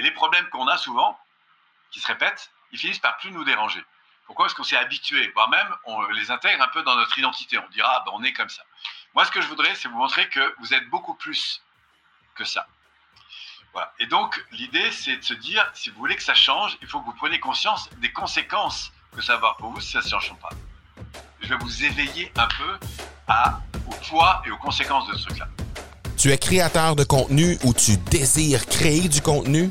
Et 0.00 0.02
les 0.02 0.12
problèmes 0.12 0.48
qu'on 0.48 0.66
a 0.66 0.78
souvent, 0.78 1.18
qui 1.90 2.00
se 2.00 2.06
répètent, 2.06 2.50
ils 2.72 2.78
finissent 2.78 3.00
par 3.00 3.18
plus 3.18 3.32
nous 3.32 3.44
déranger. 3.44 3.84
Pourquoi 4.24 4.46
Parce 4.46 4.54
qu'on 4.54 4.64
s'est 4.64 4.78
habitué, 4.78 5.30
voire 5.34 5.50
même 5.50 5.68
on 5.84 6.00
les 6.12 6.30
intègre 6.30 6.62
un 6.62 6.68
peu 6.68 6.82
dans 6.82 6.96
notre 6.96 7.18
identité. 7.18 7.58
On 7.58 7.68
dira, 7.68 7.96
ah, 7.96 8.02
ben, 8.06 8.12
on 8.14 8.22
est 8.22 8.32
comme 8.32 8.48
ça. 8.48 8.62
Moi, 9.14 9.26
ce 9.26 9.30
que 9.30 9.42
je 9.42 9.46
voudrais, 9.46 9.74
c'est 9.74 9.88
vous 9.88 9.98
montrer 9.98 10.26
que 10.30 10.54
vous 10.58 10.72
êtes 10.72 10.88
beaucoup 10.88 11.12
plus 11.12 11.62
que 12.34 12.46
ça. 12.46 12.66
Voilà. 13.74 13.92
Et 13.98 14.06
donc, 14.06 14.42
l'idée, 14.52 14.90
c'est 14.90 15.18
de 15.18 15.22
se 15.22 15.34
dire, 15.34 15.70
si 15.74 15.90
vous 15.90 15.98
voulez 15.98 16.16
que 16.16 16.22
ça 16.22 16.34
change, 16.34 16.78
il 16.80 16.88
faut 16.88 17.00
que 17.00 17.04
vous 17.04 17.12
preniez 17.12 17.38
conscience 17.38 17.90
des 17.98 18.10
conséquences 18.10 18.92
que 19.14 19.20
ça 19.20 19.32
va 19.32 19.36
avoir 19.36 19.56
pour 19.58 19.70
vous 19.70 19.82
si 19.82 19.92
ça 19.92 20.00
ne 20.00 20.08
change 20.08 20.34
pas. 20.40 20.48
Je 21.42 21.48
vais 21.48 21.58
vous 21.58 21.84
éveiller 21.84 22.32
un 22.38 22.48
peu 22.48 22.78
à, 23.28 23.60
au 23.86 23.94
poids 24.08 24.40
et 24.46 24.50
aux 24.50 24.56
conséquences 24.56 25.08
de 25.08 25.18
ce 25.18 25.26
truc-là. 25.26 25.48
Tu 26.16 26.30
es 26.30 26.38
créateur 26.38 26.96
de 26.96 27.04
contenu 27.04 27.58
ou 27.64 27.74
tu 27.74 27.98
désires 27.98 28.64
créer 28.64 29.08
du 29.08 29.20
contenu? 29.20 29.70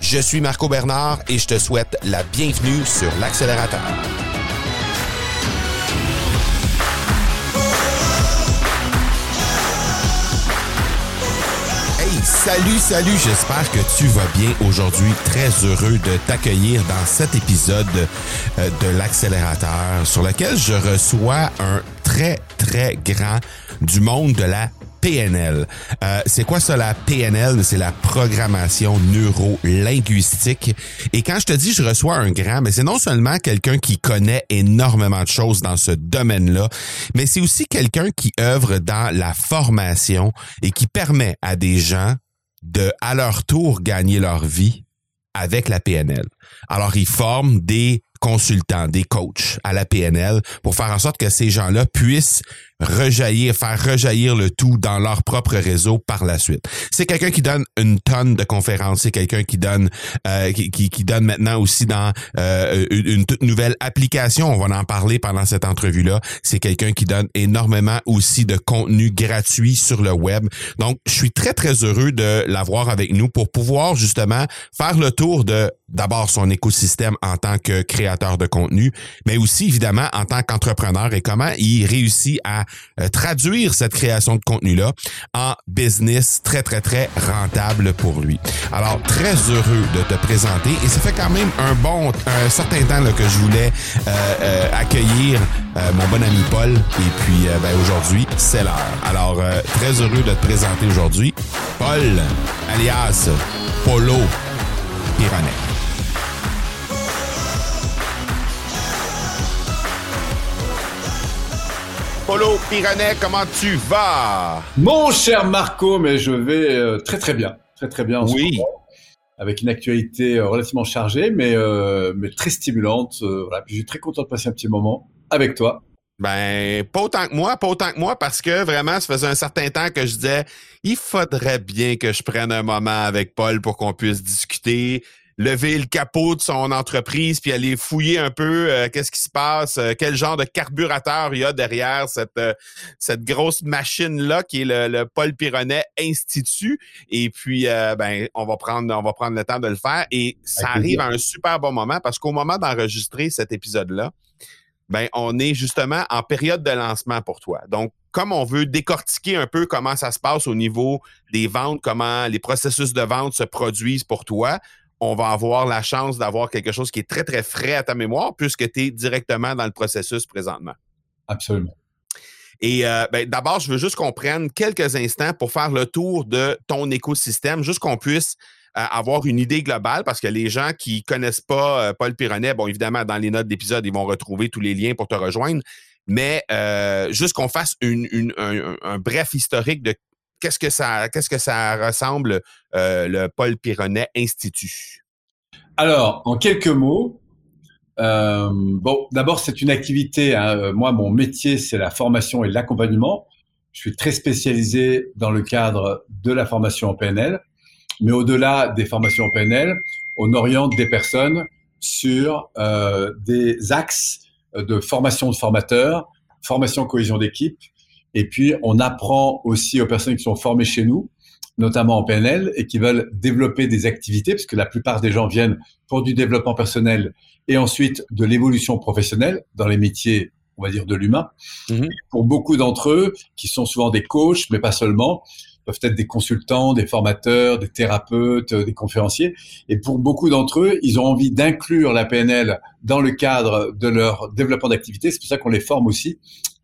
Je 0.00 0.18
suis 0.18 0.40
Marco 0.40 0.68
Bernard 0.68 1.18
et 1.28 1.38
je 1.38 1.46
te 1.46 1.58
souhaite 1.58 1.96
la 2.04 2.22
bienvenue 2.22 2.84
sur 2.84 3.10
l'accélérateur. 3.20 3.80
Hey, 12.00 12.08
salut, 12.22 12.78
salut, 12.78 13.16
j'espère 13.22 13.70
que 13.72 13.78
tu 13.98 14.06
vas 14.06 14.26
bien 14.36 14.52
aujourd'hui. 14.66 15.12
Très 15.24 15.50
heureux 15.64 15.98
de 15.98 16.16
t'accueillir 16.26 16.82
dans 16.84 17.06
cet 17.06 17.34
épisode 17.34 17.86
euh, 18.58 18.70
de 18.80 18.96
l'accélérateur 18.96 20.04
sur 20.04 20.22
lequel 20.22 20.56
je 20.56 20.74
reçois 20.74 21.50
un 21.58 21.82
très, 22.04 22.38
très 22.56 22.96
grand 23.04 23.40
du 23.82 24.00
monde 24.00 24.32
de 24.32 24.44
la 24.44 24.70
PNL. 25.00 25.66
Euh, 26.02 26.20
c'est 26.26 26.44
quoi 26.44 26.60
ça 26.60 26.76
la 26.76 26.94
PNL? 26.94 27.64
C'est 27.64 27.78
la 27.78 27.92
programmation 27.92 28.98
neuro-linguistique. 28.98 30.74
Et 31.12 31.22
quand 31.22 31.38
je 31.40 31.46
te 31.46 31.52
dis 31.52 31.72
je 31.72 31.82
reçois 31.82 32.16
un 32.16 32.30
grand, 32.30 32.62
c'est 32.70 32.84
non 32.84 32.98
seulement 32.98 33.38
quelqu'un 33.38 33.78
qui 33.78 33.98
connaît 33.98 34.44
énormément 34.48 35.22
de 35.22 35.28
choses 35.28 35.62
dans 35.62 35.76
ce 35.76 35.92
domaine-là, 35.92 36.68
mais 37.14 37.26
c'est 37.26 37.40
aussi 37.40 37.66
quelqu'un 37.66 38.10
qui 38.10 38.32
œuvre 38.40 38.78
dans 38.78 39.14
la 39.14 39.34
formation 39.34 40.32
et 40.62 40.70
qui 40.70 40.86
permet 40.86 41.36
à 41.42 41.56
des 41.56 41.78
gens 41.78 42.14
de, 42.62 42.92
à 43.00 43.14
leur 43.14 43.44
tour, 43.44 43.80
gagner 43.82 44.18
leur 44.18 44.44
vie 44.44 44.84
avec 45.34 45.68
la 45.68 45.80
PNL. 45.80 46.24
Alors, 46.68 46.96
il 46.96 47.06
forme 47.06 47.60
des 47.60 48.02
consultants, 48.20 48.88
des 48.88 49.04
coachs 49.04 49.58
à 49.64 49.72
la 49.72 49.84
PNL 49.84 50.40
pour 50.62 50.74
faire 50.74 50.90
en 50.90 50.98
sorte 50.98 51.18
que 51.18 51.30
ces 51.30 51.50
gens-là 51.50 51.86
puissent 51.86 52.42
rejaillir, 52.80 53.54
faire 53.54 53.82
rejaillir 53.82 54.36
le 54.36 54.50
tout 54.50 54.76
dans 54.78 54.98
leur 54.98 55.24
propre 55.24 55.56
réseau 55.56 55.98
par 55.98 56.24
la 56.24 56.38
suite. 56.38 56.64
C'est 56.92 57.06
quelqu'un 57.06 57.30
qui 57.30 57.42
donne 57.42 57.64
une 57.76 57.98
tonne 58.00 58.36
de 58.36 58.44
conférences, 58.44 59.02
c'est 59.02 59.10
quelqu'un 59.10 59.42
qui 59.42 59.58
donne 59.58 59.90
euh, 60.26 60.52
qui, 60.52 60.70
qui, 60.70 61.04
donne 61.04 61.24
maintenant 61.24 61.58
aussi 61.58 61.86
dans 61.86 62.12
euh, 62.38 62.86
une, 62.90 63.24
toute 63.24 63.42
nouvelle 63.42 63.74
application, 63.80 64.52
on 64.52 64.64
va 64.64 64.78
en 64.78 64.84
parler 64.84 65.18
pendant 65.18 65.44
cette 65.44 65.64
entrevue-là. 65.64 66.20
C'est 66.42 66.60
quelqu'un 66.60 66.92
qui 66.92 67.04
donne 67.04 67.28
énormément 67.34 67.98
aussi 68.06 68.44
de 68.44 68.56
contenu 68.56 69.10
gratuit 69.10 69.74
sur 69.74 70.02
le 70.02 70.12
web. 70.12 70.48
Donc, 70.78 70.98
je 71.06 71.12
suis 71.12 71.32
très, 71.32 71.54
très 71.54 71.84
heureux 71.84 72.12
de 72.12 72.44
l'avoir 72.46 72.90
avec 72.90 73.12
nous 73.12 73.28
pour 73.28 73.50
pouvoir 73.50 73.96
justement 73.96 74.44
faire 74.76 74.96
le 74.96 75.10
tour 75.10 75.44
de 75.44 75.70
d'abord 75.88 76.30
son 76.30 76.50
écosystème 76.50 77.16
en 77.22 77.36
tant 77.38 77.58
que 77.58 77.82
créateur 77.82 78.07
de 78.16 78.46
contenu, 78.46 78.92
mais 79.26 79.36
aussi 79.36 79.68
évidemment 79.68 80.08
en 80.12 80.24
tant 80.24 80.42
qu'entrepreneur 80.42 81.12
et 81.12 81.20
comment 81.20 81.50
il 81.58 81.86
réussit 81.86 82.40
à 82.44 82.64
euh, 83.00 83.08
traduire 83.08 83.74
cette 83.74 83.92
création 83.92 84.36
de 84.36 84.40
contenu-là 84.44 84.92
en 85.34 85.54
business 85.66 86.40
très, 86.42 86.62
très, 86.62 86.80
très 86.80 87.08
rentable 87.26 87.92
pour 87.92 88.20
lui. 88.20 88.40
Alors, 88.72 89.00
très 89.02 89.34
heureux 89.50 89.84
de 89.94 90.02
te 90.02 90.14
présenter 90.14 90.70
et 90.84 90.88
ça 90.88 91.00
fait 91.00 91.12
quand 91.12 91.30
même 91.30 91.50
un 91.58 91.74
bon, 91.74 92.12
un 92.26 92.48
certain 92.48 92.82
temps 92.84 93.00
là, 93.00 93.12
que 93.12 93.24
je 93.24 93.38
voulais 93.38 93.72
euh, 94.06 94.34
euh, 94.40 94.70
accueillir 94.72 95.40
mon 95.94 96.08
bon 96.08 96.20
ami 96.20 96.42
Paul 96.50 96.72
et 96.72 97.22
puis 97.22 97.46
ben, 97.62 97.70
aujourd'hui, 97.80 98.26
c'est 98.36 98.64
l'heure. 98.64 98.74
Alors, 99.08 99.40
très 99.74 99.92
heureux 100.00 100.22
de 100.22 100.32
te 100.32 100.46
présenter 100.46 100.86
aujourd'hui 100.86 101.32
Paul, 101.78 102.20
alias 102.74 103.28
Polo 103.84 104.18
Pyrénées. 105.16 105.67
Polo 112.28 112.58
Pyrénées, 112.68 113.16
comment 113.18 113.46
tu 113.58 113.76
vas? 113.88 114.62
Mon 114.76 115.10
cher 115.10 115.46
Marco, 115.46 115.98
mais 115.98 116.18
je 116.18 116.30
vais 116.30 116.74
euh, 116.74 116.98
très 116.98 117.18
très 117.18 117.32
bien. 117.32 117.56
Très 117.74 117.88
très 117.88 118.04
bien 118.04 118.20
en 118.20 118.26
oui. 118.30 118.50
ce 118.52 118.56
moment, 118.58 118.84
avec 119.38 119.62
une 119.62 119.70
actualité 119.70 120.36
euh, 120.36 120.46
relativement 120.46 120.84
chargée, 120.84 121.30
mais, 121.30 121.54
euh, 121.54 122.12
mais 122.14 122.28
très 122.28 122.50
stimulante. 122.50 123.22
voilà. 123.22 123.64
je 123.66 123.76
suis 123.76 123.86
très 123.86 123.98
content 123.98 124.24
de 124.24 124.28
passer 124.28 124.50
un 124.50 124.52
petit 124.52 124.68
moment 124.68 125.08
avec 125.30 125.54
toi. 125.54 125.82
Ben, 126.18 126.84
pas 126.84 127.00
autant 127.00 127.28
que 127.28 127.34
moi, 127.34 127.56
pas 127.56 127.66
autant 127.66 127.92
que 127.92 127.98
moi, 127.98 128.18
parce 128.18 128.42
que 128.42 128.62
vraiment, 128.62 129.00
ça 129.00 129.14
faisait 129.14 129.28
un 129.28 129.34
certain 129.34 129.70
temps 129.70 129.88
que 129.88 130.02
je 130.04 130.16
disais, 130.16 130.44
il 130.82 130.96
faudrait 130.96 131.60
bien 131.60 131.96
que 131.96 132.12
je 132.12 132.22
prenne 132.22 132.52
un 132.52 132.62
moment 132.62 133.04
avec 133.04 133.34
Paul 133.34 133.62
pour 133.62 133.78
qu'on 133.78 133.94
puisse 133.94 134.22
discuter, 134.22 135.02
lever 135.38 135.78
le 135.78 135.86
capot 135.86 136.34
de 136.34 136.40
son 136.40 136.72
entreprise 136.72 137.40
puis 137.40 137.52
aller 137.52 137.76
fouiller 137.76 138.18
un 138.18 138.30
peu 138.30 138.70
euh, 138.70 138.88
qu'est-ce 138.92 139.12
qui 139.12 139.20
se 139.20 139.30
passe, 139.30 139.78
euh, 139.78 139.94
quel 139.96 140.16
genre 140.16 140.36
de 140.36 140.44
carburateur 140.44 141.32
il 141.32 141.38
y 141.38 141.44
a 141.44 141.52
derrière 141.52 142.08
cette, 142.08 142.36
euh, 142.38 142.52
cette 142.98 143.22
grosse 143.22 143.62
machine-là 143.62 144.42
qui 144.42 144.62
est 144.62 144.64
le, 144.64 145.04
Paul 145.04 145.34
Pironnet 145.34 145.84
Institut. 145.98 146.80
Et 147.08 147.30
puis, 147.30 147.64
ben, 147.64 148.26
on 148.34 148.44
va 148.44 148.56
prendre 148.56 148.92
on 148.94 149.02
va 149.02 149.12
prendre 149.12 149.36
le 149.36 149.44
temps 149.44 149.60
de 149.60 149.68
le 149.68 149.76
faire. 149.76 150.06
Et 150.10 150.36
ça 150.44 150.70
arrive 150.74 151.00
à 151.00 151.06
un 151.06 151.18
super 151.18 151.60
bon 151.60 151.72
moment 151.72 152.00
parce 152.00 152.18
qu'au 152.18 152.32
moment 152.32 152.58
d'enregistrer 152.58 153.30
cet 153.30 153.52
épisode-là, 153.52 154.10
ben, 154.88 155.08
on 155.12 155.38
est 155.38 155.54
justement 155.54 156.04
en 156.10 156.22
période 156.22 156.62
de 156.62 156.70
lancement 156.70 157.22
pour 157.22 157.40
toi. 157.40 157.60
Donc, 157.68 157.92
comme 158.10 158.32
on 158.32 158.44
veut 158.44 158.66
décortiquer 158.66 159.36
un 159.36 159.46
peu 159.46 159.66
comment 159.66 159.96
ça 159.96 160.10
se 160.10 160.18
passe 160.18 160.46
au 160.46 160.54
niveau 160.54 161.00
des 161.32 161.46
ventes, 161.46 161.80
comment 161.82 162.26
les 162.26 162.38
processus 162.38 162.92
de 162.92 163.02
vente 163.02 163.34
se 163.34 163.44
produisent 163.44 164.04
pour 164.04 164.24
toi, 164.24 164.58
on 165.00 165.14
va 165.14 165.30
avoir 165.30 165.66
la 165.66 165.82
chance 165.82 166.18
d'avoir 166.18 166.50
quelque 166.50 166.72
chose 166.72 166.90
qui 166.90 167.00
est 167.00 167.08
très, 167.08 167.24
très 167.24 167.42
frais 167.42 167.74
à 167.74 167.82
ta 167.82 167.94
mémoire 167.94 168.34
puisque 168.36 168.70
tu 168.72 168.86
es 168.86 168.90
directement 168.90 169.54
dans 169.54 169.64
le 169.64 169.70
processus 169.70 170.26
présentement. 170.26 170.74
Absolument. 171.28 171.74
Et 172.60 172.84
euh, 172.86 173.06
ben, 173.12 173.28
d'abord, 173.28 173.60
je 173.60 173.70
veux 173.70 173.78
juste 173.78 173.94
qu'on 173.94 174.12
prenne 174.12 174.50
quelques 174.50 174.96
instants 174.96 175.32
pour 175.32 175.52
faire 175.52 175.70
le 175.70 175.86
tour 175.86 176.24
de 176.24 176.58
ton 176.66 176.90
écosystème, 176.90 177.62
juste 177.62 177.78
qu'on 177.78 177.96
puisse 177.96 178.36
euh, 178.76 178.84
avoir 178.90 179.24
une 179.26 179.38
idée 179.38 179.62
globale, 179.62 180.02
parce 180.04 180.20
que 180.20 180.26
les 180.26 180.48
gens 180.48 180.72
qui 180.76 181.02
connaissent 181.04 181.40
pas 181.40 181.82
euh, 181.82 181.92
Paul 181.96 182.16
Pironnet, 182.16 182.54
bon, 182.54 182.66
évidemment, 182.66 183.04
dans 183.04 183.16
les 183.16 183.30
notes 183.30 183.46
d'épisode, 183.46 183.86
ils 183.86 183.92
vont 183.92 184.04
retrouver 184.04 184.48
tous 184.48 184.60
les 184.60 184.74
liens 184.74 184.94
pour 184.94 185.06
te 185.06 185.14
rejoindre, 185.14 185.62
mais 186.06 186.42
juste 187.10 187.34
qu'on 187.34 187.48
fasse 187.48 187.74
une, 187.80 188.32
un, 188.38 188.98
bref 188.98 189.34
historique 189.34 189.82
de 189.82 189.94
qu'est-ce 190.40 190.58
que 190.58 191.38
ça, 191.38 191.86
ressemble 191.86 192.40
euh, 192.74 193.08
le 193.08 193.28
Paul 193.28 193.56
Pironnet 193.56 194.08
Institut? 194.16 195.04
Alors, 195.76 196.22
en 196.24 196.36
quelques 196.36 196.66
mots, 196.66 197.20
euh, 198.00 198.50
bon, 198.52 199.06
d'abord 199.12 199.40
c'est 199.40 199.60
une 199.62 199.70
activité. 199.70 200.34
Hein, 200.34 200.58
euh, 200.58 200.72
moi, 200.72 200.92
mon 200.92 201.10
métier 201.10 201.58
c'est 201.58 201.78
la 201.78 201.90
formation 201.90 202.44
et 202.44 202.48
l'accompagnement. 202.50 203.26
Je 203.72 203.80
suis 203.80 203.96
très 203.96 204.12
spécialisé 204.12 205.12
dans 205.16 205.30
le 205.30 205.42
cadre 205.42 206.04
de 206.24 206.32
la 206.32 206.46
formation 206.46 206.90
en 206.90 206.94
PNL, 206.94 207.40
mais 208.00 208.12
au-delà 208.12 208.68
des 208.68 208.86
formations 208.86 209.26
en 209.26 209.30
PNL, 209.30 209.76
on 210.16 210.32
oriente 210.32 210.74
des 210.76 210.88
personnes 210.88 211.44
sur 211.78 212.50
des 213.24 213.70
axes 213.70 214.20
de 214.56 214.80
formation 214.80 215.30
de 215.30 215.36
formateurs, 215.36 216.08
formation 216.42 216.86
cohésion 216.86 217.18
d'équipe 217.18 217.58
et 218.14 218.28
puis, 218.28 218.54
on 218.62 218.78
apprend 218.78 219.40
aussi 219.44 219.80
aux 219.80 219.86
personnes 219.86 220.16
qui 220.16 220.22
sont 220.22 220.36
formées 220.36 220.64
chez 220.64 220.84
nous, 220.84 221.10
notamment 221.58 221.98
en 221.98 222.04
PNL, 222.04 222.52
et 222.56 222.66
qui 222.66 222.78
veulent 222.78 223.10
développer 223.12 223.66
des 223.66 223.86
activités, 223.86 224.32
parce 224.32 224.46
que 224.46 224.56
la 224.56 224.66
plupart 224.66 225.00
des 225.00 225.10
gens 225.10 225.26
viennent 225.26 225.58
pour 225.88 226.02
du 226.02 226.14
développement 226.14 226.54
personnel 226.54 227.12
et 227.48 227.56
ensuite 227.56 228.04
de 228.10 228.24
l'évolution 228.24 228.78
professionnelle 228.78 229.42
dans 229.54 229.66
les 229.66 229.78
métiers, 229.78 230.32
on 230.56 230.62
va 230.62 230.70
dire, 230.70 230.86
de 230.86 230.94
l'humain. 230.94 231.28
Mhm. 231.70 231.88
Pour 232.10 232.24
beaucoup 232.24 232.56
d'entre 232.56 232.90
eux, 232.90 233.14
qui 233.36 233.48
sont 233.48 233.66
souvent 233.66 233.90
des 233.90 234.02
coachs, 234.02 234.50
mais 234.50 234.58
pas 234.58 234.72
seulement, 234.72 235.22
peuvent 235.64 235.78
être 235.82 235.94
des 235.94 236.06
consultants, 236.06 236.72
des 236.72 236.86
formateurs, 236.86 237.58
des 237.58 237.68
thérapeutes, 237.68 238.54
des 238.54 238.72
conférenciers. 238.72 239.34
Et 239.68 239.76
pour 239.76 239.98
beaucoup 239.98 240.30
d'entre 240.30 240.60
eux, 240.60 240.78
ils 240.82 240.98
ont 240.98 241.04
envie 241.04 241.30
d'inclure 241.30 241.92
la 241.92 242.06
PNL 242.06 242.60
dans 242.82 243.00
le 243.00 243.10
cadre 243.10 243.72
de 243.72 243.88
leur 243.88 244.32
développement 244.32 244.70
d'activité. 244.70 245.10
C'est 245.10 245.18
pour 245.18 245.28
ça 245.28 245.36
qu'on 245.36 245.50
les 245.50 245.60
forme 245.60 245.86
aussi 245.86 246.18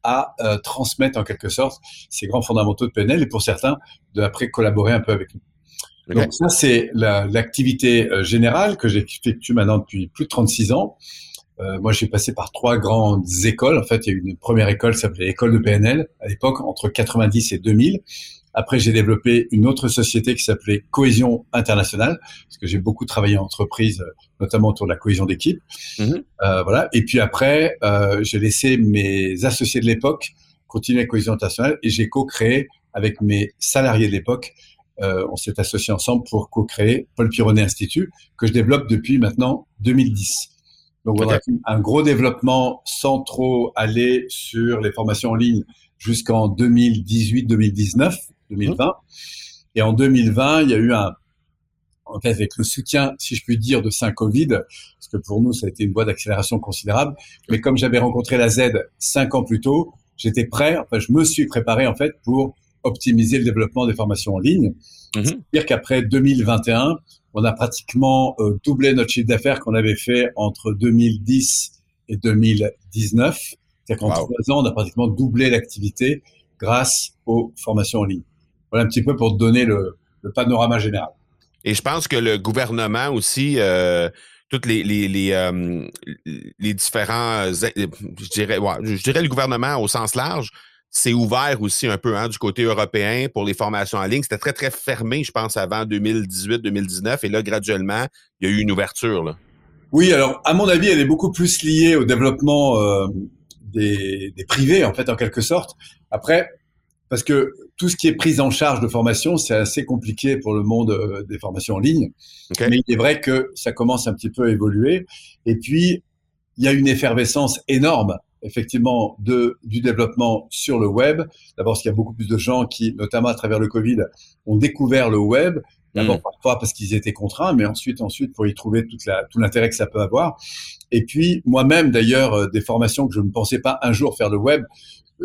à 0.05 0.35
euh, 0.41 0.59
transmettre 0.59 1.19
en 1.19 1.25
quelque 1.25 1.49
sorte 1.49 1.83
ces 2.11 2.27
grands 2.27 2.43
fondamentaux 2.43 2.87
de 2.87 2.93
PNL 2.93 3.23
et 3.23 3.27
pour 3.27 3.43
certains 3.43 3.79
de 4.15 4.23
après 4.23 4.51
collaborer 4.51 4.93
un 4.93 5.01
peu 5.01 5.13
avec 5.13 5.35
nous. 5.35 5.41
Donc 6.15 6.35
ça 6.35 6.49
c'est 6.51 6.91
l'activité 6.95 8.11
euh, 8.11 8.23
générale 8.23 8.77
que 8.77 8.89
j'effectue 8.89 9.55
maintenant 9.55 9.79
depuis 9.79 10.07
plus 10.09 10.25
de 10.25 10.29
36 10.29 10.73
ans. 10.73 10.97
Euh, 11.61 11.79
moi, 11.81 11.93
j'ai 11.93 12.09
passé 12.09 12.35
par 12.35 12.51
trois 12.51 12.79
grandes 12.79 13.27
écoles. 13.45 13.79
En 13.79 13.85
fait, 13.85 14.07
il 14.07 14.11
y 14.11 14.13
a 14.13 14.17
eu 14.17 14.23
une 14.25 14.37
première 14.37 14.69
école 14.69 14.95
qui 14.95 15.01
s'appelait 15.01 15.27
l'école 15.27 15.53
de 15.53 15.59
PNL 15.59 16.09
à 16.21 16.27
l'époque 16.27 16.61
entre 16.61 16.89
90 16.89 17.53
et 17.53 17.59
2000. 17.59 18.01
Après, 18.55 18.79
j'ai 18.79 18.93
développé 18.93 19.49
une 19.51 19.67
autre 19.67 19.89
société 19.89 20.35
qui 20.35 20.45
s'appelait 20.45 20.85
Cohésion 20.91 21.45
Internationale, 21.53 22.19
parce 22.21 22.59
que 22.59 22.67
j'ai 22.67 22.79
beaucoup 22.79 23.05
travaillé 23.05 23.37
en 23.37 23.45
entreprise, 23.45 24.05
notamment 24.41 24.69
autour 24.69 24.87
de 24.87 24.93
la 24.93 24.97
cohésion 24.97 25.27
d'équipe. 25.27 25.61
Mhm. 25.99 26.23
Euh, 26.43 26.63
voilà. 26.63 26.89
Et 26.93 27.05
puis 27.05 27.21
après, 27.21 27.77
euh, 27.83 28.23
j'ai 28.23 28.39
laissé 28.39 28.77
mes 28.77 29.45
associés 29.45 29.81
de 29.81 29.87
l'époque 29.87 30.35
continuer 30.75 31.07
Cohésion 31.07 31.33
Internationale 31.33 31.79
et 31.85 31.89
j'ai 31.89 32.09
co-créé 32.09 32.67
avec 32.95 33.21
mes 33.21 33.53
salariés 33.61 34.09
de 34.09 34.13
l'époque. 34.13 34.55
Euh, 35.01 35.25
on 35.31 35.37
s'est 35.37 35.59
associés 35.61 35.93
ensemble 35.93 36.25
pour 36.29 36.51
co-créer 36.51 37.07
Paul 37.15 37.29
Pironnet 37.29 37.63
Institut, 37.63 38.11
que 38.37 38.49
je 38.49 38.53
développe 38.53 38.89
depuis 38.89 39.19
maintenant 39.19 39.69
2010. 39.81 40.49
Donc, 41.05 41.19
voilà, 41.19 41.39
un 41.67 41.81
gros 41.81 42.03
développement 42.03 42.83
sans 42.87 43.21
trop 43.23 43.73
aller 43.77 44.25
sur 44.29 44.81
les 44.81 44.91
formations 44.91 45.31
en 45.31 45.35
ligne 45.37 45.63
jusqu'en 45.99 46.49
2018-2019. 46.49 48.17
2020. 48.55 48.93
Et 49.75 49.83
en 49.83 49.93
2020, 49.93 50.63
il 50.63 50.71
y 50.71 50.75
a 50.75 50.77
eu 50.77 50.93
un, 50.93 51.13
en 52.07 52.21
fait, 52.21 52.31
avec 52.31 52.57
le 52.57 52.65
soutien, 52.65 53.13
si 53.19 53.35
je 53.35 53.45
puis 53.45 53.59
dire, 53.59 53.83
de 53.83 53.91
saint 53.91 54.13
Covid, 54.13 54.49
parce 54.49 55.09
que 55.11 55.17
pour 55.17 55.41
nous, 55.41 55.53
ça 55.53 55.67
a 55.67 55.71
été 55.71 55.85
une 55.85 55.93
voie 55.93 56.05
d'accélération 56.05 56.59
considérable. 56.59 57.15
Mais 57.51 57.61
comme 57.61 57.77
j'avais 57.77 57.99
rencontré 57.99 58.37
la 58.37 58.49
Z 58.49 58.73
cinq 58.99 59.35
ans 59.35 59.45
plus 59.45 59.61
tôt, 59.61 59.93
j'étais 60.17 60.47
prêt, 60.47 60.77
enfin, 60.77 60.99
je 60.99 61.13
me 61.13 61.25
suis 61.25 61.47
préparé, 61.47 61.87
en 61.87 61.95
fait, 61.95 62.13
pour 62.23 62.55
optimiser 62.83 63.39
le 63.39 63.45
développement 63.45 63.87
des 63.87 63.95
formations 63.95 64.35
en 64.35 64.39
ligne. 64.39 64.75
Mhm. 65.17 65.25
C'est-à-dire 65.25 65.67
qu'après 65.67 66.03
2021, 66.03 66.99
on 67.33 67.45
a 67.45 67.53
pratiquement 67.53 68.37
euh, 68.39 68.59
doublé 68.65 68.93
notre 68.95 69.11
chiffre 69.11 69.27
d'affaires 69.27 69.59
qu'on 69.61 69.75
avait 69.75 69.97
fait 69.97 70.31
entre 70.37 70.73
2010 70.73 71.73
et 72.09 72.17
2019. 72.17 73.39
C'est-à-dire 73.87 74.01
qu'en 74.01 74.11
trois 74.13 74.51
ans, 74.51 74.63
on 74.63 74.65
a 74.65 74.73
pratiquement 74.73 75.09
doublé 75.09 75.51
l'activité 75.51 76.23
grâce 76.59 77.15
aux 77.27 77.53
formations 77.57 78.01
en 78.01 78.05
ligne. 78.05 78.23
Voilà 78.75 78.87
un 78.87 78.89
petit 78.89 79.05
peu 79.05 79.15
pour 79.15 79.35
te 79.35 79.39
donner 79.39 79.65
le, 79.65 79.97
panorama 80.35 80.81
général. 80.81 81.11
Et 81.63 81.75
je 81.75 81.81
pense 81.81 82.09
que 82.09 82.17
le 82.17 82.39
gouvernement 82.39 83.11
aussi, 83.11 83.55
euh, 83.61 84.11
toutes 84.51 84.67
les 84.67 84.83
les, 84.83 85.07
les, 85.07 85.31
euh, 85.31 85.87
différents, 86.59 87.45
euh, 87.45 87.53
je 87.53 88.29
dirais, 88.31 88.59
je 88.83 89.03
dirais 89.05 89.23
le 89.23 89.29
gouvernement 89.29 89.77
au 89.77 89.87
sens 89.87 90.17
large, 90.17 90.51
c'est 90.91 91.13
ouvert 91.13 91.63
aussi 91.63 91.87
un 91.87 91.99
peu 91.99 92.17
hein, 92.17 92.27
du 92.29 92.37
côté 92.37 92.65
européen 92.65 93.29
pour 93.33 93.45
les 93.45 93.55
formations 93.55 93.99
en 93.99 94.07
ligne. 94.07 94.25
C'était 94.25 94.39
très, 94.39 94.53
très 94.53 94.73
fermé, 94.73 95.23
je 95.23 95.31
pense, 95.31 95.57
avant 95.57 95.85
2018-2019. 95.85 97.21
Et 97.23 97.29
là, 97.29 97.45
graduellement, 97.45 98.09
il 98.41 98.49
y 98.49 98.53
a 98.53 98.57
eu 98.57 98.61
une 98.61 98.73
ouverture. 98.73 99.23
Là. 99.23 99.37
Oui, 99.93 100.13
alors, 100.13 100.41
à 100.45 100.53
mon 100.53 100.67
avis, 100.67 100.89
elle 100.89 100.99
est 100.99 101.05
beaucoup 101.05 101.31
plus 101.31 101.63
liée 101.63 101.95
au 101.95 102.05
développement 102.05 102.77
des, 103.61 104.33
des, 104.37 104.45
privés, 104.47 104.85
en 104.85 104.93
fait, 104.95 105.09
en 105.09 105.15
quelque 105.15 105.43
sorte. 105.43 105.77
Après, 106.11 106.51
parce 107.09 107.23
que 107.23 107.53
tout 107.77 107.89
ce 107.89 107.97
qui 107.97 108.09
est 108.09 108.15
prise 108.15 108.41
en 108.41 108.51
charge 108.51 108.81
de 108.81 108.89
formation, 108.89 109.37
c'est 109.37 109.55
assez 109.55 109.85
compliqué 109.85 110.37
pour 110.37 110.55
le 110.55 110.63
monde 110.63 110.91
euh, 110.91 111.23
des 111.25 111.39
formations 111.39 111.77
en 111.77 111.79
ligne. 111.79 112.13
Mais 112.61 112.81
il 112.87 112.95
est 112.95 112.97
vrai 112.97 113.21
que 113.21 113.51
ça 113.55 113.73
commence 113.73 114.07
un 114.07 114.15
petit 114.15 114.31
peu 114.31 114.45
à 114.45 114.51
évoluer. 114.51 115.07
Et 115.47 115.57
puis, 115.57 116.03
il 116.57 116.65
y 116.65 116.69
a 116.69 116.73
une 116.73 116.89
effervescence 116.89 117.61
énorme, 117.69 118.17
effectivement, 118.43 119.17
de, 119.19 119.59
du 119.65 119.81
développement 119.81 120.47
sur 120.51 120.79
le 120.79 120.87
web. 120.87 121.23
D'abord, 121.57 121.73
parce 121.73 121.83
qu'il 121.83 121.91
y 121.91 121.93
a 121.93 121.97
beaucoup 121.97 122.15
plus 122.15 122.29
de 122.29 122.39
gens 122.39 122.67
qui, 122.67 122.95
notamment 122.95 123.29
à 123.29 123.35
travers 123.35 123.59
le 123.59 123.69
Covid, 123.69 123.99
ont 124.47 124.57
découvert 124.57 125.11
le 125.11 125.19
web. 125.19 125.61
D'abord, 125.95 126.19
mm. 126.19 126.23
parfois 126.23 126.59
parce 126.59 126.73
qu'ils 126.73 126.95
étaient 126.95 127.13
contraints, 127.13 127.53
mais 127.53 127.67
ensuite, 127.67 128.01
ensuite, 128.01 128.35
pour 128.35 128.47
y 128.47 128.55
trouver 128.55 128.87
toute 128.87 129.07
la, 129.07 129.25
tout 129.31 129.39
l'intérêt 129.39 129.69
que 129.69 129.77
ça 129.77 129.87
peut 129.87 130.01
avoir. 130.01 130.37
Et 130.91 131.05
puis, 131.05 131.43
moi-même, 131.45 131.91
d'ailleurs, 131.91 132.35
euh, 132.35 132.47
des 132.49 132.61
formations 132.61 133.07
que 133.07 133.15
je 133.15 133.21
ne 133.21 133.31
pensais 133.31 133.61
pas 133.61 133.79
un 133.83 133.93
jour 133.93 134.17
faire 134.17 134.31
le 134.31 134.37
web, 134.37 134.65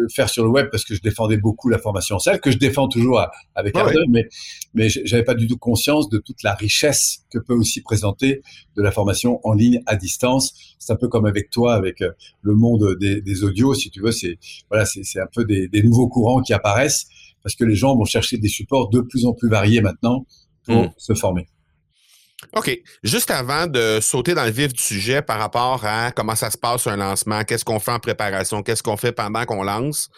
faire 0.09 0.29
sur 0.29 0.43
le 0.43 0.49
web 0.49 0.67
parce 0.71 0.85
que 0.85 0.95
je 0.95 1.01
défendais 1.01 1.37
beaucoup 1.37 1.69
la 1.69 1.77
formation 1.77 2.15
en 2.15 2.19
salle, 2.19 2.39
que 2.39 2.51
je 2.51 2.57
défends 2.57 2.87
toujours 2.87 3.21
avec 3.55 3.75
ah 3.75 3.81
ardeur, 3.81 4.05
mais 4.09 4.27
mais 4.73 4.89
j'avais 4.89 5.23
pas 5.23 5.33
du 5.33 5.47
tout 5.47 5.57
conscience 5.57 6.09
de 6.09 6.17
toute 6.17 6.43
la 6.43 6.53
richesse 6.53 7.25
que 7.31 7.39
peut 7.39 7.53
aussi 7.53 7.81
présenter 7.81 8.41
de 8.75 8.81
la 8.81 8.91
formation 8.91 9.39
en 9.43 9.53
ligne 9.53 9.81
à 9.85 9.95
distance. 9.95 10.75
C'est 10.79 10.93
un 10.93 10.95
peu 10.95 11.07
comme 11.07 11.25
avec 11.25 11.49
toi, 11.49 11.73
avec 11.73 12.01
euh, 12.01 12.11
le 12.41 12.53
monde 12.53 12.97
des, 12.99 13.21
des 13.21 13.43
audios, 13.43 13.73
si 13.73 13.89
tu 13.89 14.01
veux. 14.01 14.11
C'est 14.11 14.37
voilà, 14.69 14.85
c'est 14.85 15.19
un 15.19 15.27
peu 15.33 15.45
des, 15.45 15.67
des, 15.67 15.83
nouveaux 15.83 16.07
courants 16.07 16.41
qui 16.41 16.53
apparaissent 16.53 17.07
parce 17.43 17.55
que 17.55 17.65
les 17.65 17.75
gens 17.75 17.95
vont 17.95 18.05
chercher 18.05 18.37
des 18.37 18.49
supports 18.49 18.89
de 18.89 19.01
plus 19.01 19.25
en 19.25 19.33
plus 19.33 19.49
variés 19.49 19.81
maintenant 19.81 20.25
pour 20.65 20.83
mmh. 20.83 20.93
se 20.97 21.13
former. 21.13 21.47
OK. 22.55 22.79
Juste 23.03 23.31
avant 23.31 23.67
de 23.67 23.99
sauter 24.01 24.33
dans 24.33 24.45
le 24.45 24.51
vif 24.51 24.73
du 24.73 24.81
sujet 24.81 25.21
par 25.21 25.39
rapport 25.39 25.83
à 25.85 26.11
comment 26.11 26.35
ça 26.35 26.49
se 26.49 26.57
passe 26.57 26.87
un 26.87 26.95
lancement, 26.95 27.43
qu'est-ce 27.43 27.65
qu'on 27.65 27.79
fait 27.79 27.91
en 27.91 27.99
préparation, 27.99 28.63
qu'est-ce 28.63 28.83
qu'on 28.83 28.97
fait 28.97 29.11
pendant 29.11 29.45
qu'on 29.45 29.63
lance, 29.63 30.09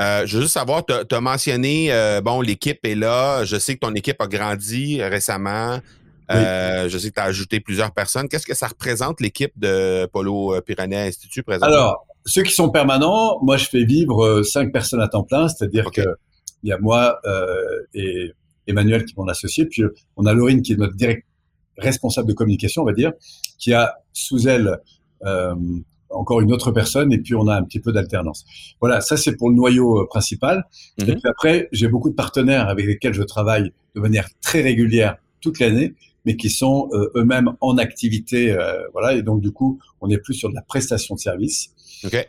euh, 0.00 0.26
je 0.26 0.36
veux 0.36 0.42
juste 0.42 0.54
savoir, 0.54 0.84
tu 0.84 0.92
as, 0.92 1.20
mentionné, 1.20 1.92
euh, 1.92 2.20
bon, 2.20 2.40
l'équipe 2.40 2.78
est 2.84 2.94
là. 2.94 3.44
Je 3.44 3.56
sais 3.58 3.74
que 3.74 3.80
ton 3.80 3.94
équipe 3.94 4.20
a 4.20 4.26
grandi 4.26 5.02
récemment. 5.02 5.78
Euh, 6.30 6.88
je 6.88 6.98
sais 6.98 7.10
que 7.10 7.14
tu 7.14 7.20
as 7.20 7.24
ajouté 7.24 7.60
plusieurs 7.60 7.92
personnes. 7.92 8.28
Qu'est-ce 8.28 8.46
que 8.46 8.54
ça 8.54 8.68
représente, 8.68 9.20
l'équipe 9.20 9.52
de 9.56 10.06
Polo 10.06 10.60
Pyrénées 10.62 11.08
Institut 11.08 11.42
présentement? 11.42 11.74
Alors, 11.74 12.06
ceux 12.24 12.42
qui 12.42 12.52
sont 12.52 12.70
permanents, 12.70 13.38
moi, 13.42 13.56
je 13.58 13.66
fais 13.66 13.84
vivre 13.84 14.42
cinq 14.42 14.72
personnes 14.72 15.00
à 15.00 15.08
temps 15.08 15.24
plein, 15.24 15.48
c'est-à-dire 15.48 15.90
qu'il 15.90 16.04
que 16.04 16.10
y 16.64 16.72
a 16.72 16.78
moi 16.78 17.20
et 17.94 18.32
Emmanuel 18.66 19.04
qui 19.04 19.12
est 19.12 19.18
mon 19.18 19.28
associé, 19.28 19.66
puis 19.66 19.82
on 20.16 20.24
a 20.24 20.32
Laurine 20.32 20.62
qui 20.62 20.72
est 20.72 20.76
notre 20.76 20.94
directeur 20.94 21.28
responsable 21.78 22.28
de 22.28 22.34
communication, 22.34 22.82
on 22.82 22.86
va 22.86 22.92
dire, 22.92 23.12
qui 23.58 23.72
a 23.72 23.94
sous 24.12 24.48
elle 24.48 24.78
euh, 25.24 25.54
encore 26.10 26.42
une 26.42 26.52
autre 26.52 26.72
personne, 26.72 27.10
et 27.12 27.18
puis 27.18 27.34
on 27.34 27.48
a 27.48 27.56
un 27.56 27.62
petit 27.62 27.80
peu 27.80 27.90
d'alternance. 27.90 28.44
Voilà, 28.80 29.00
ça 29.00 29.16
c'est 29.16 29.34
pour 29.34 29.48
le 29.48 29.56
noyau 29.56 30.00
euh, 30.00 30.06
principal. 30.06 30.64
Et 30.98 31.04
mhm. 31.04 31.14
puis 31.14 31.28
après, 31.28 31.68
j'ai 31.72 31.88
beaucoup 31.88 32.10
de 32.10 32.14
partenaires 32.14 32.68
avec 32.68 32.84
lesquels 32.84 33.14
je 33.14 33.22
travaille 33.22 33.72
de 33.94 34.00
manière 34.00 34.28
très 34.42 34.60
régulière 34.60 35.16
toute 35.40 35.58
l'année, 35.58 35.94
mais 36.26 36.36
qui 36.36 36.50
sont 36.50 36.90
euh, 36.92 37.10
eux-mêmes 37.16 37.52
en 37.60 37.78
activité, 37.78 38.54
voilà. 38.92 39.14
Et 39.14 39.22
donc 39.22 39.40
du 39.40 39.52
coup, 39.52 39.80
on 40.00 40.10
est 40.10 40.18
plus 40.18 40.34
sur 40.34 40.50
de 40.50 40.54
la 40.54 40.62
prestation 40.62 41.14
de 41.14 41.20
service. 41.20 41.70
Okay. 42.04 42.26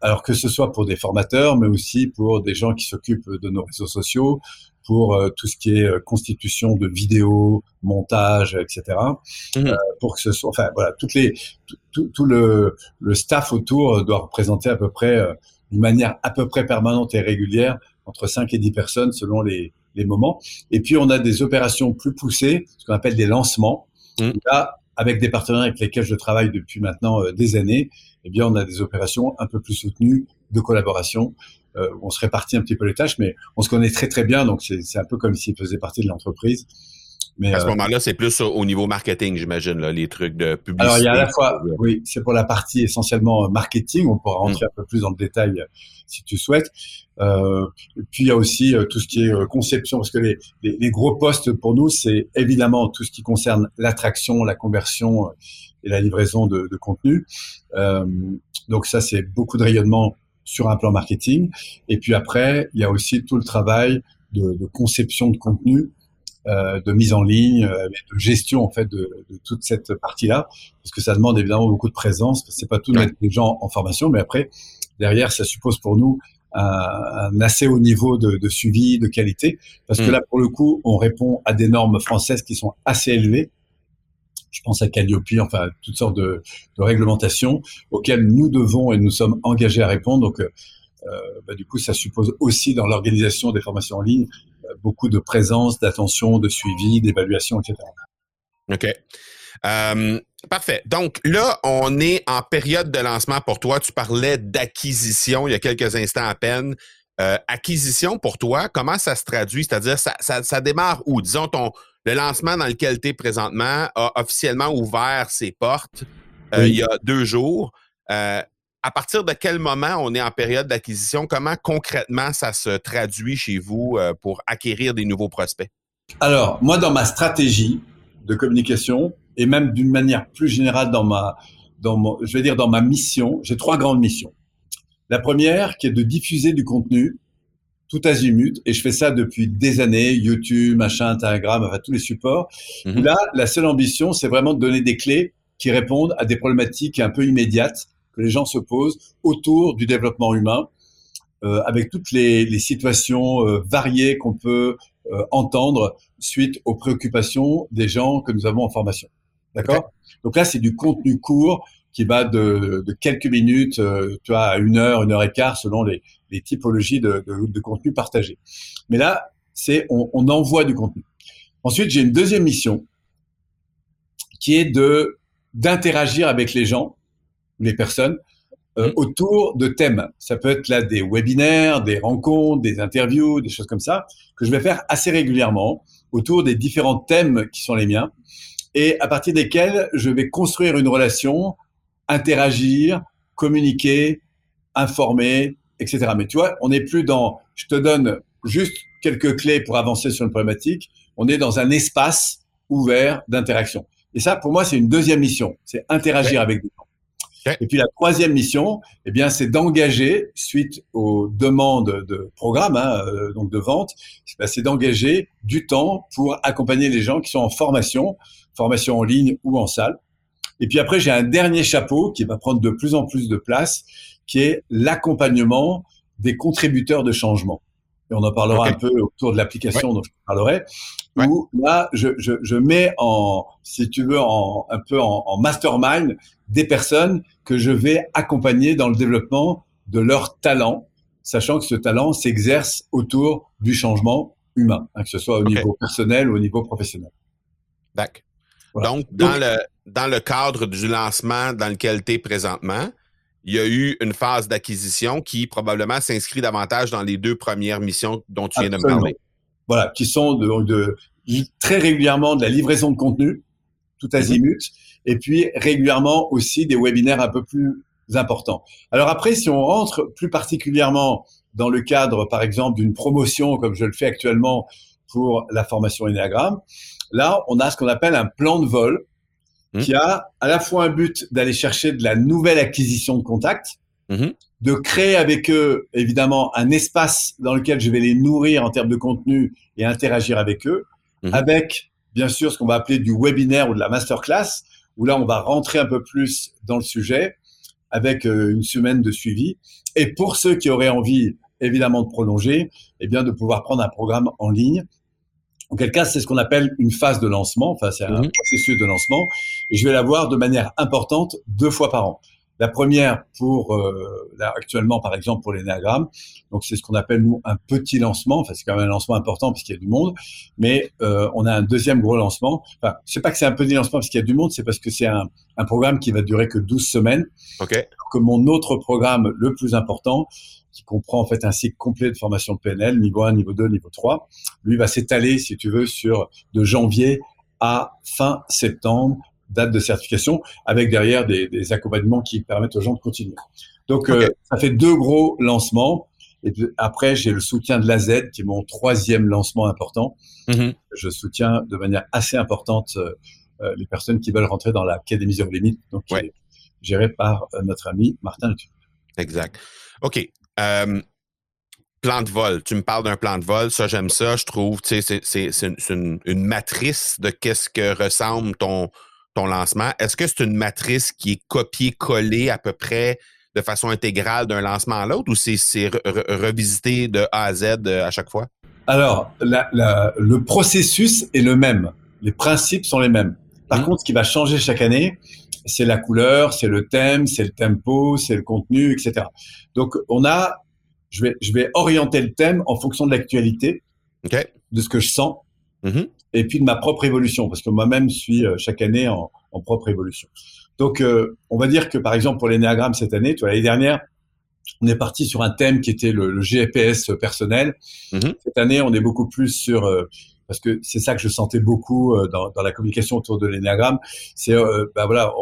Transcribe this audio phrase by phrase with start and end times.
[0.00, 3.50] alors que ce soit pour des formateurs, mais aussi pour des gens qui s'occupent de
[3.50, 4.40] nos réseaux sociaux,
[4.84, 8.98] pour euh, tout ce qui est euh, constitution de vidéos, montage, etc.
[9.56, 9.66] Mhm.
[9.66, 11.34] Euh, pour que ce soit, enfin voilà, toutes les,
[11.92, 15.26] tout, tout, le, le staff autour doit représenter à peu près,
[15.70, 19.72] d'une manière à peu près permanente et régulière, entre 5 et 10 personnes selon les,
[19.94, 20.40] les moments.
[20.70, 23.86] Et puis on a des opérations plus poussées, ce qu'on appelle des lancements.
[24.18, 24.32] Mhm.
[24.50, 27.88] Là, avec des partenaires avec lesquels je travaille depuis maintenant des années,
[28.24, 31.34] eh bien, on a des opérations un peu plus soutenues de collaboration
[31.76, 34.24] euh, on se répartit un petit peu les tâches, mais on se connaît très très
[34.24, 36.66] bien, donc c'est un peu comme s'il faisait partie de l'entreprise.
[37.38, 40.82] Mais, à ce euh, moment-là, c'est plus au niveau marketing, j'imagine, les trucs de publicité.
[40.82, 44.08] Alors, il y a à la fois, oui, c'est pour la partie essentiellement marketing.
[44.08, 44.68] On pourra rentrer mm.
[44.68, 45.64] un peu plus dans le détail euh,
[46.06, 46.70] si tu souhaites.
[47.20, 47.66] Euh,
[48.10, 51.16] puis il y a aussi tout ce qui est conception, parce que les, les, gros
[51.16, 55.28] postes pour nous, c'est évidemment tout ce qui concerne l'attraction, la conversion
[55.84, 57.26] et la livraison de, de contenu.
[57.74, 58.06] Euh,
[58.68, 61.50] donc ça, c'est beaucoup de rayonnement sur un plan marketing.
[61.88, 65.90] Et puis après, il y a aussi tout le travail de, de conception de contenu,
[66.46, 70.48] euh, de mise en ligne, euh, de gestion en fait de, de toute cette partie-là,
[70.82, 72.44] parce que ça demande évidemment beaucoup de présence.
[72.48, 74.50] C'est pas tout mettre les gens en formation, mais après
[74.98, 76.18] derrière, ça suppose pour nous
[76.52, 80.12] un, assez haut niveau de, suivi, de qualité, parce que mm.
[80.12, 83.50] là, pour le coup, on répond à des normes françaises qui sont assez élevées.
[84.50, 86.42] Je pense à Calliope, enfin toutes sortes de,
[86.78, 90.20] réglementations auxquelles nous devons et nous sommes engagés à répondre.
[90.22, 90.48] Donc, euh,
[91.46, 94.26] bah, du coup, ça suppose aussi dans l'organisation des formations en ligne
[94.70, 97.76] euh, beaucoup de présence, d'attention, de suivi, d'évaluation, etc.
[98.72, 98.86] OK.
[99.66, 100.82] Euh, parfait.
[100.86, 103.80] Donc là, on est en période de lancement pour toi.
[103.80, 106.76] Tu parlais d'acquisition il y a quelques instants à peine.
[107.20, 109.64] Euh, acquisition pour toi, comment ça se traduit?
[109.64, 111.20] C'est-à-dire, ça, ça, démarre où?
[111.20, 111.70] Disons, ton,
[112.04, 116.04] le lancement dans lequel tu es présentement a officiellement ouvert ses portes
[116.54, 117.72] euh, il y a deux jours.
[118.08, 121.26] à partir de quel moment on est en période d'acquisition?
[121.26, 125.70] Comment concrètement ça se traduit chez vous pour acquérir des nouveaux prospects?
[126.18, 127.80] Alors, moi, dans ma stratégie
[128.24, 131.36] de communication, et même d'une manière plus générale dans ma,
[131.78, 134.32] dans mon, je vais dire dans ma mission, j'ai trois grandes missions.
[135.08, 137.18] La première, qui est de diffuser du contenu
[137.90, 141.98] tout azimut, et je fais ça depuis des années, YouTube, machin, Instagram, enfin tous les
[141.98, 142.48] supports.
[142.86, 143.02] Mhm.
[143.02, 147.00] Là, la seule ambition, c'est vraiment de donner des clés qui répondent à des problématiques
[147.00, 150.68] un peu immédiates que les gens se posent autour du développement humain,
[151.42, 154.76] euh, avec toutes les, les situations euh, variées qu'on peut
[155.10, 159.08] euh, entendre suite aux préoccupations des gens que nous avons en formation.
[159.54, 159.90] D'accord?
[160.22, 164.46] Donc là, c'est du contenu court qui va de, de quelques minutes, euh, tu vois,
[164.46, 167.92] à une heure, une heure et quart, selon les, les typologies de, de, de, contenu
[167.92, 168.38] partagé.
[168.88, 171.04] Mais là, c'est on, on, envoie du contenu.
[171.64, 172.86] Ensuite, j'ai une deuxième mission
[174.38, 175.18] qui est de
[175.52, 176.96] d'interagir avec les gens,
[177.58, 178.18] les personnes,
[178.78, 178.92] euh, mmh.
[178.94, 180.06] autour de thèmes.
[180.20, 184.06] Ça peut être là des webinaires, des rencontres, des interviews, des choses comme ça,
[184.36, 188.12] que je vais faire assez régulièrement autour des différents thèmes qui sont les miens
[188.74, 191.56] et à partir desquels je vais construire une relation,
[192.10, 193.02] interagir,
[193.34, 194.20] communiquer,
[194.74, 196.12] informer, etc.
[196.16, 200.10] Mais tu vois, on n'est plus dans je te donne juste quelques clés pour avancer
[200.10, 203.86] sur une problématique, on est dans un espace ouvert d'interaction.
[204.14, 206.84] Et ça, pour moi, c'est une deuxième mission, c'est interagir avec des gens.
[207.60, 213.00] Et puis la troisième mission, eh bien, c'est d'engager, suite aux demandes de programme, hein,
[213.06, 213.94] euh, donc de vente,
[214.44, 218.18] c'est d'engager du temps pour accompagner les gens qui sont en formation,
[218.54, 219.98] formation en ligne ou en salle.
[220.60, 223.36] Et puis après, j'ai un dernier chapeau qui va prendre de plus en plus de
[223.36, 223.84] place,
[224.26, 225.84] qui est l'accompagnement
[226.18, 227.62] des contributeurs de changement.
[228.10, 230.64] Et on en parlera un peu autour de l'application dont je parlerai.
[231.16, 235.40] Où là, je, je, je, mets en, si tu veux, en, un peu en, en,
[235.40, 236.16] mastermind
[236.48, 240.88] des personnes que je vais accompagner dans le développement de leur talent,
[241.22, 245.76] sachant que ce talent s'exerce autour du changement humain, hein, que ce soit au niveau
[245.78, 247.10] personnel ou au niveau professionnel.
[247.94, 248.22] D'accord.
[248.74, 252.90] Donc, dans, le, dans le cadre du lancement dans lequel tu es présentement,
[253.44, 257.80] il y a eu une phase d'acquisition qui probablement s'inscrit davantage dans les deux premières
[257.80, 259.16] missions dont tu viens de me parler.
[259.66, 260.96] Voilà, qui sont de, de,
[261.58, 263.42] très régulièrement de la livraison de contenu,
[263.98, 264.60] tout azimut,
[265.06, 267.84] et puis régulièrement aussi des webinaires un peu plus
[268.14, 268.64] importants.
[268.90, 271.24] Alors après, si on rentre plus particulièrement
[271.54, 274.66] dans le cadre, par exemple, d'une promotion, comme je le fais actuellement
[275.08, 276.60] pour la formation Enneagram,
[277.12, 279.04] Là, on a ce qu'on appelle un plan de vol
[279.72, 279.80] mmh.
[279.80, 283.78] qui a à la fois un but d'aller chercher de la nouvelle acquisition de contacts,
[284.08, 284.28] mmh.
[284.60, 288.88] de créer avec eux, évidemment, un espace dans lequel je vais les nourrir en termes
[288.88, 290.86] de contenu et interagir avec eux,
[291.22, 291.30] mmh.
[291.32, 294.62] avec, bien sûr, ce qu'on va appeler du webinaire ou de la masterclass,
[294.96, 297.36] où là, on va rentrer un peu plus dans le sujet
[297.90, 299.56] avec euh, une semaine de suivi.
[299.96, 303.88] Et pour ceux qui auraient envie, évidemment, de prolonger, eh bien, de pouvoir prendre un
[303.88, 304.84] programme en ligne
[305.70, 307.70] en quel cas, c'est ce qu'on appelle une phase de lancement.
[307.70, 308.30] Enfin, c'est un mhm.
[308.32, 309.28] processus de lancement.
[309.70, 312.20] Et je vais l'avoir de manière importante deux fois par an.
[312.58, 316.08] La première pour euh, là, actuellement, par exemple, pour les l'énagramme.
[316.50, 318.40] Donc, c'est ce qu'on appelle nous un petit lancement.
[318.40, 320.14] Enfin, c'est quand même un lancement important parce qu'il y a du monde.
[320.58, 322.62] Mais euh, on a un deuxième gros lancement.
[322.82, 324.64] Enfin, c'est pas que c'est un petit lancement parce qu'il y a du monde, c'est
[324.64, 327.26] parce que c'est un, un programme qui va durer que 12 semaines.
[327.60, 327.88] Ok.
[328.12, 330.26] Que mon autre programme le plus important,
[330.72, 333.68] qui comprend en fait un cycle complet de formation de PNL, niveau 1, niveau 2,
[333.68, 334.28] niveau 3.
[334.64, 337.20] Lui va s'étaler, si tu veux, sur de janvier
[337.60, 339.18] à fin septembre,
[339.50, 343.34] date de certification, avec derrière des, des accompagnements qui permettent aux gens de continuer.
[343.88, 346.06] Donc, euh, ça fait deux gros lancements.
[346.42, 350.16] Et puis après, j'ai le soutien de l'AZ, qui est mon troisième lancement important.
[350.48, 350.74] Mm-hmm.
[350.96, 353.12] Je soutiens de manière assez importante euh,
[353.62, 356.32] euh, les personnes qui veulent rentrer dans l'Académie Zero Limit, donc qui est
[356.80, 358.54] gérée par notre ami Martin
[359.18, 359.58] Exact.
[360.00, 360.26] OK.
[360.58, 361.02] Euh,
[362.00, 362.62] plan de vol.
[362.62, 364.36] Tu me parles d'un plan de vol, ça j'aime ça.
[364.36, 368.90] Je trouve, tu sais, c'est une, une, matrice de qu'est-ce que ressemble ton,
[369.34, 369.92] ton lancement.
[369.98, 373.18] Est-ce que c'est une matrice qui est copiée-collée à peu près
[373.60, 375.90] de façon intégrale d'un lancement à l'autre ou c'est
[376.28, 378.48] revisité de A à Z euh, à chaque fois?
[378.86, 381.92] Alors, le processus est le même.
[382.22, 383.36] Les principes sont les mêmes.
[383.68, 383.84] Par mmh.
[383.84, 385.18] contre, ce qui va changer chaque année,
[385.64, 389.26] c'est la couleur, c'est le thème, c'est le tempo, c'est le contenu, etc.
[389.74, 390.56] Donc, on a,
[391.10, 393.82] je vais, je vais orienter le thème en fonction de l'actualité,
[394.24, 395.36] de ce que je sens,
[395.82, 396.02] mmh
[396.32, 399.60] et puis de ma propre évolution, parce que moi-même suis euh, chaque année en, en
[399.60, 400.28] propre évolution.
[400.80, 404.00] Donc, euh, on va dire que par exemple pour l'énéagramme cette année, tu l'année dernière,
[404.80, 407.74] on est parti sur un thème qui était le, le GPS personnel.
[408.12, 410.08] Mmh cette année, on est beaucoup plus sur euh,
[410.46, 413.46] parce que c'est ça que je sentais beaucoup euh, dans, dans la communication autour de
[413.46, 413.98] l'énéagramme.
[414.34, 415.34] C'est euh, ben voilà,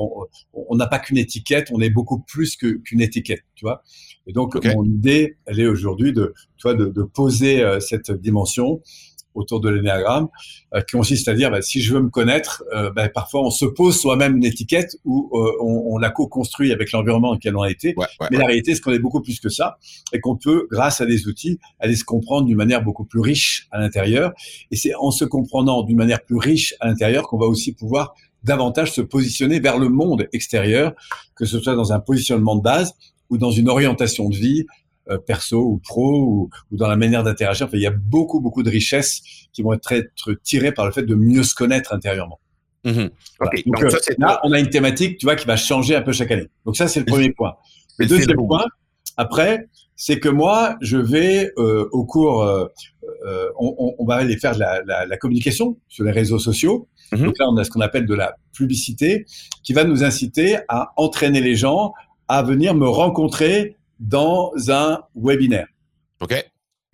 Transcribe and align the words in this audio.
on 0.53 0.75
n'a 0.75 0.89
pas 0.89 0.99
qu'une 0.99 1.19
étiquette, 1.19 1.69
on 1.73 1.81
est 1.81 1.89
beaucoup 1.89 2.19
plus 2.19 2.57
qu'une 2.57 3.01
étiquette, 3.01 3.43
tu 3.55 3.65
vois. 3.65 3.85
Et 4.27 4.33
donc 4.33 4.63
mon 4.75 4.85
idée, 4.85 5.37
elle 5.47 5.61
est 5.61 5.69
aujourd'hui 5.69 6.13
de, 6.13 6.35
tu 6.57 6.63
vois, 6.65 6.75
de, 6.75 6.87
de 6.87 7.03
poser 7.05 7.65
cette 7.81 8.11
dimension 8.11 8.83
autour 9.35 9.61
de 9.61 9.69
l'énéagramme, 9.69 10.29
euh, 10.75 10.81
qui 10.81 10.97
consiste 10.97 11.29
à 11.29 11.35
dire, 11.35 11.51
bah, 11.51 11.63
si 11.63 11.81
je 11.81 11.95
veux 11.95 12.01
me 12.01 12.11
connaître, 12.11 12.65
euh, 12.75 12.91
bah, 12.91 13.09
parfois 13.09 13.43
on 13.43 13.51
se 13.51 13.65
pose 13.65 13.99
soi-même 13.99 14.37
une 14.37 14.45
étiquette 14.45 14.97
ou 15.05 15.31
euh, 15.33 15.53
on, 15.61 15.95
on, 15.95 15.99
la 15.99 16.11
co-construit 16.11 16.73
avec 16.73 16.93
l'environnement 16.93 17.29
dans 17.29 17.35
lequel 17.35 17.57
on 17.57 17.63
a 17.63 17.71
été. 17.71 17.95
Mais 18.31 18.39
la 18.39 18.47
réalité, 18.47 18.75
c'est 18.75 18.81
qu'on 18.81 18.93
est 18.93 18.99
beaucoup 18.99 19.21
plus 19.21 19.41
que 19.41 19.49
ça 19.49 19.79
et 20.13 20.21
qu'on 20.21 20.37
peut, 20.37 20.67
grâce 20.71 21.01
à 21.01 21.07
des 21.07 21.29
outils, 21.29 21.59
aller 21.79 21.97
se 21.97 22.05
comprendre 22.05 22.47
d'une 22.47 22.57
manière 22.57 22.83
beaucoup 22.83 23.05
plus 23.05 23.21
riche 23.21 23.69
à 23.71 23.79
l'intérieur. 23.79 24.33
Et 24.71 24.77
c'est 24.77 24.95
en 24.95 25.11
se 25.11 25.25
comprenant 25.25 25.83
d'une 25.83 25.97
manière 25.97 26.23
plus 26.23 26.39
riche 26.39 26.75
à 26.81 26.89
l'intérieur 26.89 27.29
qu'on 27.29 27.39
va 27.39 27.47
aussi 27.47 27.73
pouvoir 27.73 28.15
davantage 28.45 28.93
se 28.93 29.01
positionner 29.01 29.61
vers 29.61 29.79
le 29.79 29.89
monde 29.89 30.29
extérieur, 30.33 30.95
que 31.35 31.45
ce 31.45 31.59
soit 31.59 31.75
dans 31.75 31.93
un 31.93 32.01
positionnement 32.01 32.57
de 32.57 32.63
base 32.63 32.95
ou 33.31 33.39
dans 33.39 33.51
une 33.51 33.69
orientation 33.69 34.29
de 34.29 34.37
vie 34.37 34.65
perso 35.27 35.61
ou 35.61 35.79
pro 35.79 36.21
ou, 36.21 36.51
dans 36.77 36.89
la 36.89 36.97
manière 36.97 37.23
d'interagir. 37.23 37.67
Enfin, 37.67 37.77
il 37.77 37.83
y 37.83 37.87
a 37.87 37.91
beaucoup, 37.91 38.41
beaucoup 38.41 38.63
de 38.63 38.71
richesses 38.71 39.23
qui 39.53 39.63
vont 39.63 39.73
être, 39.73 39.93
être 39.93 40.33
tirées 40.43 40.73
par 40.73 40.87
le 40.87 40.93
fait 40.93 41.03
de 41.03 41.15
mieux 41.15 41.43
se 41.43 41.55
connaître 41.55 41.93
intérieurement. 41.93 42.41
Mm-hmm. 42.85 43.11
Donc, 43.67 43.83
euh, 43.83 43.91
là, 44.19 44.41
on 44.45 44.53
a 44.53 44.59
une 44.59 44.71
thématique, 44.71 45.19
tu 45.19 45.27
vois, 45.27 45.37
qui 45.37 45.47
va 45.47 45.57
changer 45.57 45.97
un 45.97 46.03
peu 46.03 46.13
chaque 46.13 46.31
année. 46.31 46.49
Donc 46.65 46.77
ça, 46.77 46.89
c'est 46.89 47.01
le 47.01 47.07
premier 47.07 47.31
point. 47.31 47.55
Le 47.99 48.07
deuxième 48.07 48.37
point, 48.37 48.65
après, 49.17 49.67
c'est 49.97 50.21
que 50.21 50.29
moi, 50.29 50.77
je 50.81 50.97
vais 50.97 51.51
euh, 51.59 51.89
au 51.93 52.05
cours, 52.05 52.43
euh, 52.43 52.67
on, 53.59 53.95
on, 53.99 54.05
va 54.05 54.17
aller 54.17 54.37
faire 54.37 54.55
de 54.55 54.61
la, 54.61 54.83
la, 54.85 55.07
la, 55.07 55.17
communication 55.17 55.77
sur 55.89 56.05
les 56.05 56.13
réseaux 56.13 56.39
sociaux. 56.39 56.89
Mm-hmm. 57.13 57.25
Donc 57.25 57.39
là, 57.39 57.47
on 57.49 57.57
a 57.57 57.65
ce 57.65 57.71
qu'on 57.71 57.81
appelle 57.81 58.07
de 58.07 58.15
la 58.15 58.37
publicité, 58.53 59.27
qui 59.65 59.73
va 59.73 59.85
nous 59.85 60.05
inciter 60.05 60.59
à 60.69 60.93
entraîner 60.97 61.41
les 61.41 61.57
gens 61.57 61.93
à 62.29 62.43
venir 62.43 62.75
me 62.75 62.89
rencontrer 62.89 63.77
dans 64.01 64.53
un 64.69 65.01
webinaire. 65.15 65.69
OK. 66.21 66.35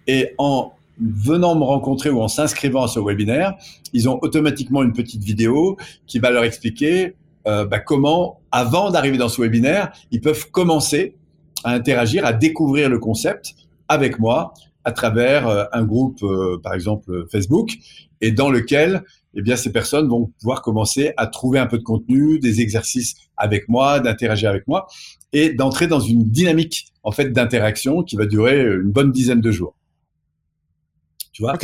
Et 0.07 0.35
en 0.39 0.73
venant 0.99 1.55
me 1.55 1.65
rencontrer 1.65 2.11
ou 2.11 2.21
en 2.21 2.29
s'inscrivant 2.29 2.85
à 2.85 2.89
ce 2.89 3.01
webinaire, 3.01 3.55
ils 3.93 4.09
ont 4.09 4.19
automatiquement 4.23 4.83
une 4.83 4.93
petite 4.93 5.23
vidéo 5.23 5.77
qui 6.07 6.19
va 6.19 6.31
leur 6.31 6.45
expliquer 6.45 7.17
euh, 7.47 7.65
bah, 7.67 7.81
comment, 7.81 8.41
avant 8.53 8.91
d'arriver 8.91 9.19
dans 9.19 9.29
ce 9.29 9.41
webinaire, 9.41 9.93
ils 10.11 10.21
peuvent 10.21 10.51
commencer 10.51 11.17
à 11.65 11.73
interagir, 11.73 12.25
à 12.25 12.33
découvrir 12.33 12.89
le 12.89 12.99
concept 12.99 13.55
avec 13.89 14.19
moi 14.19 14.55
à 14.85 14.93
travers 14.93 15.49
euh, 15.49 15.65
un 15.73 15.85
groupe, 15.85 16.23
euh, 16.23 16.61
par 16.63 16.75
exemple 16.75 17.27
Facebook, 17.31 17.75
et 18.21 18.33
dans 18.33 18.51
lequel 18.51 19.03
eh 19.35 19.43
bien, 19.43 19.57
ces 19.57 19.73
personnes 19.73 20.09
vont 20.09 20.31
pouvoir 20.41 20.63
commencer 20.63 21.13
à 21.17 21.27
trouver 21.27 21.59
un 21.59 21.67
peu 21.67 21.79
de 21.79 21.83
contenu, 21.83 22.39
des 22.39 22.61
exercices 22.61 23.17
avec 23.37 23.69
moi, 23.69 23.99
d'interagir 23.99 24.49
avec 24.49 24.69
moi 24.69 24.87
et 25.35 25.53
d'entrer 25.53 25.87
dans 25.87 26.01
une 26.01 26.25
dynamique 26.25 26.87
en 27.03 27.13
fait 27.13 27.31
d'interaction 27.31 28.03
qui 28.03 28.17
va 28.17 28.25
durer 28.25 28.63
une 28.63 28.91
bonne 28.91 29.13
dizaine 29.13 29.43
de 29.43 29.51
jours. 29.51 29.75
Tu 31.33 31.43
vois? 31.43 31.59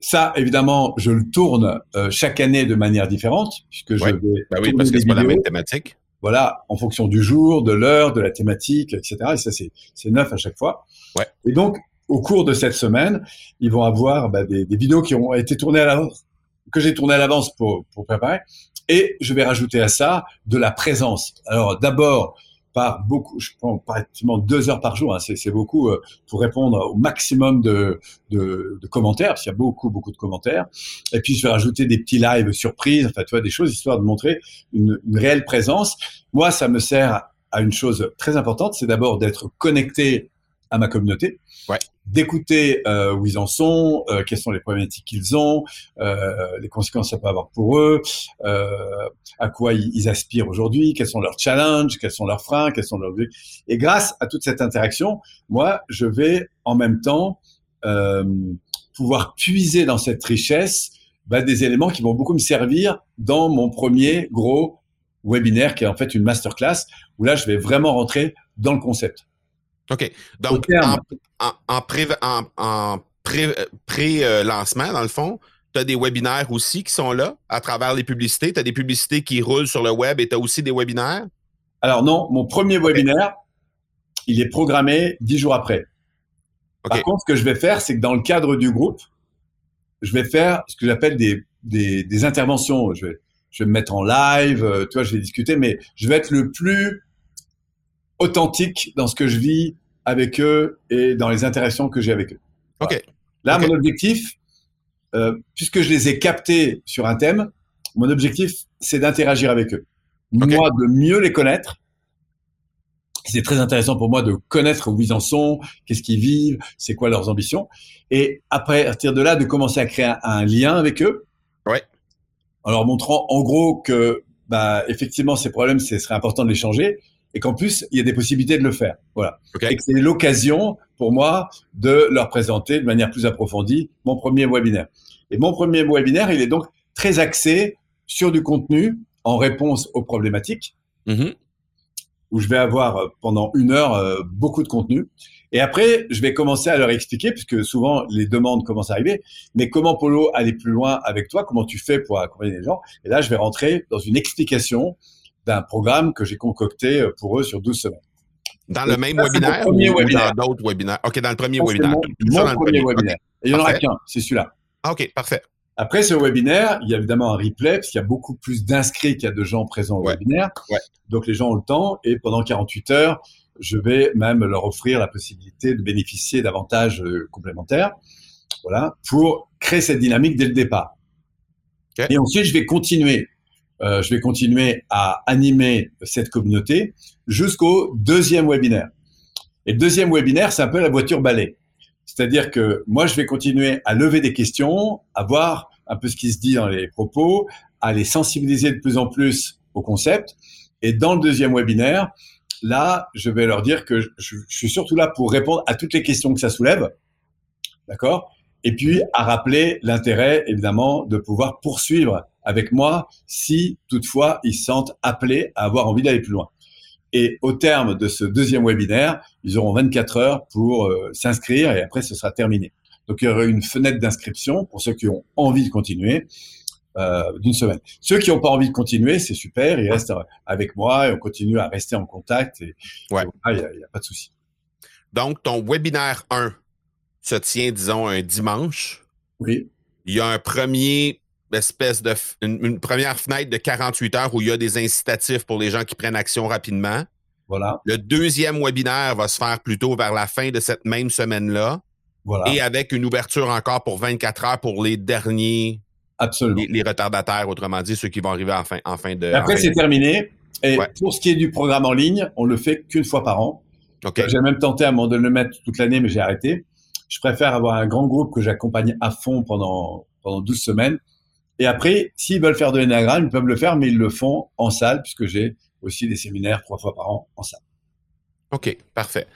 Ça, 0.00 0.32
évidemment, 0.36 0.94
je 0.96 1.10
le 1.10 1.28
tourne 1.30 1.80
euh, 1.94 2.10
chaque 2.10 2.40
année 2.40 2.64
de 2.64 2.74
manière 2.74 3.06
différente 3.06 3.52
puisque 3.68 3.96
je 3.96 4.04
vais. 4.04 4.12
Bah 4.50 4.58
oui, 4.62 4.72
parce 4.72 4.90
que 4.90 4.98
c'est 4.98 5.06
pas 5.06 5.14
la 5.14 5.24
même 5.24 5.42
thématique. 5.42 5.96
Voilà, 6.22 6.64
en 6.68 6.76
fonction 6.76 7.08
du 7.08 7.20
jour, 7.20 7.62
de 7.64 7.72
l'heure, 7.72 8.12
de 8.12 8.20
la 8.20 8.30
thématique, 8.30 8.94
etc. 8.94 9.16
Et 9.34 9.36
ça, 9.36 9.50
c'est 9.50 10.10
neuf 10.10 10.32
à 10.32 10.36
chaque 10.36 10.56
fois. 10.56 10.86
Ouais. 11.18 11.26
Et 11.44 11.52
donc, 11.52 11.78
au 12.06 12.20
cours 12.20 12.44
de 12.44 12.52
cette 12.52 12.74
semaine, 12.74 13.24
ils 13.58 13.72
vont 13.72 13.82
avoir 13.82 14.30
bah, 14.30 14.44
des, 14.44 14.64
des, 14.64 14.76
vidéos 14.76 15.02
qui 15.02 15.16
ont 15.16 15.34
été 15.34 15.56
tournées 15.56 15.80
à 15.80 15.86
l'avance, 15.86 16.24
que 16.70 16.78
j'ai 16.78 16.94
tournées 16.94 17.14
à 17.14 17.18
l'avance 17.18 17.54
pour, 17.56 17.84
pour 17.92 18.06
préparer. 18.06 18.38
Et 18.88 19.16
je 19.20 19.34
vais 19.34 19.44
rajouter 19.44 19.80
à 19.80 19.88
ça 19.88 20.24
de 20.46 20.58
la 20.58 20.70
présence. 20.70 21.34
Alors, 21.46 21.80
d'abord, 21.80 22.36
par 22.72 23.04
beaucoup, 23.04 23.38
je 23.38 23.50
prends 23.58 23.78
pratiquement 23.78 24.38
deux 24.38 24.70
heures 24.70 24.80
par 24.80 24.96
jour, 24.96 25.14
hein, 25.14 25.18
c'est 25.18 25.50
beaucoup 25.50 25.88
euh, 25.88 26.00
pour 26.26 26.40
répondre 26.40 26.90
au 26.90 26.96
maximum 26.96 27.60
de, 27.60 28.00
de, 28.30 28.78
de 28.80 28.86
commentaires, 28.86 29.28
parce 29.28 29.42
qu'il 29.42 29.52
y 29.52 29.54
a 29.54 29.56
beaucoup, 29.56 29.90
beaucoup 29.90 30.10
de 30.10 30.16
commentaires. 30.16 30.66
Et 31.12 31.20
puis, 31.20 31.34
je 31.34 31.46
vais 31.46 31.52
rajouter 31.52 31.86
des 31.86 31.98
petits 31.98 32.18
lives 32.18 32.52
surprises, 32.52 33.06
enfin, 33.06 33.22
tu 33.24 33.30
vois, 33.30 33.40
des 33.40 33.50
choses 33.50 33.72
histoire 33.72 33.98
de 33.98 34.04
montrer 34.04 34.40
une, 34.72 34.98
une 35.06 35.18
réelle 35.18 35.44
présence. 35.44 35.96
Moi, 36.32 36.50
ça 36.50 36.68
me 36.68 36.78
sert 36.78 37.22
à 37.52 37.60
une 37.60 37.72
chose 37.72 38.10
très 38.16 38.36
importante, 38.36 38.74
c'est 38.74 38.86
d'abord 38.86 39.18
d'être 39.18 39.50
connecté 39.58 40.30
à 40.72 40.78
ma 40.78 40.88
communauté. 40.88 41.38
Ouais 41.68 41.78
d'écouter 42.06 42.82
euh, 42.86 43.14
où 43.14 43.26
ils 43.26 43.38
en 43.38 43.46
sont, 43.46 44.04
euh, 44.08 44.24
quelles 44.24 44.38
sont 44.38 44.50
les 44.50 44.60
problématiques 44.60 45.04
qu'ils 45.04 45.36
ont, 45.36 45.64
euh, 46.00 46.58
les 46.60 46.68
conséquences 46.68 47.06
que 47.06 47.16
ça 47.16 47.18
peut 47.18 47.28
avoir 47.28 47.48
pour 47.50 47.78
eux, 47.78 48.02
euh, 48.44 48.68
à 49.38 49.48
quoi 49.48 49.72
ils, 49.72 50.08
aspirent 50.08 50.48
aujourd'hui, 50.48 50.94
quels 50.94 51.06
sont 51.06 51.20
leurs 51.20 51.38
challenges, 51.38 51.98
quels 51.98 52.10
sont 52.10 52.26
leurs 52.26 52.42
freins, 52.42 52.70
quels 52.70 52.84
sont 52.84 52.98
leurs 52.98 53.12
et 53.68 53.76
grâce 53.76 54.14
à 54.20 54.26
toute 54.26 54.42
cette 54.42 54.60
interaction, 54.60 55.20
moi 55.48 55.82
je 55.88 56.06
vais 56.06 56.48
en 56.64 56.74
même 56.74 57.00
temps 57.00 57.40
pouvoir 58.94 59.34
puiser 59.34 59.84
dans 59.84 59.98
cette 59.98 60.24
richesse 60.24 60.92
bah, 61.26 61.42
des 61.42 61.64
éléments 61.64 61.88
qui 61.88 62.02
vont 62.02 62.14
beaucoup 62.14 62.32
me 62.32 62.38
servir 62.38 62.98
dans 63.18 63.48
mon 63.48 63.70
premier 63.70 64.28
gros 64.30 64.78
webinaire 65.24 65.74
qui 65.74 65.84
est 65.84 65.88
en 65.88 65.96
fait 65.96 66.14
une 66.14 66.22
masterclass 66.22 66.86
où 67.18 67.24
là 67.24 67.34
je 67.36 67.46
vais 67.46 67.56
vraiment 67.56 67.92
rentrer 67.92 68.34
dans 68.56 68.72
le 68.72 68.80
concept. 68.80 69.26
OK. 69.92 70.10
Donc, 70.40 70.66
en, 71.38 71.52
en, 71.68 71.80
pré, 71.82 72.06
en, 72.22 72.44
en 72.56 72.98
pré-lancement, 73.86 74.92
dans 74.92 75.02
le 75.02 75.08
fond, 75.08 75.38
tu 75.74 75.80
as 75.80 75.84
des 75.84 75.96
webinaires 75.96 76.50
aussi 76.50 76.84
qui 76.84 76.92
sont 76.92 77.12
là 77.12 77.36
à 77.48 77.60
travers 77.60 77.94
les 77.94 78.04
publicités. 78.04 78.52
Tu 78.52 78.60
as 78.60 78.62
des 78.62 78.72
publicités 78.72 79.22
qui 79.22 79.40
roulent 79.42 79.68
sur 79.68 79.82
le 79.82 79.90
web 79.90 80.20
et 80.20 80.28
tu 80.28 80.34
as 80.34 80.38
aussi 80.38 80.62
des 80.62 80.72
webinaires? 80.72 81.26
Alors 81.80 82.02
non, 82.02 82.28
mon 82.30 82.46
premier 82.46 82.78
webinaire, 82.78 83.34
il 84.26 84.40
est 84.40 84.48
programmé 84.48 85.16
dix 85.20 85.38
jours 85.38 85.54
après. 85.54 85.86
Par 86.82 87.02
contre, 87.02 87.20
ce 87.26 87.32
que 87.32 87.36
je 87.36 87.44
vais 87.44 87.54
faire, 87.54 87.80
c'est 87.80 87.96
que 87.96 88.00
dans 88.00 88.14
le 88.14 88.22
cadre 88.22 88.56
du 88.56 88.72
groupe, 88.72 89.00
je 90.00 90.12
vais 90.12 90.24
faire 90.24 90.62
ce 90.66 90.76
que 90.76 90.86
j'appelle 90.86 91.16
des, 91.16 91.44
des, 91.62 92.02
des, 92.02 92.24
interventions. 92.24 92.92
Je 92.94 93.06
vais, 93.06 93.20
je 93.50 93.62
vais 93.62 93.68
me 93.68 93.72
mettre 93.72 93.94
en 93.94 94.02
live, 94.02 94.64
euh, 94.64 94.86
tu 94.86 94.94
vois, 94.94 95.04
je 95.04 95.12
vais 95.12 95.20
discuter, 95.20 95.56
mais 95.56 95.78
je 95.94 96.08
vais 96.08 96.16
être 96.16 96.30
le 96.30 96.50
plus 96.50 97.04
authentique 98.18 98.92
dans 98.96 99.06
ce 99.06 99.14
que 99.14 99.28
je 99.28 99.38
vis 99.38 99.76
avec 100.04 100.40
eux 100.40 100.80
et 100.90 101.14
dans 101.14 101.28
les 101.28 101.44
interactions 101.44 101.88
que 101.88 102.00
j'ai 102.00 102.12
avec 102.12 102.32
eux. 102.32 102.40
Ok. 102.80 103.00
Là, 103.44 103.58
mon 103.58 103.70
objectif, 103.70 104.38
euh, 105.14 105.36
puisque 105.54 105.80
je 105.80 105.88
les 105.88 106.08
ai 106.08 106.18
captés 106.18 106.82
sur 106.84 107.06
un 107.06 107.16
thème, 107.16 107.50
mon 107.94 108.08
objectif, 108.10 108.52
c'est 108.80 108.98
d'interagir 108.98 109.50
avec 109.50 109.74
eux. 109.74 109.84
Moi, 110.32 110.70
de 110.70 110.86
mieux 110.86 111.18
les 111.18 111.32
connaître. 111.32 111.76
C'est 113.24 113.42
très 113.42 113.60
intéressant 113.60 113.96
pour 113.96 114.08
moi 114.08 114.22
de 114.22 114.34
connaître 114.48 114.90
où 114.90 115.00
ils 115.00 115.12
en 115.12 115.20
sont, 115.20 115.60
qu'est-ce 115.86 116.02
qu'ils 116.02 116.18
vivent, 116.18 116.58
c'est 116.76 116.94
quoi 116.94 117.08
leurs 117.08 117.28
ambitions. 117.28 117.68
Et 118.10 118.42
après, 118.50 118.82
à 118.82 118.86
partir 118.86 119.12
de 119.12 119.22
là, 119.22 119.36
de 119.36 119.44
commencer 119.44 119.78
à 119.78 119.86
créer 119.86 120.12
un, 120.22 120.44
lien 120.44 120.74
avec 120.74 121.02
eux. 121.02 121.24
Ouais. 121.66 121.82
En 122.64 122.70
leur 122.70 122.84
montrant, 122.84 123.26
en 123.28 123.42
gros, 123.42 123.76
que, 123.80 124.24
bah, 124.48 124.82
effectivement, 124.88 125.36
ces 125.36 125.50
problèmes, 125.50 125.78
ce 125.78 125.98
serait 125.98 126.14
important 126.14 126.44
de 126.44 126.48
les 126.48 126.56
changer 126.56 126.98
et 127.34 127.40
qu'en 127.40 127.54
plus, 127.54 127.86
il 127.90 127.98
y 127.98 128.00
a 128.00 128.04
des 128.04 128.12
possibilités 128.12 128.58
de 128.58 128.62
le 128.62 128.72
faire. 128.72 128.96
Voilà. 129.14 129.38
Et 129.62 129.76
que 129.76 129.82
c'est 129.82 130.00
l'occasion 130.00 130.76
pour 130.96 131.12
moi 131.12 131.48
de 131.74 132.08
leur 132.10 132.28
présenter 132.28 132.80
de 132.80 132.84
manière 132.84 133.10
plus 133.10 133.26
approfondie 133.26 133.90
mon 134.04 134.16
premier 134.16 134.46
webinaire. 134.46 134.86
Et 135.30 135.38
mon 135.38 135.52
premier 135.52 135.82
webinaire, 135.82 136.30
il 136.30 136.40
est 136.40 136.46
donc 136.46 136.66
très 136.94 137.18
axé 137.18 137.76
sur 138.06 138.32
du 138.32 138.42
contenu 138.42 138.98
en 139.24 139.36
réponse 139.38 139.88
aux 139.94 140.02
problématiques, 140.02 140.76
mm-hmm. 141.06 141.34
où 142.32 142.40
je 142.40 142.48
vais 142.48 142.58
avoir 142.58 142.96
euh, 142.96 143.08
pendant 143.20 143.50
une 143.54 143.72
heure 143.72 143.94
euh, 143.94 144.20
beaucoup 144.30 144.62
de 144.62 144.68
contenu. 144.68 145.08
Et 145.52 145.60
après, 145.60 146.06
je 146.10 146.20
vais 146.20 146.34
commencer 146.34 146.70
à 146.70 146.76
leur 146.76 146.90
expliquer, 146.90 147.30
puisque 147.30 147.64
souvent 147.64 148.04
les 148.10 148.26
demandes 148.26 148.64
commencent 148.64 148.90
à 148.90 148.94
arriver, 148.94 149.22
mais 149.54 149.70
comment 149.70 149.96
Polo 149.96 150.30
aller 150.34 150.54
plus 150.54 150.72
loin 150.72 151.00
avec 151.04 151.28
toi, 151.28 151.44
comment 151.44 151.64
tu 151.64 151.78
fais 151.78 151.98
pour 152.00 152.20
accompagner 152.20 152.56
les 152.58 152.62
gens? 152.62 152.80
Et 153.04 153.08
là, 153.08 153.20
je 153.20 153.28
vais 153.28 153.36
rentrer 153.36 153.84
dans 153.90 153.98
une 153.98 154.16
explication 154.16 154.96
d'un 155.46 155.62
programme 155.62 156.12
que 156.14 156.24
j'ai 156.24 156.36
concocté 156.36 157.00
euh, 157.00 157.10
pour 157.18 157.38
eux 157.40 157.42
sur 157.42 157.60
12 157.60 157.80
semaines. 157.80 158.00
Dans 158.68 158.84
le 158.86 158.96
même 158.96 159.16
webinaire 159.16 159.66
ou, 159.66 159.76
webinaire. 159.76 160.32
dans 160.34 160.46
d'autres 160.46 160.66
webinaires? 160.66 160.98
OK, 161.04 161.18
dans 161.20 161.30
le 161.30 161.36
premier 161.36 161.58
Ça, 161.58 161.64
webinaire. 161.64 161.90
mon- 161.90 162.00
Tout- 162.00 162.10
tout 162.18 162.32
ça 162.32 162.38
mon 162.40 162.44
dans 162.46 162.50
le 162.52 162.56
premier 162.56 162.80
premier. 162.80 162.94
webinaire. 162.94 163.16
Et 163.42 163.48
il 163.48 163.52
n'y 163.52 163.58
en 163.58 163.60
aura 163.60 163.74
qu'un, 163.74 163.96
c'est 164.06 164.20
celui-là. 164.20 164.54
Ah, 164.82 164.92
OK, 164.92 165.12
parfait. 165.14 165.42
Après 165.76 166.02
ce 166.02 166.14
webinaire, 166.14 166.78
il 166.82 166.90
y 166.90 166.94
a 166.94 166.98
évidemment 166.98 167.32
un 167.34 167.36
replay, 167.36 167.78
parce 167.78 167.88
qu'il 167.88 167.98
y 168.00 168.04
a 168.04 168.06
beaucoup 168.06 168.34
plus 168.36 168.64
d'inscrits 168.64 169.16
qu'il 169.16 169.24
y 169.28 169.32
a 169.32 169.34
de 169.34 169.42
gens 169.44 169.64
présents 169.66 169.98
au 169.98 170.04
Ouais. 170.06 170.12
webinaire. 170.12 170.50
Ouais. 170.70 170.78
Donc 171.08 171.26
les 171.26 171.34
gens 171.34 171.50
ont 171.50 171.54
le 171.54 171.62
temps, 171.62 171.98
et 172.04 172.18
pendant 172.18 172.42
48 172.42 172.90
heures, 172.90 173.20
je 173.58 173.78
vais 173.78 174.12
même 174.14 174.44
leur 174.44 174.64
offrir 174.64 174.98
la 174.98 175.08
possibilité 175.08 175.74
de 175.74 175.82
bénéficier 175.82 176.40
d'avantages 176.42 177.02
euh, 177.02 177.28
complémentaires, 177.32 177.92
voilà, 178.64 178.94
pour 179.08 179.50
créer 179.60 179.80
cette 179.80 179.98
dynamique 179.98 180.36
dès 180.36 180.46
le 180.46 180.52
départ. 180.54 180.94
Et 182.10 182.16
ensuite, 182.16 182.44
je 182.44 182.52
vais 182.54 182.64
continuer. 182.64 183.28
Euh, 183.82 184.00
je 184.00 184.14
vais 184.14 184.20
continuer 184.20 184.84
à 184.90 185.22
animer 185.26 185.90
cette 186.02 186.30
communauté 186.30 186.94
jusqu'au 187.26 187.94
deuxième 187.96 188.48
webinaire. 188.48 188.88
Et 189.66 189.72
le 189.72 189.78
deuxième 189.78 190.12
webinaire, 190.12 190.52
c'est 190.52 190.62
un 190.62 190.68
peu 190.68 190.80
la 190.80 190.88
voiture 190.88 191.20
balai. 191.20 191.56
C'est-à-dire 192.04 192.50
que 192.50 192.84
moi, 192.86 193.06
je 193.06 193.14
vais 193.14 193.26
continuer 193.26 193.80
à 193.84 193.94
lever 193.94 194.20
des 194.20 194.32
questions, 194.32 195.00
à 195.14 195.24
voir 195.24 195.70
un 195.86 195.96
peu 195.96 196.08
ce 196.08 196.16
qui 196.16 196.32
se 196.32 196.38
dit 196.38 196.54
dans 196.54 196.68
les 196.68 196.88
propos, 196.88 197.48
à 197.80 197.92
les 197.92 198.04
sensibiliser 198.04 198.72
de 198.72 198.78
plus 198.78 198.98
en 198.98 199.08
plus 199.08 199.60
au 199.74 199.82
concept. 199.82 200.36
Et 200.82 200.92
dans 200.92 201.14
le 201.14 201.20
deuxième 201.20 201.54
webinaire, 201.54 202.10
là, 202.62 203.08
je 203.14 203.30
vais 203.30 203.46
leur 203.46 203.62
dire 203.62 203.84
que 203.84 204.00
je, 204.00 204.08
je 204.16 204.36
suis 204.48 204.70
surtout 204.70 204.94
là 204.94 205.08
pour 205.08 205.32
répondre 205.32 205.64
à 205.66 205.74
toutes 205.74 205.92
les 205.92 206.02
questions 206.02 206.32
que 206.32 206.40
ça 206.40 206.50
soulève. 206.50 206.90
D'accord? 207.88 208.30
Et 208.62 208.76
puis, 208.76 209.02
à 209.12 209.24
rappeler 209.24 209.80
l'intérêt, 209.82 210.44
évidemment, 210.46 211.04
de 211.04 211.16
pouvoir 211.16 211.58
poursuivre 211.60 212.28
avec 212.44 212.72
moi 212.72 213.08
si 213.26 213.78
toutefois 213.88 214.40
ils 214.44 214.54
se 214.54 214.64
sentent 214.64 214.92
appelés 215.02 215.52
à 215.54 215.64
avoir 215.64 215.86
envie 215.88 216.02
d'aller 216.02 216.20
plus 216.20 216.32
loin. 216.32 216.48
Et 217.12 217.38
au 217.42 217.52
terme 217.52 217.96
de 217.96 218.08
ce 218.08 218.24
deuxième 218.24 218.64
webinaire, 218.66 219.22
ils 219.44 219.58
auront 219.58 219.72
24 219.74 220.16
heures 220.16 220.46
pour 220.48 220.86
euh, 220.86 221.10
s'inscrire 221.12 221.70
et 221.76 221.82
après 221.82 222.02
ce 222.02 222.14
sera 222.14 222.32
terminé. 222.32 222.72
Donc 223.08 223.20
il 223.22 223.26
y 223.26 223.28
aura 223.28 223.44
une 223.44 223.62
fenêtre 223.62 223.98
d'inscription 223.98 224.64
pour 224.64 224.80
ceux 224.80 224.94
qui 224.94 225.08
ont 225.08 225.24
envie 225.36 225.64
de 225.64 225.70
continuer 225.70 226.26
euh, 226.96 227.38
d'une 227.38 227.52
semaine. 227.54 227.80
Ceux 228.00 228.18
qui 228.18 228.30
n'ont 228.30 228.40
pas 228.40 228.50
envie 228.50 228.68
de 228.68 228.72
continuer, 228.72 229.18
c'est 229.18 229.34
super, 229.34 229.78
ils 229.80 229.90
restent 229.90 230.12
avec 230.46 230.76
moi 230.76 231.08
et 231.08 231.12
on 231.12 231.18
continue 231.18 231.58
à 231.58 231.68
rester 231.68 231.96
en 231.96 232.06
contact. 232.06 232.60
Et 232.60 232.74
Ouais. 233.10 233.24
il 233.46 233.52
n'y 233.54 233.60
a, 233.60 233.64
a 233.66 233.88
pas 233.92 233.98
de 233.98 234.04
souci. 234.04 234.30
Donc, 235.12 235.42
ton 235.42 235.62
webinaire 235.62 236.24
1 236.30 236.54
se 237.22 237.34
tient, 237.36 237.72
disons, 237.72 238.06
un 238.08 238.20
dimanche. 238.22 239.02
Oui, 239.40 239.68
Il 240.04 240.14
y 240.14 240.20
a 240.20 240.26
un 240.26 240.38
premier 240.38 241.20
espèce 241.54 242.02
de 242.02 242.14
une, 242.42 242.58
une 242.64 242.80
première 242.80 243.18
fenêtre 243.18 243.50
de 243.50 243.56
48 243.56 244.14
heures 244.14 244.34
où 244.34 244.40
il 244.40 244.48
y 244.48 244.50
a 244.52 244.56
des 244.56 244.78
incitatifs 244.78 245.44
pour 245.44 245.58
les 245.58 245.70
gens 245.70 245.84
qui 245.84 245.94
prennent 245.94 246.16
action 246.16 246.46
rapidement. 246.48 247.02
voilà, 247.48 247.80
Le 247.84 247.98
deuxième 247.98 248.62
webinaire 248.62 249.14
va 249.16 249.28
se 249.28 249.36
faire 249.38 249.60
plutôt 249.60 249.94
vers 249.96 250.12
la 250.12 250.26
fin 250.26 250.50
de 250.50 250.60
cette 250.60 250.84
même 250.84 251.10
semaine-là 251.10 251.80
voilà, 252.24 252.52
et 252.52 252.60
avec 252.60 252.92
une 252.92 253.04
ouverture 253.04 253.48
encore 253.48 253.82
pour 253.82 253.98
24 253.98 254.44
heures 254.44 254.60
pour 254.60 254.84
les 254.84 254.96
derniers, 254.96 255.80
absolument. 256.18 256.60
les, 256.60 256.66
les 256.68 256.82
retardataires, 256.88 257.48
autrement 257.48 257.82
dit, 257.82 257.96
ceux 257.96 258.08
qui 258.08 258.20
vont 258.20 258.30
arriver 258.30 258.52
en 258.52 258.62
fin, 258.64 258.78
en 258.84 258.96
fin 258.96 259.14
de. 259.16 259.26
Et 259.26 259.34
après 259.34 259.56
c'est 259.56 259.70
de- 259.70 259.74
terminé. 259.74 260.30
Et 260.62 260.78
Ouais. 260.78 260.88
pour 261.00 261.12
ce 261.12 261.20
qui 261.20 261.30
est 261.30 261.34
du 261.34 261.50
programme 261.50 261.84
en 261.84 261.92
ligne, 261.92 262.30
on 262.36 262.44
le 262.44 262.56
fait 262.56 262.84
qu'une 262.88 263.04
fois 263.04 263.24
par 263.24 263.40
an. 263.40 263.62
OK. 264.04 264.22
J'ai 264.28 264.40
même 264.40 264.58
tenté 264.58 264.84
à 264.84 264.88
un 264.88 264.92
moment 264.92 265.08
de 265.08 265.16
le 265.16 265.30
mettre 265.30 265.50
toute 265.64 265.78
l'année, 265.78 265.98
mais 265.98 266.08
j'ai 266.08 266.20
arrêté. 266.20 266.64
Je 267.08 267.18
préfère 267.18 267.52
avoir 267.54 267.74
un 267.74 267.86
grand 267.88 268.06
groupe 268.06 268.32
que 268.32 268.40
j'accompagne 268.40 268.96
à 269.00 269.10
fond 269.10 269.42
pendant, 269.42 270.06
pendant 270.22 270.40
12 270.40 270.62
semaines. 270.62 270.98
Et 271.62 271.66
après, 271.66 272.12
s'ils 272.16 272.42
veulent 272.42 272.56
faire 272.56 272.72
de 272.72 272.80
l'énagramme, 272.80 273.26
ils 273.26 273.30
peuvent 273.30 273.46
le 273.46 273.54
faire, 273.54 273.76
mais 273.76 273.86
ils 273.86 273.96
le 273.96 274.10
font 274.10 274.48
en 274.56 274.70
salle, 274.70 275.00
puisque 275.00 275.26
j'ai 275.26 275.54
aussi 275.80 276.08
des 276.08 276.16
séminaires 276.16 276.60
trois 276.62 276.76
fois 276.76 276.92
par 276.92 277.08
an 277.08 277.28
en 277.36 277.44
salle. 277.44 277.60
OK, 278.50 278.76
parfait. 278.94 279.28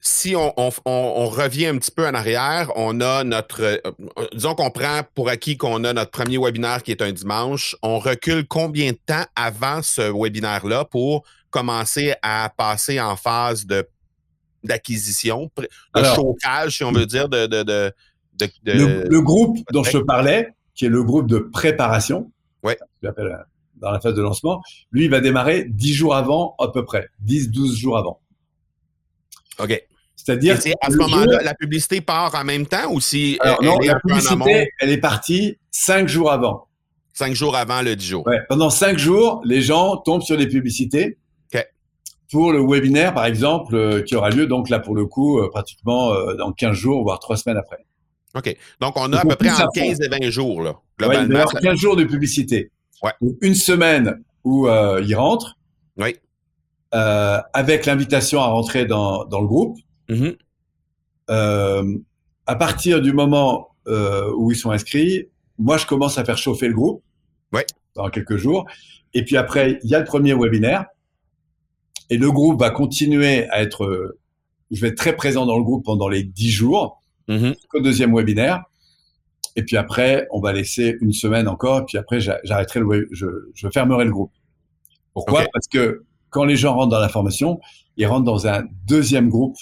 Si 0.00 0.34
on, 0.34 0.52
on- 0.56 0.70
on- 0.86 1.12
on 1.16 1.26
revient 1.28 1.66
un 1.66 1.76
petit 1.76 1.90
peu 1.90 2.06
en 2.08 2.14
arrière, 2.14 2.72
on 2.74 3.02
a 3.02 3.22
notre. 3.22 3.60
euh, 3.62 3.76
disons 4.32 4.54
qu'on 4.54 4.70
prend 4.70 5.02
pour 5.14 5.28
acquis 5.28 5.58
qu'on 5.58 5.84
a 5.84 5.92
notre 5.92 6.10
premier 6.10 6.38
webinaire 6.38 6.82
qui 6.82 6.90
est 6.90 7.02
un 7.02 7.12
dimanche. 7.12 7.76
On 7.82 7.98
recule 7.98 8.46
combien 8.48 8.92
de 8.92 8.98
temps 9.04 9.26
avant 9.36 9.82
ce 9.82 10.00
webinaire-là 10.10 10.86
pour 10.86 11.24
commencer 11.50 12.14
à 12.22 12.50
passer 12.56 12.98
en 12.98 13.14
phase 13.16 13.66
de 13.66 13.86
d'acquisition, 14.64 15.50
de 15.58 15.68
chocage, 16.16 16.78
si 16.78 16.84
on 16.84 16.92
veut 16.92 17.06
dire, 17.06 17.28
de. 17.28 17.46
de, 17.46 17.62
de, 17.62 17.92
de- 18.38 18.46
de- 18.64 18.72
Le, 18.72 19.04
le 19.08 19.20
groupe 19.20 19.58
dont 19.72 19.82
je 19.84 19.98
parlais, 19.98 20.48
qui 20.74 20.86
est 20.86 20.88
le 20.88 21.02
groupe 21.02 21.26
de 21.26 21.38
préparation, 21.38 22.30
Ouais. 22.62 22.76
euh, 23.04 23.10
dans 23.76 23.90
la 23.90 24.00
phase 24.00 24.14
de 24.14 24.22
lancement, 24.22 24.62
lui, 24.92 25.04
il 25.06 25.10
va 25.10 25.20
démarrer 25.20 25.64
10 25.68 25.92
jours 25.94 26.14
avant, 26.14 26.54
à 26.58 26.68
peu 26.68 26.84
près, 26.84 27.08
10-12 27.20 27.74
jours 27.76 27.98
avant. 27.98 28.20
OK. 29.58 29.82
C'est-à-dire 30.16 30.60
c'est 30.60 30.74
à 30.80 30.90
ce 30.90 30.96
moment-là, 30.96 31.42
la 31.42 31.54
publicité 31.54 32.00
part 32.00 32.32
en 32.36 32.44
même 32.44 32.64
temps 32.66 32.92
ou 32.92 33.00
si 33.00 33.36
Alors, 33.40 33.58
elle- 33.60 33.66
non, 33.66 33.78
elle 33.80 33.88
la 33.88 33.98
publicité, 34.00 34.70
elle 34.78 34.90
est 34.90 34.98
partie 34.98 35.58
5 35.72 36.06
jours 36.08 36.30
avant. 36.30 36.68
cinq 37.14 37.34
jours 37.34 37.56
avant 37.56 37.82
le 37.82 37.94
10 37.96 38.06
jours? 38.06 38.26
Ouais, 38.26 38.38
pendant 38.48 38.70
cinq 38.70 38.98
jours, 38.98 39.42
les 39.44 39.60
gens 39.60 39.96
tombent 39.98 40.22
sur 40.22 40.36
des 40.36 40.46
publicités. 40.48 41.18
Pour 42.30 42.50
le 42.50 42.62
webinaire, 42.66 43.12
par 43.12 43.26
exemple, 43.26 43.74
euh, 43.74 44.00
qui 44.00 44.16
aura 44.16 44.30
lieu 44.30 44.46
donc 44.46 44.70
là 44.70 44.78
pour 44.80 44.94
le 44.94 45.04
coup 45.04 45.38
euh, 45.38 45.50
pratiquement 45.50 46.14
dans 46.38 46.50
15 46.52 46.72
jours, 46.74 47.02
voire 47.02 47.18
trois 47.18 47.36
semaines 47.36 47.58
après. 47.58 47.84
OK. 48.34 48.56
Donc, 48.80 48.94
on 48.96 49.12
a 49.12 49.18
à 49.18 49.22
peu 49.22 49.36
près 49.36 49.50
entre 49.50 49.60
fond. 49.62 49.70
15 49.74 50.00
et 50.00 50.08
20 50.08 50.30
jours, 50.30 50.62
là, 50.62 50.70
Ouais, 50.70 50.76
il 51.00 51.06
va 51.06 51.14
y 51.14 51.18
globalement. 51.26 51.38
avoir 51.48 51.62
15 51.62 51.78
jours 51.78 51.96
de 51.96 52.04
publicité. 52.04 52.70
Ouais. 53.02 53.12
Donc, 53.20 53.36
une 53.42 53.54
semaine 53.54 54.22
où 54.44 54.68
euh, 54.68 55.02
ils 55.06 55.14
rentrent, 55.14 55.58
Oui. 55.98 56.16
euh, 56.94 57.38
avec 57.52 57.86
l'invitation 57.86 58.40
à 58.40 58.46
rentrer 58.46 58.86
dans, 58.86 59.24
dans 59.26 59.40
le 59.40 59.46
groupe. 59.46 59.78
Mhm. 60.08 60.36
Euh, 61.30 61.98
à 62.46 62.56
partir 62.56 63.00
du 63.00 63.12
moment 63.12 63.68
euh, 63.86 64.30
où 64.36 64.50
ils 64.50 64.56
sont 64.56 64.70
inscrits, 64.70 65.28
moi, 65.58 65.76
je 65.76 65.86
commence 65.86 66.18
à 66.18 66.24
faire 66.24 66.38
chauffer 66.38 66.68
le 66.68 66.74
groupe 66.74 67.02
Ouais. 67.52 67.66
dans 67.94 68.08
quelques 68.08 68.36
jours. 68.36 68.66
Et 69.14 69.24
puis 69.24 69.36
après, 69.36 69.78
il 69.84 69.90
y 69.90 69.94
a 69.94 69.98
le 69.98 70.04
premier 70.06 70.32
webinaire. 70.34 70.86
Et 72.10 72.16
le 72.16 72.30
groupe 72.30 72.58
va 72.60 72.70
continuer 72.70 73.48
à 73.50 73.62
être... 73.62 74.16
je 74.70 74.80
vais 74.80 74.88
être 74.88 74.96
très 74.96 75.14
présent 75.14 75.44
dans 75.46 75.56
le 75.58 75.64
groupe 75.64 75.84
pendant 75.84 76.08
les 76.08 76.22
10 76.22 76.50
jours, 76.50 77.01
Mhm. 77.28 77.54
au 77.74 77.80
deuxième 77.80 78.14
webinaire. 78.14 78.64
Et 79.56 79.62
puis 79.64 79.76
après, 79.76 80.26
on 80.30 80.40
va 80.40 80.52
laisser 80.52 80.96
une 81.00 81.12
semaine 81.12 81.46
encore. 81.48 81.80
Et 81.80 81.84
puis 81.84 81.98
après, 81.98 82.20
j'a- 82.20 82.40
j'arrêterai 82.44 82.80
le 82.80 83.08
je, 83.12 83.26
je 83.54 83.68
fermerai 83.68 84.04
le 84.04 84.10
groupe. 84.10 84.32
Pourquoi? 85.12 85.44
Parce 85.52 85.68
que 85.68 86.04
quand 86.30 86.44
les 86.44 86.56
gens 86.56 86.74
rentrent 86.74 86.88
dans 86.90 86.98
la 87.00 87.10
formation, 87.10 87.60
ils 87.98 88.06
rentrent 88.06 88.24
dans 88.24 88.46
un 88.46 88.64
deuxième 88.86 89.28
groupe. 89.28 89.56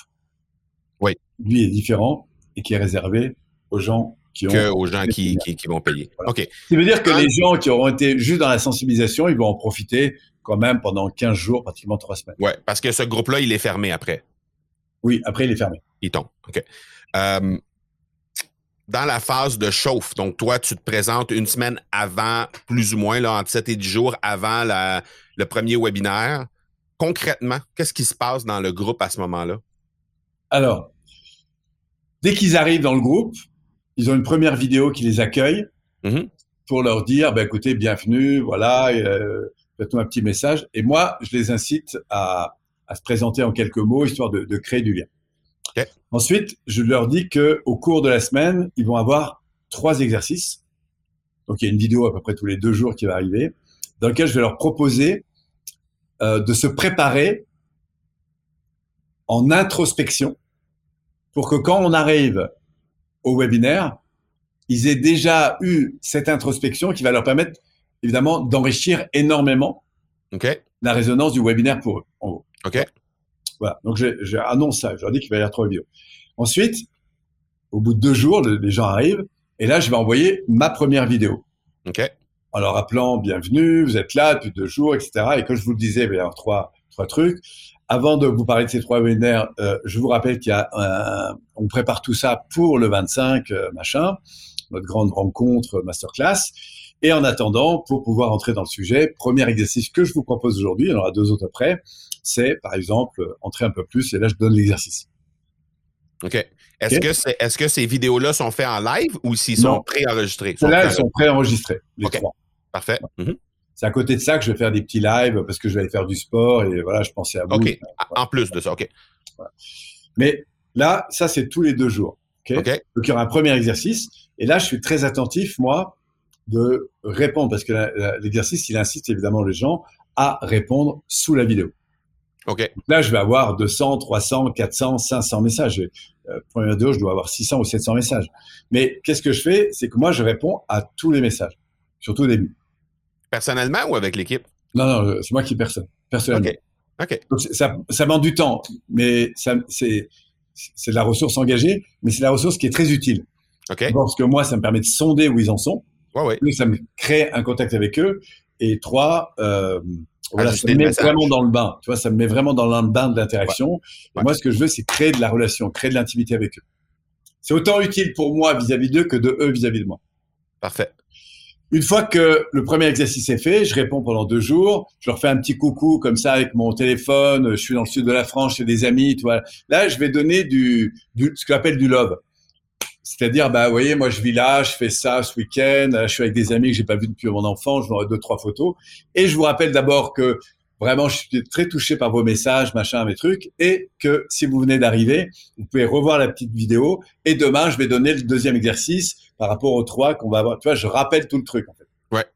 Oui. 1.00 1.14
Lui 1.44 1.64
est 1.64 1.68
différent 1.68 2.28
et 2.56 2.62
qui 2.62 2.74
est 2.74 2.78
réservé 2.78 3.36
aux 3.70 3.80
gens 3.80 4.16
qui 4.32 4.46
ont. 4.46 4.50
Que 4.52 4.68
aux 4.70 4.86
gens 4.86 5.04
qui, 5.06 5.36
qui, 5.38 5.56
qui 5.56 5.66
vont 5.66 5.80
payer. 5.80 6.10
Voilà. 6.16 6.30
OK. 6.30 6.38
Ce 6.62 6.68
qui 6.68 6.76
veut 6.76 6.84
dire 6.84 7.02
que 7.02 7.10
les 7.10 7.28
gens 7.30 7.56
qui 7.56 7.68
auront 7.70 7.88
été 7.88 8.16
juste 8.18 8.38
dans 8.40 8.48
la 8.48 8.58
sensibilisation, 8.60 9.26
ils 9.28 9.36
vont 9.36 9.46
en 9.46 9.54
profiter 9.54 10.16
quand 10.42 10.56
même 10.56 10.80
pendant 10.80 11.08
15 11.10 11.36
jours, 11.36 11.64
pratiquement 11.64 11.98
trois 11.98 12.14
semaines. 12.16 12.36
Ouais, 12.38 12.56
parce 12.64 12.80
que 12.80 12.92
ce 12.92 13.02
groupe-là, 13.02 13.40
il 13.40 13.52
est 13.52 13.58
fermé 13.58 13.90
après. 13.90 14.22
Oui, 15.02 15.20
après, 15.24 15.46
il 15.46 15.50
est 15.50 15.56
fermé. 15.56 15.82
Il 16.00 16.10
tombe. 16.10 16.26
OK. 16.48 16.62
Euh, 17.16 17.58
dans 18.88 19.04
la 19.04 19.20
phase 19.20 19.56
de 19.56 19.70
chauffe, 19.70 20.14
donc 20.14 20.36
toi, 20.36 20.58
tu 20.58 20.74
te 20.74 20.82
présentes 20.82 21.30
une 21.30 21.46
semaine 21.46 21.80
avant, 21.92 22.46
plus 22.66 22.92
ou 22.94 22.98
moins, 22.98 23.20
là, 23.20 23.32
entre 23.34 23.50
7 23.50 23.68
et 23.68 23.76
10 23.76 23.88
jours 23.88 24.16
avant 24.20 24.64
la- 24.64 25.02
le 25.36 25.46
premier 25.46 25.76
webinaire. 25.76 26.46
Concrètement, 26.98 27.58
qu'est-ce 27.76 27.94
qui 27.94 28.04
se 28.04 28.14
passe 28.14 28.44
dans 28.44 28.60
le 28.60 28.72
groupe 28.72 29.00
à 29.00 29.08
ce 29.08 29.20
moment-là? 29.20 29.58
Alors, 30.50 30.90
dès 32.22 32.34
qu'ils 32.34 32.56
arrivent 32.56 32.80
dans 32.82 32.94
le 32.94 33.00
groupe, 33.00 33.34
ils 33.96 34.10
ont 34.10 34.14
une 34.14 34.22
première 34.24 34.56
vidéo 34.56 34.90
qui 34.90 35.04
les 35.04 35.20
accueille 35.20 35.66
Mhm. 36.02 36.28
pour 36.66 36.82
leur 36.82 37.04
dire, 37.04 37.32
bah, 37.32 37.42
écoutez, 37.42 37.74
bienvenue, 37.74 38.40
voilà, 38.40 38.88
euh, 38.88 39.46
faites-nous 39.76 40.00
un 40.00 40.04
petit 40.04 40.22
message. 40.22 40.66
Et 40.74 40.82
moi, 40.82 41.16
je 41.20 41.36
les 41.36 41.50
incite 41.52 41.96
à, 42.10 42.56
à 42.88 42.94
se 42.96 43.02
présenter 43.02 43.42
en 43.44 43.52
quelques 43.52 43.78
mots, 43.78 44.04
histoire 44.04 44.30
de, 44.30 44.44
de 44.44 44.56
créer 44.58 44.82
du 44.82 44.94
lien. 44.94 45.04
Ensuite, 46.12 46.56
je 46.66 46.82
leur 46.82 47.06
dis 47.06 47.28
que 47.28 47.62
au 47.66 47.76
cours 47.76 48.02
de 48.02 48.08
la 48.08 48.20
semaine, 48.20 48.70
ils 48.76 48.84
vont 48.84 48.96
avoir 48.96 49.42
trois 49.70 50.00
exercices. 50.00 50.64
Donc, 51.46 51.62
il 51.62 51.66
y 51.66 51.68
a 51.68 51.72
une 51.72 51.78
vidéo 51.78 52.06
à 52.06 52.12
peu 52.12 52.20
près 52.20 52.34
tous 52.34 52.46
les 52.46 52.56
deux 52.56 52.72
jours 52.72 52.94
qui 52.94 53.06
va 53.06 53.14
arriver, 53.14 53.52
dans 54.00 54.08
lequel 54.08 54.26
je 54.26 54.34
vais 54.34 54.40
leur 54.40 54.56
proposer 54.56 55.24
euh, 56.22 56.40
de 56.40 56.52
se 56.52 56.66
préparer 56.66 57.46
en 59.26 59.50
introspection 59.50 60.36
pour 61.32 61.48
que 61.48 61.56
quand 61.56 61.80
on 61.82 61.92
arrive 61.92 62.50
au 63.22 63.38
webinaire, 63.38 63.96
ils 64.68 64.88
aient 64.88 64.96
déjà 64.96 65.56
eu 65.60 65.98
cette 66.00 66.28
introspection 66.28 66.92
qui 66.92 67.02
va 67.02 67.12
leur 67.12 67.24
permettre 67.24 67.60
évidemment 68.02 68.40
d'enrichir 68.40 69.06
énormément 69.12 69.84
la 70.82 70.92
résonance 70.92 71.32
du 71.32 71.40
webinaire 71.42 71.80
pour 71.80 71.98
eux. 71.98 72.04
En 72.20 72.30
gros. 72.30 72.44
OK? 72.64 72.84
Voilà. 73.60 73.78
Donc, 73.84 73.96
j'annonce 74.22 74.80
ça. 74.80 74.96
Je 74.96 75.02
leur 75.02 75.12
dis 75.12 75.20
qu'il 75.20 75.30
va 75.30 75.36
y 75.36 75.38
avoir 75.38 75.50
trois 75.52 75.68
vidéos. 75.68 75.84
Ensuite, 76.36 76.76
au 77.70 77.80
bout 77.80 77.94
de 77.94 78.00
deux 78.00 78.14
jours, 78.14 78.40
le- 78.42 78.56
les 78.56 78.70
gens 78.70 78.84
arrivent 78.86 79.24
et 79.58 79.66
là, 79.66 79.78
je 79.80 79.90
vais 79.90 79.96
envoyer 79.96 80.42
ma 80.48 80.70
première 80.70 81.06
vidéo 81.06 81.44
OK? 81.86 82.00
en 82.52 82.58
leur 82.58 82.74
rappelant 82.74 83.18
bienvenue, 83.18 83.84
vous 83.84 83.96
êtes 83.96 84.14
là 84.14 84.34
depuis 84.34 84.50
deux 84.50 84.66
jours, 84.66 84.94
etc. 84.94 85.10
Et 85.38 85.44
comme 85.44 85.54
je 85.56 85.62
vous 85.64 85.72
le 85.72 85.76
disais, 85.76 86.02
il 86.04 86.08
va 86.08 86.14
y 86.14 86.18
avoir 86.18 86.34
trois, 86.34 86.72
trois 86.90 87.06
trucs. 87.06 87.38
Avant 87.88 88.16
de 88.16 88.26
vous 88.26 88.44
parler 88.44 88.64
de 88.64 88.70
ces 88.70 88.80
trois 88.80 89.00
webinaires, 89.00 89.48
euh, 89.60 89.78
je 89.84 89.98
vous 90.00 90.08
rappelle 90.08 90.38
qu'il 90.40 90.50
y 90.50 90.52
a 90.52 90.68
un, 90.72 91.36
on 91.56 91.66
prépare 91.68 92.00
tout 92.02 92.14
ça 92.14 92.44
pour 92.54 92.78
le 92.78 92.88
25 92.88 93.50
euh, 93.50 93.70
machin, 93.72 94.16
notre 94.70 94.86
grande 94.86 95.10
rencontre 95.12 95.82
masterclass. 95.82 96.36
Et 97.02 97.12
en 97.12 97.24
attendant, 97.24 97.78
pour 97.86 98.02
pouvoir 98.02 98.32
entrer 98.32 98.52
dans 98.52 98.62
le 98.62 98.66
sujet, 98.66 99.14
premier 99.18 99.48
exercice 99.48 99.88
que 99.88 100.04
je 100.04 100.12
vous 100.12 100.22
propose 100.22 100.58
aujourd'hui, 100.58 100.88
il 100.88 100.90
y 100.90 100.94
en 100.94 100.98
aura 100.98 101.12
deux 101.12 101.30
autres 101.30 101.46
après, 101.46 101.82
c'est 102.22 102.56
par 102.62 102.74
exemple 102.74 103.26
entrer 103.40 103.64
un 103.64 103.70
peu 103.70 103.84
plus 103.84 104.12
et 104.12 104.18
là 104.18 104.28
je 104.28 104.34
donne 104.34 104.52
l'exercice. 104.52 105.08
OK. 106.22 106.46
Est-ce 106.80 107.58
que, 107.58 107.68
ces 107.68 107.86
vidéos-là 107.86 108.32
sont 108.32 108.50
faites 108.50 108.66
en 108.66 108.80
live 108.80 109.18
ou 109.22 109.34
s'ils 109.34 109.58
sont 109.58 109.82
préenregistrés? 109.82 110.56
Là, 110.62 110.84
elles 110.84 110.92
sont 110.92 111.10
préenregistrées, 111.10 111.80
les 111.98 112.08
trois. 112.08 112.34
Parfait. 112.72 113.00
Mhm. 113.18 113.36
C'est 113.74 113.86
à 113.86 113.90
côté 113.90 114.14
de 114.14 114.20
ça 114.20 114.38
que 114.38 114.44
je 114.44 114.52
vais 114.52 114.58
faire 114.58 114.72
des 114.72 114.82
petits 114.82 115.00
lives 115.00 115.42
parce 115.46 115.58
que 115.58 115.68
je 115.68 115.74
vais 115.74 115.80
aller 115.80 115.90
faire 115.90 116.06
du 116.06 116.14
sport 116.14 116.64
et 116.64 116.82
voilà, 116.82 117.02
je 117.02 117.10
pensais 117.12 117.38
à 117.38 117.46
vous. 117.46 117.56
OK. 117.56 117.78
En 118.14 118.26
plus 118.26 118.50
de 118.50 118.60
ça, 118.60 118.72
OK. 118.72 118.86
Mais 120.16 120.44
là, 120.74 121.06
ça, 121.10 121.28
c'est 121.28 121.48
tous 121.48 121.62
les 121.62 121.72
deux 121.72 121.88
jours. 121.88 122.18
OK. 122.50 122.54
Donc, 122.54 123.06
il 123.06 123.08
y 123.08 123.12
aura 123.12 123.22
un 123.22 123.26
premier 123.26 123.52
exercice. 123.52 124.08
Et 124.38 124.46
là, 124.46 124.58
je 124.58 124.66
suis 124.66 124.80
très 124.80 125.04
attentif, 125.04 125.58
moi, 125.58 125.96
de 126.50 126.90
répondre 127.04 127.50
parce 127.50 127.64
que 127.64 128.18
l'exercice, 128.20 128.68
il 128.68 128.76
incite 128.76 129.08
évidemment 129.08 129.42
les 129.42 129.52
gens 129.52 129.84
à 130.16 130.38
répondre 130.42 131.02
sous 131.08 131.34
la 131.34 131.44
vidéo. 131.44 131.70
OK. 132.46 132.70
Là, 132.88 133.02
je 133.02 133.10
vais 133.10 133.18
avoir 133.18 133.56
200, 133.56 133.98
300, 133.98 134.52
400, 134.52 134.98
500 134.98 135.40
messages. 135.40 135.78
Euh, 136.28 136.40
première 136.52 136.72
vidéo, 136.72 136.92
je 136.92 136.98
dois 136.98 137.12
avoir 137.12 137.28
600 137.28 137.60
ou 137.60 137.64
700 137.64 137.94
messages. 137.94 138.26
Mais 138.70 139.00
qu'est-ce 139.04 139.22
que 139.22 139.32
je 139.32 139.42
fais? 139.42 139.68
C'est 139.72 139.88
que 139.88 139.96
moi, 139.98 140.12
je 140.12 140.22
réponds 140.22 140.60
à 140.68 140.82
tous 140.96 141.10
les 141.12 141.20
messages, 141.20 141.58
surtout 142.00 142.24
au 142.24 142.26
début. 142.26 142.54
Personnellement 143.30 143.80
ou 143.88 143.96
avec 143.96 144.16
l'équipe? 144.16 144.46
Non, 144.74 144.86
non, 144.86 145.16
c'est 145.22 145.32
moi 145.32 145.42
qui 145.42 145.54
personne. 145.54 145.86
Personnellement. 146.10 146.50
OK. 147.00 147.20
Donc, 147.30 147.40
ça, 147.40 147.76
ça 147.88 148.04
demande 148.04 148.22
du 148.22 148.34
temps, 148.34 148.62
mais 148.88 149.32
c'est 149.36 150.08
de 150.88 150.94
la 150.94 151.02
ressource 151.02 151.36
engagée, 151.36 151.84
mais 152.02 152.10
c'est 152.10 152.22
la 152.22 152.30
ressource 152.30 152.58
qui 152.58 152.66
est 152.66 152.70
très 152.70 152.90
utile. 152.90 153.24
OK. 153.70 153.92
Parce 153.92 154.14
que 154.16 154.24
moi, 154.24 154.44
ça 154.44 154.56
me 154.56 154.62
permet 154.62 154.80
de 154.80 154.84
sonder 154.84 155.28
où 155.28 155.38
ils 155.38 155.50
en 155.50 155.56
sont. 155.56 155.84
Ouais, 156.14 156.38
ouais. 156.40 156.52
ça 156.52 156.66
me 156.66 156.78
crée 156.96 157.30
un 157.32 157.42
contact 157.42 157.74
avec 157.74 157.98
eux. 157.98 158.20
Et 158.58 158.78
trois, 158.78 159.34
euh, 159.38 159.80
voilà, 160.32 160.52
ça 160.52 160.68
me 160.68 160.74
met 160.74 160.90
vraiment 160.90 161.28
dans 161.28 161.42
le 161.42 161.50
bain. 161.50 161.78
Tu 161.82 161.90
vois, 161.90 161.96
ça 161.96 162.10
me 162.10 162.16
met 162.16 162.26
vraiment 162.26 162.54
dans 162.54 162.66
le 162.66 162.88
bain 162.88 163.08
de 163.08 163.16
l'interaction. 163.16 163.80
Moi, 164.14 164.34
ce 164.34 164.42
que 164.42 164.50
je 164.50 164.58
veux, 164.58 164.68
c'est 164.68 164.84
créer 164.84 165.12
de 165.12 165.20
la 165.20 165.30
relation, 165.30 165.70
créer 165.70 165.90
de 165.90 165.94
l'intimité 165.94 166.34
avec 166.34 166.58
eux. 166.58 166.62
C'est 167.40 167.54
autant 167.54 167.80
utile 167.80 168.12
pour 168.14 168.34
moi 168.36 168.54
vis-à-vis 168.54 168.90
d'eux 168.90 169.04
que 169.04 169.16
de 169.16 169.36
eux 169.40 169.50
vis-à-vis 169.50 169.80
de 169.80 169.86
moi. 169.86 169.98
Parfait. 170.60 170.92
Une 171.72 171.82
fois 171.82 172.02
que 172.02 172.46
le 172.52 172.64
premier 172.64 172.86
exercice 172.86 173.28
est 173.28 173.38
fait, 173.38 173.64
je 173.64 173.74
réponds 173.74 174.02
pendant 174.02 174.24
deux 174.24 174.40
jours. 174.40 174.92
Je 174.98 175.08
leur 175.08 175.20
fais 175.20 175.28
un 175.28 175.36
petit 175.36 175.56
coucou 175.56 176.00
comme 176.00 176.16
ça 176.16 176.32
avec 176.32 176.54
mon 176.54 176.72
téléphone. 176.72 177.52
Je 177.52 177.56
suis 177.56 177.74
dans 177.74 177.82
le 177.82 177.86
sud 177.86 178.04
de 178.04 178.12
la 178.12 178.24
France 178.24 178.56
chez 178.56 178.64
des 178.64 178.84
amis. 178.84 179.14
Tu 179.14 179.22
vois. 179.22 179.42
Là, 179.68 179.88
je 179.88 179.96
vais 179.98 180.08
donner 180.08 180.42
du, 180.42 180.94
du 181.14 181.32
ce 181.36 181.46
qu'on 181.46 181.54
appelle 181.54 181.76
du 181.76 181.86
love. 181.86 182.18
C'est-à-dire, 183.10 183.50
bah, 183.50 183.66
vous 183.66 183.72
voyez, 183.72 183.96
moi, 183.96 184.08
je 184.08 184.20
vis 184.20 184.30
là, 184.30 184.62
je 184.62 184.70
fais 184.70 184.88
ça 184.88 185.24
ce 185.24 185.36
week-end, 185.36 185.90
je 186.02 186.06
suis 186.06 186.22
avec 186.22 186.32
des 186.32 186.52
amis 186.52 186.68
que 186.68 186.76
j'ai 186.76 186.84
pas 186.84 186.94
vus 186.94 187.08
depuis 187.08 187.26
mon 187.26 187.44
enfant, 187.44 187.82
je 187.82 187.88
vois 187.88 188.06
deux, 188.06 188.20
trois 188.20 188.38
photos. 188.38 188.76
Et 189.16 189.26
je 189.26 189.34
vous 189.34 189.42
rappelle 189.42 189.72
d'abord 189.72 190.12
que 190.12 190.38
vraiment, 190.78 191.08
je 191.08 191.16
suis 191.16 191.42
très 191.42 191.68
touché 191.68 191.96
par 191.96 192.12
vos 192.12 192.22
messages, 192.22 192.72
machin, 192.72 193.04
mes 193.04 193.16
trucs, 193.16 193.50
et 193.58 193.90
que 193.98 194.26
si 194.30 194.46
vous 194.46 194.60
venez 194.60 194.78
d'arriver, 194.78 195.28
vous 195.58 195.64
pouvez 195.64 195.86
revoir 195.86 196.18
la 196.18 196.28
petite 196.28 196.52
vidéo. 196.52 197.02
Et 197.24 197.34
demain, 197.34 197.68
je 197.68 197.78
vais 197.78 197.88
donner 197.88 198.14
le 198.14 198.22
deuxième 198.22 198.54
exercice 198.54 199.16
par 199.38 199.48
rapport 199.48 199.72
aux 199.72 199.82
trois 199.82 200.14
qu'on 200.14 200.30
va 200.30 200.38
avoir. 200.38 200.60
Tu 200.60 200.68
vois, 200.68 200.76
je 200.76 200.86
rappelle 200.86 201.26
tout 201.26 201.38
le 201.38 201.44
truc, 201.44 201.68
en 201.68 201.74
fait. 201.74 201.88
Ouais. 202.12 202.26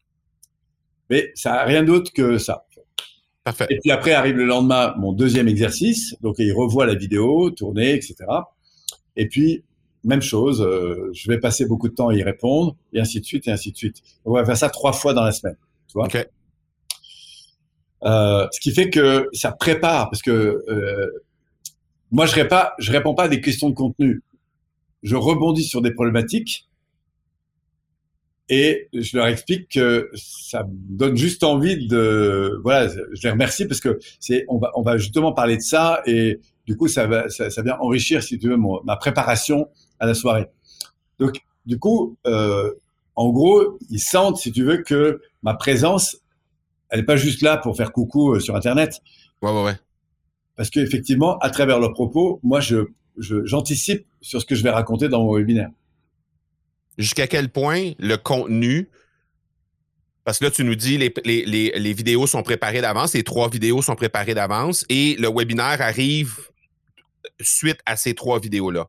Mais 1.08 1.30
ça 1.36 1.52
n'a 1.52 1.62
rien 1.62 1.84
d'autre 1.84 2.12
que 2.12 2.36
ça. 2.36 2.66
Parfait. 3.44 3.66
Et 3.70 3.78
puis 3.78 3.92
après 3.92 4.12
arrive 4.12 4.38
le 4.38 4.46
lendemain 4.46 4.92
mon 4.98 5.12
deuxième 5.12 5.46
exercice. 5.46 6.16
Donc, 6.20 6.34
il 6.38 6.52
revoit 6.52 6.84
la 6.84 6.96
vidéo, 6.96 7.50
tournée, 7.50 7.94
etc. 7.94 8.16
Et 9.14 9.28
puis, 9.28 9.62
même 10.04 10.22
chose, 10.22 10.62
euh, 10.62 11.10
je 11.12 11.30
vais 11.30 11.38
passer 11.38 11.66
beaucoup 11.66 11.88
de 11.88 11.94
temps 11.94 12.08
à 12.08 12.14
y 12.14 12.22
répondre, 12.22 12.76
et 12.92 13.00
ainsi 13.00 13.20
de 13.20 13.24
suite, 13.24 13.48
et 13.48 13.50
ainsi 13.50 13.72
de 13.72 13.76
suite. 13.76 14.02
On 14.24 14.32
va 14.32 14.44
faire 14.44 14.56
ça 14.56 14.68
trois 14.68 14.92
fois 14.92 15.14
dans 15.14 15.24
la 15.24 15.32
semaine. 15.32 15.56
Tu 15.88 15.94
vois 15.94 16.08
euh, 18.04 18.46
ce 18.52 18.60
qui 18.60 18.72
fait 18.72 18.90
que 18.90 19.28
ça 19.32 19.52
prépare, 19.52 20.10
parce 20.10 20.20
que 20.20 20.30
euh, 20.68 21.24
moi, 22.10 22.26
je 22.26 22.34
je 22.78 22.92
réponds 22.92 23.14
pas 23.14 23.24
à 23.24 23.28
des 23.28 23.40
questions 23.40 23.70
de 23.70 23.74
contenu. 23.74 24.22
Je 25.02 25.16
rebondis 25.16 25.64
sur 25.64 25.80
des 25.80 25.90
problématiques 25.90 26.68
et 28.48 28.88
je 28.92 29.16
leur 29.16 29.26
explique 29.26 29.70
que 29.70 30.10
ça 30.14 30.64
me 30.64 30.70
donne 30.70 31.16
juste 31.16 31.42
envie 31.44 31.86
de 31.86 32.60
voilà 32.62 32.88
je 32.88 33.22
les 33.22 33.30
remercie 33.30 33.66
parce 33.66 33.80
que 33.80 33.98
c'est 34.20 34.44
on 34.48 34.58
va 34.58 34.70
on 34.74 34.82
va 34.82 34.98
justement 34.98 35.32
parler 35.32 35.56
de 35.56 35.62
ça 35.62 36.02
et 36.04 36.40
du 36.66 36.76
coup 36.76 36.86
ça 36.86 37.06
va 37.06 37.30
ça, 37.30 37.48
ça 37.48 37.62
vient 37.62 37.78
enrichir 37.80 38.22
si 38.22 38.38
tu 38.38 38.48
veux 38.48 38.58
ma 38.84 38.96
préparation 38.96 39.68
à 39.98 40.06
la 40.06 40.14
soirée. 40.14 40.46
Donc, 41.18 41.40
du 41.66 41.78
coup, 41.78 42.16
euh, 42.26 42.72
en 43.16 43.30
gros, 43.30 43.78
ils 43.90 44.00
sentent, 44.00 44.38
si 44.38 44.52
tu 44.52 44.64
veux, 44.64 44.82
que 44.82 45.20
ma 45.42 45.54
présence, 45.54 46.18
elle 46.90 47.00
n'est 47.00 47.06
pas 47.06 47.16
juste 47.16 47.42
là 47.42 47.56
pour 47.56 47.76
faire 47.76 47.92
coucou 47.92 48.34
euh, 48.34 48.40
sur 48.40 48.56
Internet. 48.56 49.00
Ouais, 49.42 49.50
ouais, 49.50 49.64
ouais. 49.64 49.78
Parce 50.56 50.70
qu'effectivement, 50.70 51.38
à 51.38 51.50
travers 51.50 51.78
leurs 51.78 51.92
propos, 51.92 52.40
moi, 52.42 52.60
je, 52.60 52.84
j'anticipe 53.16 54.06
sur 54.20 54.40
ce 54.40 54.46
que 54.46 54.54
je 54.54 54.62
vais 54.62 54.70
raconter 54.70 55.08
dans 55.08 55.24
mon 55.24 55.36
webinaire. 55.36 55.70
Jusqu'à 56.96 57.26
quel 57.26 57.48
point 57.48 57.92
le 57.98 58.16
contenu, 58.16 58.88
parce 60.24 60.38
que 60.38 60.44
là, 60.44 60.50
tu 60.50 60.64
nous 60.64 60.76
dis 60.76 60.96
les, 60.96 61.12
les, 61.24 61.44
les, 61.44 61.72
les 61.76 61.92
vidéos 61.92 62.26
sont 62.26 62.42
préparées 62.42 62.80
d'avance, 62.80 63.14
les 63.14 63.24
trois 63.24 63.48
vidéos 63.48 63.82
sont 63.82 63.96
préparées 63.96 64.34
d'avance 64.34 64.84
et 64.88 65.16
le 65.18 65.28
webinaire 65.28 65.80
arrive 65.80 66.38
suite 67.40 67.80
à 67.84 67.96
ces 67.96 68.14
trois 68.14 68.38
vidéos-là 68.38 68.88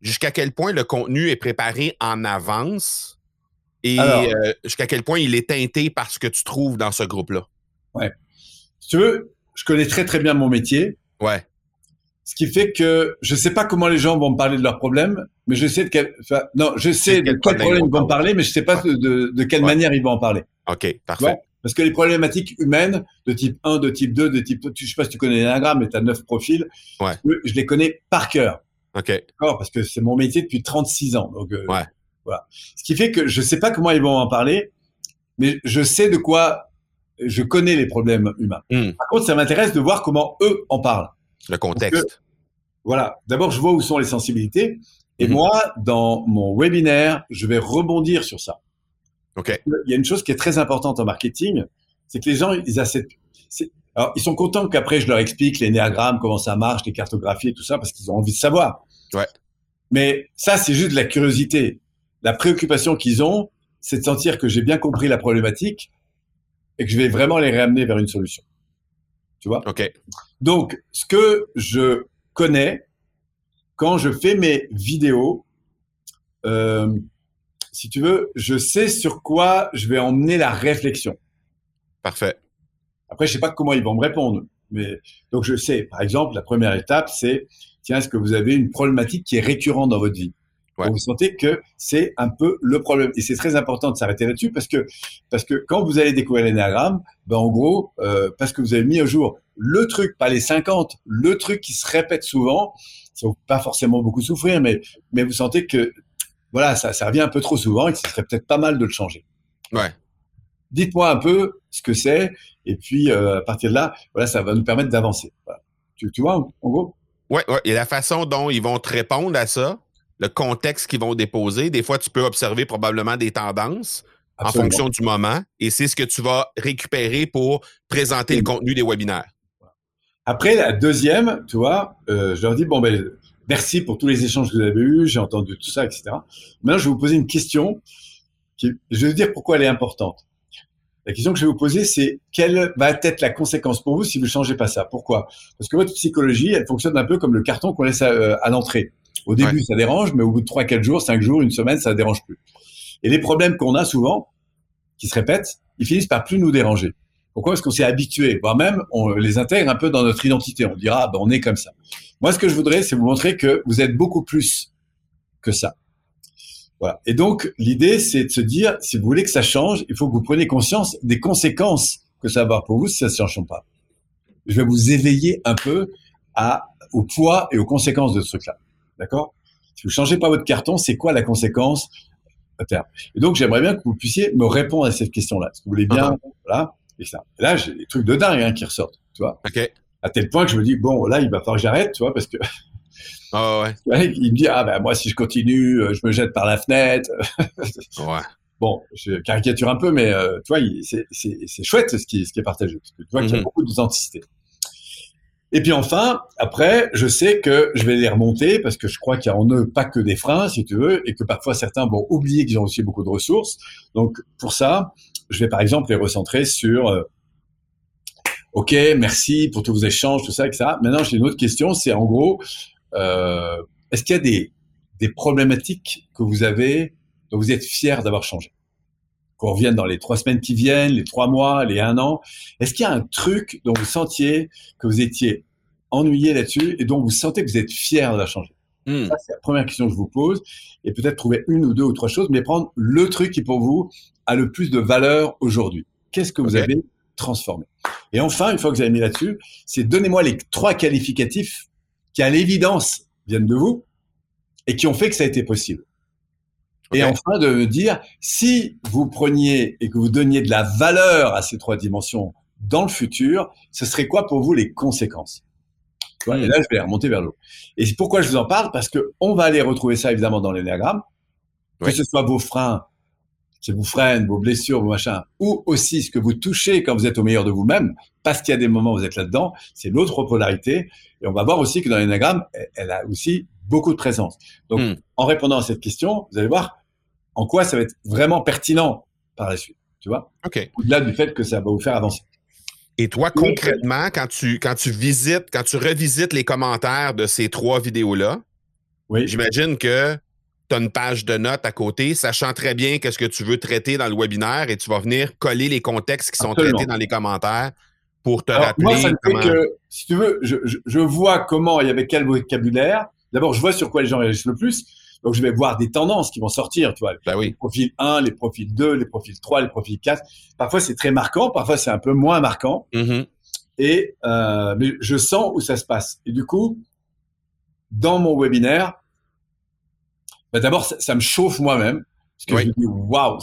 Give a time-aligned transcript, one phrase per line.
[0.00, 3.20] jusqu'à quel point le contenu est préparé en avance
[3.82, 7.04] et euh, jusqu'à quel point il est teinté par ce que tu trouves dans ce
[7.04, 7.46] groupe-là?
[7.94, 8.12] Ouais.
[8.80, 10.98] Si tu veux, je connais très très bien mon métier.
[11.20, 11.46] Ouais.
[12.24, 14.78] Ce qui fait que je sais pas comment les gens vont me parler de leurs
[14.78, 16.14] problèmes, mais je sais de quel,
[16.56, 19.30] non, je sais de quel problème ils vont me parler, mais je sais pas de,
[19.32, 20.42] de, quelle manière ils vont en parler.
[20.68, 21.36] Ok, parfait.
[21.62, 24.94] Parce que les problématiques humaines de type 1, de type 2, de type, je sais
[24.96, 26.64] pas si tu connais l'énagramme, mais tu as neuf profils.
[27.00, 27.14] Ouais.
[27.44, 28.60] Je les connais par cœur.
[28.96, 29.08] OK.
[29.08, 31.30] D'accord, parce que c'est mon métier depuis 36 ans.
[31.32, 31.84] Donc, euh, ouais.
[32.24, 32.46] voilà.
[32.50, 34.72] Ce qui fait que je sais pas comment ils vont en parler,
[35.38, 36.70] mais je sais de quoi
[37.18, 38.62] je connais les problèmes humains.
[38.70, 38.92] Hmm.
[38.92, 41.10] Par contre, ça m'intéresse de voir comment eux en parlent.
[41.48, 42.22] Le contexte.
[42.84, 43.20] voilà.
[43.26, 44.80] D'abord, je vois où sont les sensibilités.
[45.18, 45.32] Et hmm.
[45.32, 48.60] moi, dans mon webinaire, je vais rebondir sur ça.
[49.36, 49.60] OK.
[49.66, 51.64] Il y a une chose qui est très importante en marketing,
[52.08, 53.12] c'est que les gens, ils acceptent.
[53.94, 57.48] Alors, ils sont contents qu'après je leur explique les néagrammes, comment ça marche, les cartographies
[57.48, 58.85] et tout ça, parce qu'ils ont envie de savoir.
[59.14, 59.26] Ouais.
[59.90, 61.80] Mais ça, c'est juste de la curiosité.
[62.22, 65.92] La préoccupation qu'ils ont, c'est de sentir que j'ai bien compris la problématique
[66.78, 68.42] et que je vais vraiment les réamener vers une solution.
[69.40, 69.62] Tu vois?
[69.66, 69.92] OK.
[70.40, 72.86] Donc, ce que je connais
[73.76, 75.44] quand je fais mes vidéos,
[76.44, 76.92] euh,
[77.72, 81.16] si tu veux, je sais sur quoi je vais emmener la réflexion.
[82.02, 82.36] Parfait.
[83.08, 84.42] Après, je sais pas comment ils vont me répondre.
[84.70, 84.98] Mais
[85.30, 87.46] donc je sais, par exemple, la première étape, c'est
[87.86, 90.32] tiens, est-ce que vous avez une problématique qui est récurrente dans votre vie
[90.76, 93.12] Vous sentez que c'est un peu le problème.
[93.16, 94.86] Et c'est très important de s'arrêter là-dessus parce que
[95.30, 98.84] parce que quand vous allez découvrir l'énagramme, ben en gros, euh, parce que vous avez
[98.84, 102.74] mis au jour le truc, pas les 50, le truc qui se répète souvent,
[103.14, 105.92] ça ne pas forcément beaucoup souffrir, mais mais vous sentez que
[106.52, 108.78] voilà, ça, ça revient un peu trop souvent et que ce serait peut-être pas mal
[108.78, 109.24] de le changer.
[109.72, 109.92] Ouais.
[110.70, 112.32] dites-moi un peu ce que c'est,
[112.64, 115.32] et puis euh, à partir de là, voilà, ça va nous permettre d'avancer.
[115.96, 116.94] Tu, tu, vois, en gros?
[117.30, 117.60] Oui, ouais.
[117.64, 119.78] et la façon dont ils vont te répondre à ça,
[120.18, 124.04] le contexte qu'ils vont déposer, des fois, tu peux observer probablement des tendances
[124.38, 128.74] en fonction du moment, et c'est ce que tu vas récupérer pour présenter le contenu
[128.74, 129.30] des webinaires.
[130.26, 133.10] Après, la deuxième, tu vois, euh, je leur dis, bon, ben,
[133.48, 136.02] merci pour tous les échanges que vous avez eus, j'ai entendu tout ça, etc.
[136.62, 137.80] Maintenant, je vais vous poser une question
[138.56, 140.26] qui, je vais vous dire pourquoi elle est importante.
[141.06, 144.04] La question que je vais vous poser, c'est quelle va être la conséquence pour vous
[144.04, 144.84] si vous ne changez pas ça?
[144.84, 145.28] Pourquoi?
[145.56, 148.50] Parce que votre psychologie, elle fonctionne un peu comme le carton qu'on laisse à, à
[148.50, 148.92] l'entrée.
[149.24, 151.78] Au début, ça dérange, mais au bout de 3, 4 jours, 5 jours, une semaine,
[151.78, 152.38] ça ne dérange plus.
[153.02, 154.28] Et les problèmes qu'on a souvent,
[154.98, 156.92] qui se répètent, ils finissent par plus nous déranger.
[157.34, 157.52] Pourquoi?
[157.52, 160.64] Parce qu'on s'est habitué, voire même on les intègre un peu dans notre identité.
[160.64, 161.70] On dira, ah, ben, on est comme ça.
[162.20, 164.72] Moi, ce que je voudrais, c'est vous montrer que vous êtes beaucoup plus
[165.42, 165.74] que ça.
[166.80, 167.00] Voilà.
[167.06, 170.08] Et donc, l'idée, c'est de se dire, si vous voulez que ça change, il faut
[170.08, 173.28] que vous preniez conscience des conséquences que ça va avoir pour vous si ça ne
[173.28, 173.64] change pas.
[174.46, 175.90] Je vais vous éveiller un peu
[176.34, 178.58] à, au poids et aux conséquences de ce truc-là.
[178.98, 179.34] D'accord?
[179.74, 181.88] Si vous changez pas votre carton, c'est quoi la conséquence?
[182.58, 182.84] À terme
[183.14, 185.48] Et donc, j'aimerais bien que vous puissiez me répondre à cette question-là.
[185.48, 186.32] Est-ce que vous voulez bien uh-huh.
[186.46, 186.74] Voilà.
[186.98, 187.22] Et, ça.
[187.38, 188.98] là, j'ai des trucs de dingue hein, qui ressortent.
[189.12, 189.72] Tu vois Ok.
[190.02, 192.02] À tel point que je me dis, bon, là, il va falloir que j'arrête, tu
[192.02, 192.38] vois, parce que
[193.62, 193.74] Ouais.
[194.14, 196.58] Il me dit ah ben moi si je continue, euh, je me jette par la
[196.58, 197.10] fenêtre.
[197.98, 198.22] ouais.
[198.60, 200.60] Bon, je caricature un peu, mais euh, tu vois,
[201.10, 202.78] c'est chouette ce qui, ce qui est partagé.
[202.96, 203.44] tu vois qu'il y a mhm.
[203.44, 204.22] beaucoup d'authenticité.
[205.52, 209.16] Et puis enfin, après, je sais que je vais les remonter parce que je crois
[209.16, 211.54] qu'il y a en eux pas que des freins, si tu veux, et que parfois
[211.54, 213.58] certains vont oublier qu'ils ont aussi beaucoup de ressources.
[213.94, 214.92] Donc pour ça,
[215.30, 217.02] je vais par exemple les recentrer sur euh,
[218.54, 220.64] OK, merci pour tous vos échanges, tout ça, etc.
[220.82, 222.40] Maintenant, j'ai une autre question, c'est en gros,
[222.96, 224.52] euh, est-ce qu'il y a des,
[225.00, 226.94] des problématiques que vous avez
[227.30, 228.52] dont vous êtes fier d'avoir changé?
[229.36, 232.20] Qu'on revienne dans les trois semaines qui viennent, les trois mois, les un an.
[232.58, 235.44] Est-ce qu'il y a un truc dont vous sentiez que vous étiez
[235.90, 238.52] ennuyé là-dessus et dont vous sentez que vous êtes fier d'avoir changé
[238.86, 239.06] hmm.
[239.08, 240.42] Ça, c'est la première question que je vous pose.
[240.84, 243.60] Et peut-être trouver une ou deux ou trois choses, mais prendre le truc qui pour
[243.60, 243.90] vous
[244.24, 245.86] a le plus de valeur aujourd'hui.
[246.12, 246.82] Qu'est-ce que vous avez
[247.16, 247.66] transformé?
[248.12, 251.66] Et enfin, une fois que vous avez mis là-dessus, c'est donnez-moi les trois qualificatifs
[252.16, 253.84] qui à l'évidence viennent de vous
[254.66, 255.84] et qui ont fait que ça a été possible.
[256.94, 261.34] Et enfin, de me dire, si vous preniez et que vous donniez de la valeur
[261.34, 265.44] à ces trois dimensions dans le futur, ce serait quoi pour vous les conséquences?
[266.26, 267.36] Et là, je vais remonter vers l'eau.
[267.76, 268.70] Et pourquoi je vous en parle?
[268.72, 271.02] Parce que on va aller retrouver ça évidemment dans l'énéagramme,
[271.80, 272.86] que ce soit vos freins,
[273.60, 277.06] qui vous freinent, vos blessures, vos machins, ou aussi ce que vous touchez quand vous
[277.06, 279.52] êtes au meilleur de vous-même, parce qu'il y a des moments où vous êtes là-dedans,
[279.74, 280.88] c'est l'autre polarité.
[281.22, 284.38] Et on va voir aussi que dans l'énagramme, elle a aussi beaucoup de présence.
[284.68, 284.94] Donc, hmm.
[285.16, 286.78] en répondant à cette question, vous allez voir
[287.34, 289.04] en quoi ça va être vraiment pertinent
[289.36, 289.76] par la suite.
[290.00, 290.30] Tu vois?
[290.44, 290.70] OK.
[290.76, 292.22] Au-delà du fait que ça va vous faire avancer.
[292.98, 297.50] Et toi, concrètement, quand tu, quand tu visites, quand tu revisites les commentaires de ces
[297.50, 298.40] trois vidéos-là,
[299.10, 299.28] oui.
[299.28, 300.16] j'imagine que
[300.68, 303.58] tu as une page de notes à côté, sachant très bien qu'est-ce que tu veux
[303.58, 306.96] traiter dans le webinaire et tu vas venir coller les contextes qui sont traités dans
[306.96, 307.72] les commentaires
[308.22, 308.84] pour te rappeler.
[308.84, 312.24] Moi, ça me fait que, si tu veux, je, je, vois comment et avec quel
[312.24, 313.06] vocabulaire.
[313.32, 314.84] D'abord, je vois sur quoi les gens réagissent le plus.
[315.22, 317.14] Donc, je vais voir des tendances qui vont sortir, tu vois.
[317.24, 317.46] Ben oui.
[317.46, 320.22] Les profils 1, les profils 2, les profils 3, les profils 4.
[320.58, 322.88] Parfois, c'est très marquant, parfois, c'est un peu moins marquant.
[322.92, 323.26] Mm-hmm.
[323.78, 326.20] Et euh, mais je sens où ça se passe.
[326.26, 326.78] Et du coup,
[327.92, 328.94] dans mon webinaire,
[330.52, 332.04] bah, d'abord, ça, me chauffe moi-même.
[332.38, 333.38] Parce que je me dis, waouh,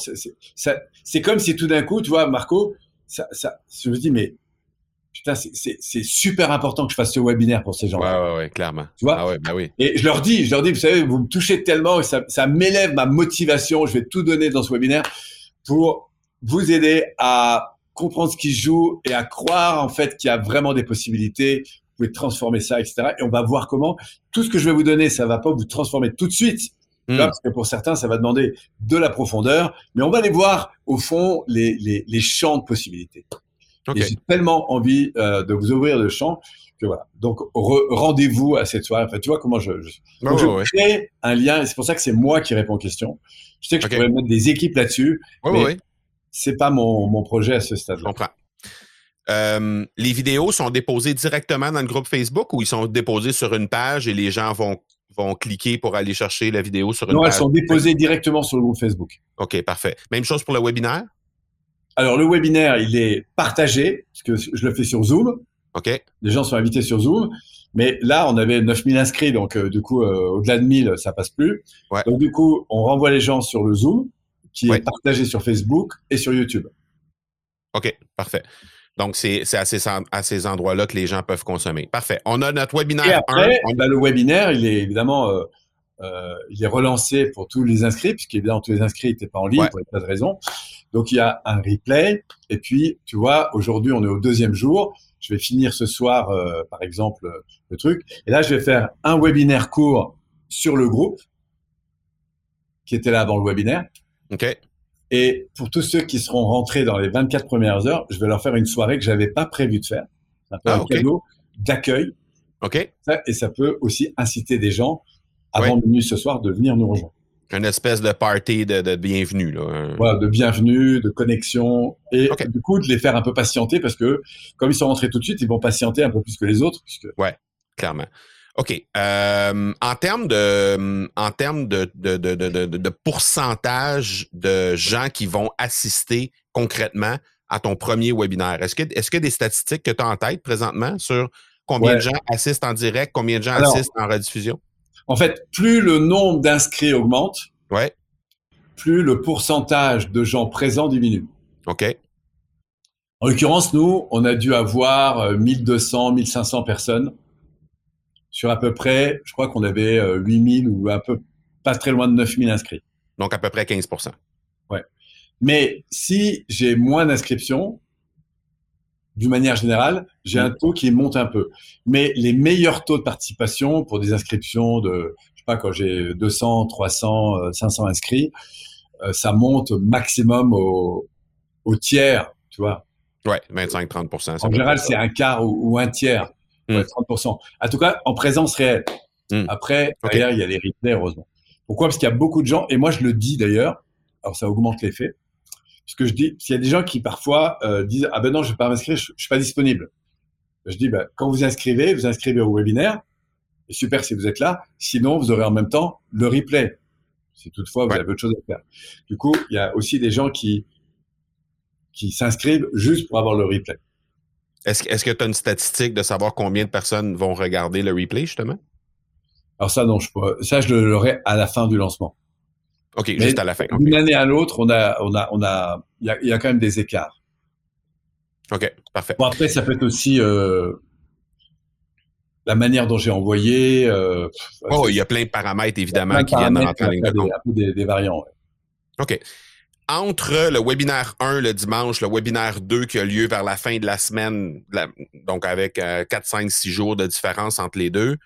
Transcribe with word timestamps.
c'est 1.03 1.21
comme 1.21 1.39
si 1.39 1.55
tout 1.55 1.67
d'un 1.67 1.81
coup, 1.81 2.01
tu 2.01 2.09
vois, 2.09 2.27
Marco, 2.27 2.75
ça, 3.07 3.27
ça, 3.31 3.59
je 3.69 3.89
me 3.89 3.97
dis, 3.97 4.11
mais 4.11 4.35
putain, 5.13 5.35
c'est 5.35 6.03
super 6.03 6.51
important 6.51 6.85
que 6.85 6.91
je 6.91 6.95
fasse 6.95 7.13
ce 7.13 7.19
webinaire 7.19 7.63
pour 7.63 7.75
ces 7.75 7.87
gens. 7.87 7.99
Ouais, 7.99 8.31
ouais, 8.31 8.37
ouais, 8.37 8.49
clairement. 8.49 8.87
Tu 8.97 9.05
vois 9.05 9.17
ah 9.19 9.27
ouais, 9.27 9.39
bah 9.39 9.51
oui. 9.55 9.71
Et 9.79 9.97
je 9.97 10.03
leur 10.03 10.21
dis, 10.21 10.45
je 10.45 10.51
leur 10.51 10.61
dis, 10.61 10.71
vous 10.71 10.79
savez, 10.79 11.03
vous 11.03 11.19
me 11.19 11.27
touchez 11.27 11.63
tellement, 11.63 11.99
et 11.99 12.03
ça, 12.03 12.23
ça 12.27 12.47
m'élève 12.47 12.93
ma 12.93 13.05
motivation. 13.05 13.85
Je 13.85 13.93
vais 13.93 14.05
tout 14.05 14.23
donner 14.23 14.49
dans 14.49 14.63
ce 14.63 14.71
webinaire 14.71 15.03
pour 15.65 16.11
vous 16.41 16.71
aider 16.71 17.05
à 17.17 17.77
comprendre 17.93 18.31
ce 18.31 18.37
qui 18.37 18.53
se 18.53 18.61
joue 18.61 19.01
et 19.05 19.13
à 19.13 19.23
croire 19.23 19.83
en 19.83 19.89
fait 19.89 20.17
qu'il 20.17 20.27
y 20.27 20.31
a 20.31 20.37
vraiment 20.37 20.73
des 20.73 20.83
possibilités. 20.83 21.63
Vous 21.65 21.97
pouvez 21.97 22.11
transformer 22.11 22.59
ça, 22.59 22.79
etc. 22.79 23.13
Et 23.19 23.23
on 23.23 23.29
va 23.29 23.43
voir 23.43 23.67
comment. 23.67 23.97
Tout 24.31 24.43
ce 24.43 24.49
que 24.49 24.57
je 24.57 24.65
vais 24.65 24.71
vous 24.71 24.83
donner, 24.83 25.09
ça 25.09 25.27
va 25.27 25.37
pas 25.37 25.51
vous 25.51 25.65
transformer 25.65 26.13
tout 26.13 26.27
de 26.27 26.31
suite. 26.31 26.71
Hmm. 27.07 27.17
parce 27.17 27.39
que 27.41 27.49
pour 27.49 27.65
certains, 27.65 27.95
ça 27.95 28.07
va 28.07 28.17
demander 28.17 28.53
de 28.79 28.97
la 28.97 29.09
profondeur, 29.09 29.75
mais 29.93 30.03
on 30.03 30.09
va 30.09 30.19
aller 30.19 30.29
voir 30.29 30.71
au 30.85 30.97
fond 30.97 31.43
les, 31.47 31.75
les, 31.79 32.05
les 32.07 32.21
champs 32.21 32.57
de 32.57 32.63
possibilités. 32.63 33.25
j'ai 33.95 34.15
tellement 34.29 34.71
envie 34.71 35.11
euh, 35.17 35.43
de 35.43 35.53
vous 35.53 35.71
ouvrir 35.71 35.97
le 35.97 36.07
champ 36.07 36.39
que 36.79 36.85
voilà. 36.85 37.07
Donc 37.19 37.39
rendez-vous 37.53 38.55
à 38.55 38.65
cette 38.65 38.85
soirée. 38.85 39.05
Enfin, 39.05 39.19
tu 39.19 39.29
vois 39.29 39.39
comment 39.39 39.59
je, 39.59 39.81
je, 39.81 39.89
je 40.21 40.63
crée 40.75 41.11
un 41.21 41.35
lien. 41.35 41.61
Et 41.61 41.65
c'est 41.65 41.75
pour 41.75 41.85
ça 41.85 41.95
que 41.95 42.01
c'est 42.01 42.13
moi 42.13 42.41
qui 42.41 42.55
réponds 42.55 42.75
aux 42.75 42.79
questions. 42.79 43.19
Je 43.59 43.69
sais 43.69 43.79
que 43.79 43.83
je 43.83 43.95
pourrais 43.95 44.09
mettre 44.09 44.27
des 44.27 44.49
équipes 44.49 44.75
là-dessus, 44.75 45.21
mais 45.45 45.77
c'est 46.31 46.57
pas 46.57 46.69
mon, 46.69 47.07
mon 47.07 47.23
projet 47.23 47.55
à 47.55 47.59
ce 47.59 47.75
stade. 47.75 47.99
Je 47.99 48.03
comprends. 48.03 48.29
Euh, 49.29 49.85
les 49.95 50.11
vidéos 50.11 50.51
sont 50.51 50.69
déposées 50.69 51.13
directement 51.13 51.71
dans 51.71 51.79
le 51.81 51.87
groupe 51.87 52.07
Facebook 52.07 52.51
ou 52.51 52.61
ils 52.61 52.67
sont 52.67 52.87
déposés 52.87 53.31
sur 53.31 53.53
une 53.53 53.69
page 53.69 54.07
et 54.09 54.13
les 54.13 54.31
gens 54.31 54.51
vont 54.51 54.81
vont 55.15 55.35
cliquer 55.35 55.77
pour 55.77 55.95
aller 55.95 56.13
chercher 56.13 56.51
la 56.51 56.61
vidéo 56.61 56.93
sur 56.93 57.09
une 57.09 57.15
Non, 57.15 57.25
elles 57.25 57.33
sont 57.33 57.49
déposées 57.49 57.95
directement 57.95 58.41
sur 58.41 58.57
le 58.57 58.63
groupe 58.63 58.79
Facebook. 58.79 59.19
OK, 59.37 59.61
parfait. 59.63 59.95
Même 60.11 60.23
chose 60.23 60.43
pour 60.43 60.53
le 60.53 60.61
webinaire? 60.61 61.03
Alors, 61.95 62.17
le 62.17 62.27
webinaire, 62.27 62.77
il 62.77 62.95
est 62.95 63.25
partagé, 63.35 64.05
parce 64.11 64.23
que 64.23 64.35
je 64.35 64.65
le 64.65 64.73
fais 64.73 64.83
sur 64.83 65.03
Zoom. 65.03 65.39
OK. 65.75 66.03
Les 66.21 66.31
gens 66.31 66.43
sont 66.43 66.55
invités 66.55 66.81
sur 66.81 66.99
Zoom. 66.99 67.29
Mais 67.73 67.97
là, 68.01 68.29
on 68.29 68.37
avait 68.37 68.61
9000 68.61 68.97
inscrits, 68.97 69.31
donc 69.31 69.57
euh, 69.57 69.69
du 69.69 69.81
coup, 69.81 70.03
euh, 70.03 70.29
au-delà 70.29 70.59
de 70.59 70.63
1000, 70.63 70.93
ça 70.97 71.11
passe 71.11 71.29
plus. 71.29 71.63
Donc 72.05 72.19
du 72.19 72.31
coup, 72.31 72.65
on 72.69 72.83
renvoie 72.83 73.09
les 73.09 73.19
gens 73.19 73.41
sur 73.41 73.63
le 73.63 73.73
Zoom, 73.73 74.09
qui 74.51 74.69
est 74.71 74.83
partagé 74.83 75.25
sur 75.25 75.41
Facebook 75.41 75.93
et 76.09 76.17
sur 76.17 76.33
YouTube. 76.33 76.67
OK, 77.73 77.97
parfait. 78.15 78.43
Donc, 78.97 79.15
c'est 79.15 79.41
à 79.55 79.65
ces, 79.65 79.87
à 80.11 80.23
ces 80.23 80.45
endroits-là 80.45 80.85
que 80.85 80.95
les 80.95 81.07
gens 81.07 81.23
peuvent 81.23 81.43
consommer. 81.43 81.87
Parfait. 81.87 82.19
On 82.25 82.41
a 82.41 82.51
notre 82.51 82.77
webinaire 82.77 83.07
Et 83.07 83.13
après, 83.13 83.59
On 83.65 83.79
a 83.79 83.87
le 83.87 83.99
webinaire, 83.99 84.51
il 84.51 84.65
est 84.65 84.81
évidemment 84.81 85.29
euh, 85.29 85.43
euh, 86.01 86.35
il 86.49 86.63
est 86.63 86.67
relancé 86.67 87.31
pour 87.31 87.47
tous 87.47 87.63
les 87.63 87.83
inscrits, 87.83 88.13
puisqu'évidemment 88.13 88.61
tous 88.61 88.71
les 88.71 88.81
inscrits 88.81 89.09
n'étaient 89.09 89.27
pas 89.27 89.39
en 89.39 89.47
ligne 89.47 89.67
pour 89.69 89.79
pas 89.91 89.99
de 89.99 90.05
raison. 90.05 90.37
Donc 90.91 91.11
il 91.11 91.15
y 91.15 91.19
a 91.19 91.41
un 91.45 91.57
replay. 91.57 92.23
Et 92.49 92.59
puis, 92.59 92.99
tu 93.05 93.15
vois, 93.15 93.49
aujourd'hui, 93.55 93.91
on 93.91 94.03
est 94.03 94.07
au 94.07 94.19
deuxième 94.19 94.53
jour. 94.53 94.95
Je 95.19 95.33
vais 95.33 95.39
finir 95.39 95.73
ce 95.73 95.85
soir, 95.85 96.29
euh, 96.29 96.63
par 96.69 96.81
exemple, 96.83 97.27
le 97.69 97.77
truc. 97.77 98.03
Et 98.27 98.31
là, 98.31 98.41
je 98.41 98.55
vais 98.55 98.61
faire 98.61 98.89
un 99.03 99.19
webinaire 99.19 99.69
court 99.69 100.17
sur 100.49 100.75
le 100.75 100.87
groupe 100.89 101.19
qui 102.85 102.95
était 102.95 103.11
là 103.11 103.21
avant 103.21 103.37
le 103.37 103.43
webinaire. 103.43 103.85
OK. 104.31 104.45
Et 105.15 105.47
pour 105.55 105.69
tous 105.69 105.83
ceux 105.83 106.01
qui 106.01 106.17
seront 106.17 106.43
rentrés 106.43 106.83
dans 106.83 106.97
les 106.97 107.07
24 107.07 107.45
premières 107.45 107.85
heures, 107.85 108.07
je 108.09 108.17
vais 108.17 108.25
leur 108.25 108.41
faire 108.41 108.55
une 108.55 108.65
soirée 108.65 108.97
que 108.97 109.05
j'avais 109.05 109.27
pas 109.27 109.45
prévu 109.45 109.79
de 109.79 109.85
faire. 109.85 110.05
Un 110.49 110.57
peu 110.57 110.71
ah, 110.71 110.79
un 110.81 110.85
cadeau 110.85 111.21
d'accueil. 111.59 112.13
OK. 112.63 112.91
Et 113.27 113.33
ça 113.33 113.49
peut 113.49 113.77
aussi 113.81 114.11
inciter 114.17 114.57
des 114.57 114.71
gens 114.71 115.03
avant 115.51 115.77
minuit 115.77 116.01
ce 116.01 116.17
soir 116.17 116.41
de 116.41 116.51
venir 116.51 116.75
nous 116.75 116.87
rejoindre. 116.87 117.13
Une 117.51 117.65
espèce 117.65 118.01
de 118.01 118.11
party 118.11 118.65
de, 118.65 118.95
bienvenue. 118.95 119.51
Là. 119.51 119.93
Voilà, 119.97 120.17
de 120.17 120.25
bienvenue, 120.25 120.99
de 120.99 121.11
connexion. 121.11 121.95
Et 122.11 122.27
du 122.47 122.61
coup, 122.61 122.79
de 122.79 122.87
les 122.87 122.97
faire 122.97 123.15
un 123.15 123.21
peu 123.21 123.35
patienter 123.35 123.79
parce 123.79 123.95
que 123.95 124.23
comme 124.57 124.71
ils 124.71 124.75
sont 124.75 124.87
rentrés 124.87 125.11
tout 125.11 125.19
de 125.19 125.23
suite, 125.23 125.41
ils 125.41 125.47
vont 125.47 125.59
patienter 125.59 126.03
un 126.03 126.09
peu 126.09 126.23
plus 126.23 126.37
que 126.37 126.45
les 126.45 126.63
autres. 126.63 126.79
Puisque... 126.83 127.07
Ouais, 127.19 127.37
clairement. 127.77 128.07
OK. 128.55 128.85
Euh, 128.95 129.73
en 129.81 129.95
termes 129.95 130.27
de 130.27 131.09
en 131.15 131.31
termes 131.31 131.67
de, 131.67 131.89
de, 131.95 132.17
de, 132.17 132.35
de, 132.35 132.89
pourcentage 132.89 134.27
de 134.31 134.75
gens 134.75 135.07
qui 135.11 135.25
vont 135.25 135.49
assister 135.57 136.31
concrètement 136.51 137.17
à 137.49 137.59
ton 137.59 137.75
premier 137.75 138.11
webinaire, 138.11 138.61
est-ce 138.61 138.75
que 138.75 138.83
est-ce 138.95 139.09
que 139.09 139.17
des 139.17 139.31
statistiques 139.31 139.81
que 139.81 139.91
tu 139.91 140.03
as 140.03 140.07
en 140.07 140.17
tête 140.17 140.43
présentement 140.43 140.99
sur 140.99 141.29
combien 141.65 141.95
de 141.95 141.99
gens 141.99 142.11
assistent 142.31 142.65
en 142.65 142.73
direct, 142.73 143.11
combien 143.13 143.39
de 143.39 143.43
gens 143.43 143.55
assistent 143.55 143.97
en 143.97 144.07
rediffusion? 144.07 144.59
En 145.07 145.15
fait, 145.15 145.47
plus 145.51 145.81
le 145.81 145.97
nombre 145.97 146.39
d'inscrits 146.39 146.93
augmente, 146.93 147.39
ouais. 147.71 147.95
plus 148.75 149.01
le 149.01 149.21
pourcentage 149.21 150.11
de 150.11 150.23
gens 150.23 150.45
présents 150.45 150.87
diminue. 150.87 151.25
OK. 151.65 151.83
En 153.19 153.29
l'occurrence, 153.29 153.73
nous, 153.73 154.07
on 154.11 154.25
a 154.25 154.35
dû 154.35 154.53
avoir 154.53 155.31
1200, 155.31 156.09
euh, 156.09 156.13
1500 156.13 156.63
personnes 156.63 157.13
sur 158.33 158.49
à 158.49 158.59
peu 158.59 158.73
près, 158.73 159.21
je 159.23 159.31
crois 159.31 159.47
qu'on 159.47 159.63
avait 159.63 160.01
8000 160.17 160.67
euh, 160.67 160.69
ou 160.69 160.89
un 160.89 160.99
peu, 160.99 161.21
pas 161.63 161.75
très 161.75 161.91
loin 161.91 162.09
de 162.09 162.13
9000 162.13 162.49
inscrits. 162.49 162.83
Donc 163.17 163.33
à 163.33 163.37
peu 163.37 163.49
près 163.49 163.65
15 163.65 163.87
Ouais. 164.69 164.83
Mais 165.39 165.85
si 165.89 166.43
j'ai 166.49 166.75
moins 166.75 167.05
d'inscriptions, 167.05 167.79
d'une 169.15 169.29
manière 169.29 169.55
générale, 169.55 170.07
j'ai 170.25 170.39
un 170.39 170.49
mm. 170.49 170.57
taux 170.59 170.73
qui 170.73 170.89
monte 170.89 171.15
un 171.15 171.27
peu. 171.27 171.51
Mais 171.85 172.11
les 172.15 172.33
meilleurs 172.33 172.83
taux 172.83 172.97
de 172.97 173.03
participation 173.03 173.85
pour 173.85 173.99
des 173.99 174.11
inscriptions 174.11 174.79
de, 174.79 175.15
je 175.35 175.41
sais 175.41 175.45
pas, 175.45 175.55
quand 175.55 175.71
j'ai 175.71 176.15
200, 176.15 176.65
300, 176.65 177.53
500 177.53 177.85
inscrits, 177.85 178.31
euh, 179.03 179.13
ça 179.13 179.31
monte 179.31 179.71
maximum 179.71 180.53
au, 180.53 181.07
au 181.65 181.75
tiers, 181.75 182.31
tu 182.49 182.61
vois. 182.61 182.85
Ouais, 183.25 183.41
25-30% 183.53 184.43
En 184.43 184.51
général, 184.51 184.79
c'est 184.79 184.95
un 184.95 185.07
quart 185.07 185.45
ou, 185.45 185.77
un 185.77 185.87
tiers, 185.87 186.31
30 186.67 186.85
mm. 187.09 187.27
En 187.27 187.69
tout 187.69 187.77
cas, 187.77 187.99
en 188.05 188.13
présence 188.13 188.55
réelle. 188.55 188.85
Mm. 189.31 189.45
Après, 189.47 189.95
derrière, 190.03 190.31
il 190.31 190.39
y 190.39 190.43
a 190.43 190.47
les 190.47 190.57
replays, 190.57 190.93
heureusement. 190.93 191.27
Pourquoi? 191.67 191.87
Parce 191.87 191.97
qu'il 191.97 192.07
y 192.07 192.11
a 192.11 192.15
beaucoup 192.15 192.41
de 192.41 192.47
gens, 192.47 192.65
et 192.69 192.77
moi 192.77 192.91
je 192.91 193.03
le 193.03 193.13
dis 193.13 193.37
d'ailleurs, 193.37 193.83
alors 194.21 194.35
ça 194.35 194.49
augmente 194.49 194.81
l'effet, 194.81 195.15
ce 195.85 195.95
que 195.95 196.05
je 196.05 196.13
dis, 196.13 196.35
s'il 196.39 196.55
y 196.55 196.57
a 196.57 196.61
des 196.61 196.69
gens 196.69 196.83
qui 196.83 197.01
parfois 197.01 197.57
euh, 197.63 197.83
disent 197.83 198.09
ah 198.13 198.19
ben 198.19 198.31
non, 198.31 198.43
je 198.43 198.51
vais 198.51 198.57
pas 198.57 198.69
m'inscrire, 198.69 198.95
je, 198.95 199.11
suis 199.17 199.29
pas 199.29 199.37
disponible. 199.37 199.89
Je 200.65 200.77
dis 200.77 200.89
ben, 200.89 201.07
quand 201.15 201.29
vous 201.29 201.43
inscrivez, 201.43 201.93
vous 201.93 202.05
inscrivez 202.05 202.41
au 202.41 202.55
webinaire. 202.55 203.01
Et 203.69 203.73
super 203.73 204.03
si 204.03 204.13
vous 204.13 204.27
êtes 204.27 204.39
là. 204.39 204.63
Sinon, 204.77 205.17
vous 205.17 205.31
aurez 205.31 205.43
en 205.43 205.51
même 205.51 205.69
temps 205.69 206.01
le 206.11 206.27
replay. 206.27 206.77
Si 207.33 207.49
toutefois 207.51 207.85
vous 207.85 207.93
avez 207.93 208.09
autre 208.09 208.19
chose 208.19 208.33
à 208.37 208.45
faire. 208.45 208.59
Du 209.07 209.17
coup, 209.17 209.33
il 209.49 209.55
y 209.55 209.57
a 209.57 209.75
aussi 209.75 209.99
des 209.99 210.11
gens 210.11 210.29
qui 210.29 210.65
qui 211.91 212.11
s'inscrivent 212.11 212.67
juste 212.73 213.07
pour 213.07 213.19
avoir 213.19 213.35
le 213.35 213.45
replay. 213.45 213.77
Est-ce 214.65 214.87
est 214.87 215.03
que 215.03 215.11
tu 215.11 215.23
as 215.23 215.27
une 215.27 215.33
statistique 215.33 215.93
de 215.93 216.03
savoir 216.03 216.33
combien 216.35 216.63
de 216.63 216.69
personnes 216.69 217.15
vont 217.15 217.33
regarder 217.33 217.81
le 217.81 217.91
replay, 217.91 218.21
justement? 218.21 218.57
Alors 219.59 219.71
ça, 219.71 219.85
non, 219.85 219.99
je 219.99 220.09
ça, 220.41 220.61
je 220.61 220.73
l'aurai 220.73 221.19
à 221.25 221.35
la 221.35 221.47
fin 221.47 221.67
du 221.67 221.77
lancement. 221.77 222.15
OK, 222.95 223.11
juste 223.19 223.39
à 223.39 223.43
la 223.43 223.55
fin. 223.55 223.65
D'une 223.79 223.95
année 223.95 224.13
à 224.13 224.25
l'autre, 224.25 224.59
on 224.59 224.69
a, 224.69 224.97
on 225.01 225.13
a, 225.15 225.29
on 225.31 225.41
a, 225.41 225.83
il 226.01 226.07
y 226.07 226.09
a, 226.11 226.23
y 226.23 226.31
a, 226.31 226.37
quand 226.37 226.49
même 226.49 226.59
des 226.59 226.79
écarts. 226.79 227.21
OK, 228.51 228.71
parfait. 228.93 229.15
Bon, 229.17 229.25
après, 229.25 229.47
ça 229.47 229.61
peut 229.63 229.73
être 229.73 229.83
aussi 229.83 230.19
euh, 230.19 230.73
la 232.45 232.55
manière 232.55 232.87
dont 232.87 232.97
j'ai 232.97 233.11
envoyé. 233.11 233.87
Euh, 233.87 234.29
oh, 234.69 234.87
il 234.89 234.95
y 234.95 235.01
a 235.01 235.05
plein 235.05 235.23
de 235.23 235.29
paramètres, 235.29 235.79
évidemment, 235.79 236.23
qui 236.23 236.35
viennent 236.35 236.57
rentrer 236.57 236.85
en 236.85 236.89
ligne 236.89 237.03
de 237.03 237.11
compte. 237.11 237.31
Des, 237.45 237.73
des, 237.73 237.85
variants, 237.85 238.19
ouais. 238.19 238.31
OK. 238.99 239.19
Entre 239.93 240.49
le 240.49 240.59
webinaire 240.59 241.13
1 241.19 241.41
le 241.41 241.53
dimanche, 241.53 242.01
le 242.01 242.07
webinaire 242.07 242.61
2 242.61 242.85
qui 242.85 242.97
a 242.97 243.05
lieu 243.05 243.27
vers 243.27 243.43
la 243.43 243.55
fin 243.55 243.77
de 243.77 243.85
la 243.85 243.99
semaine, 243.99 244.63
donc 245.27 245.45
avec 245.45 245.75
4, 245.75 246.07
5, 246.23 246.49
6 246.49 246.71
jours 246.71 246.95
de 246.95 247.05
différence 247.05 247.59
entre 247.59 247.77
les 247.77 247.91
deux, 247.91 248.17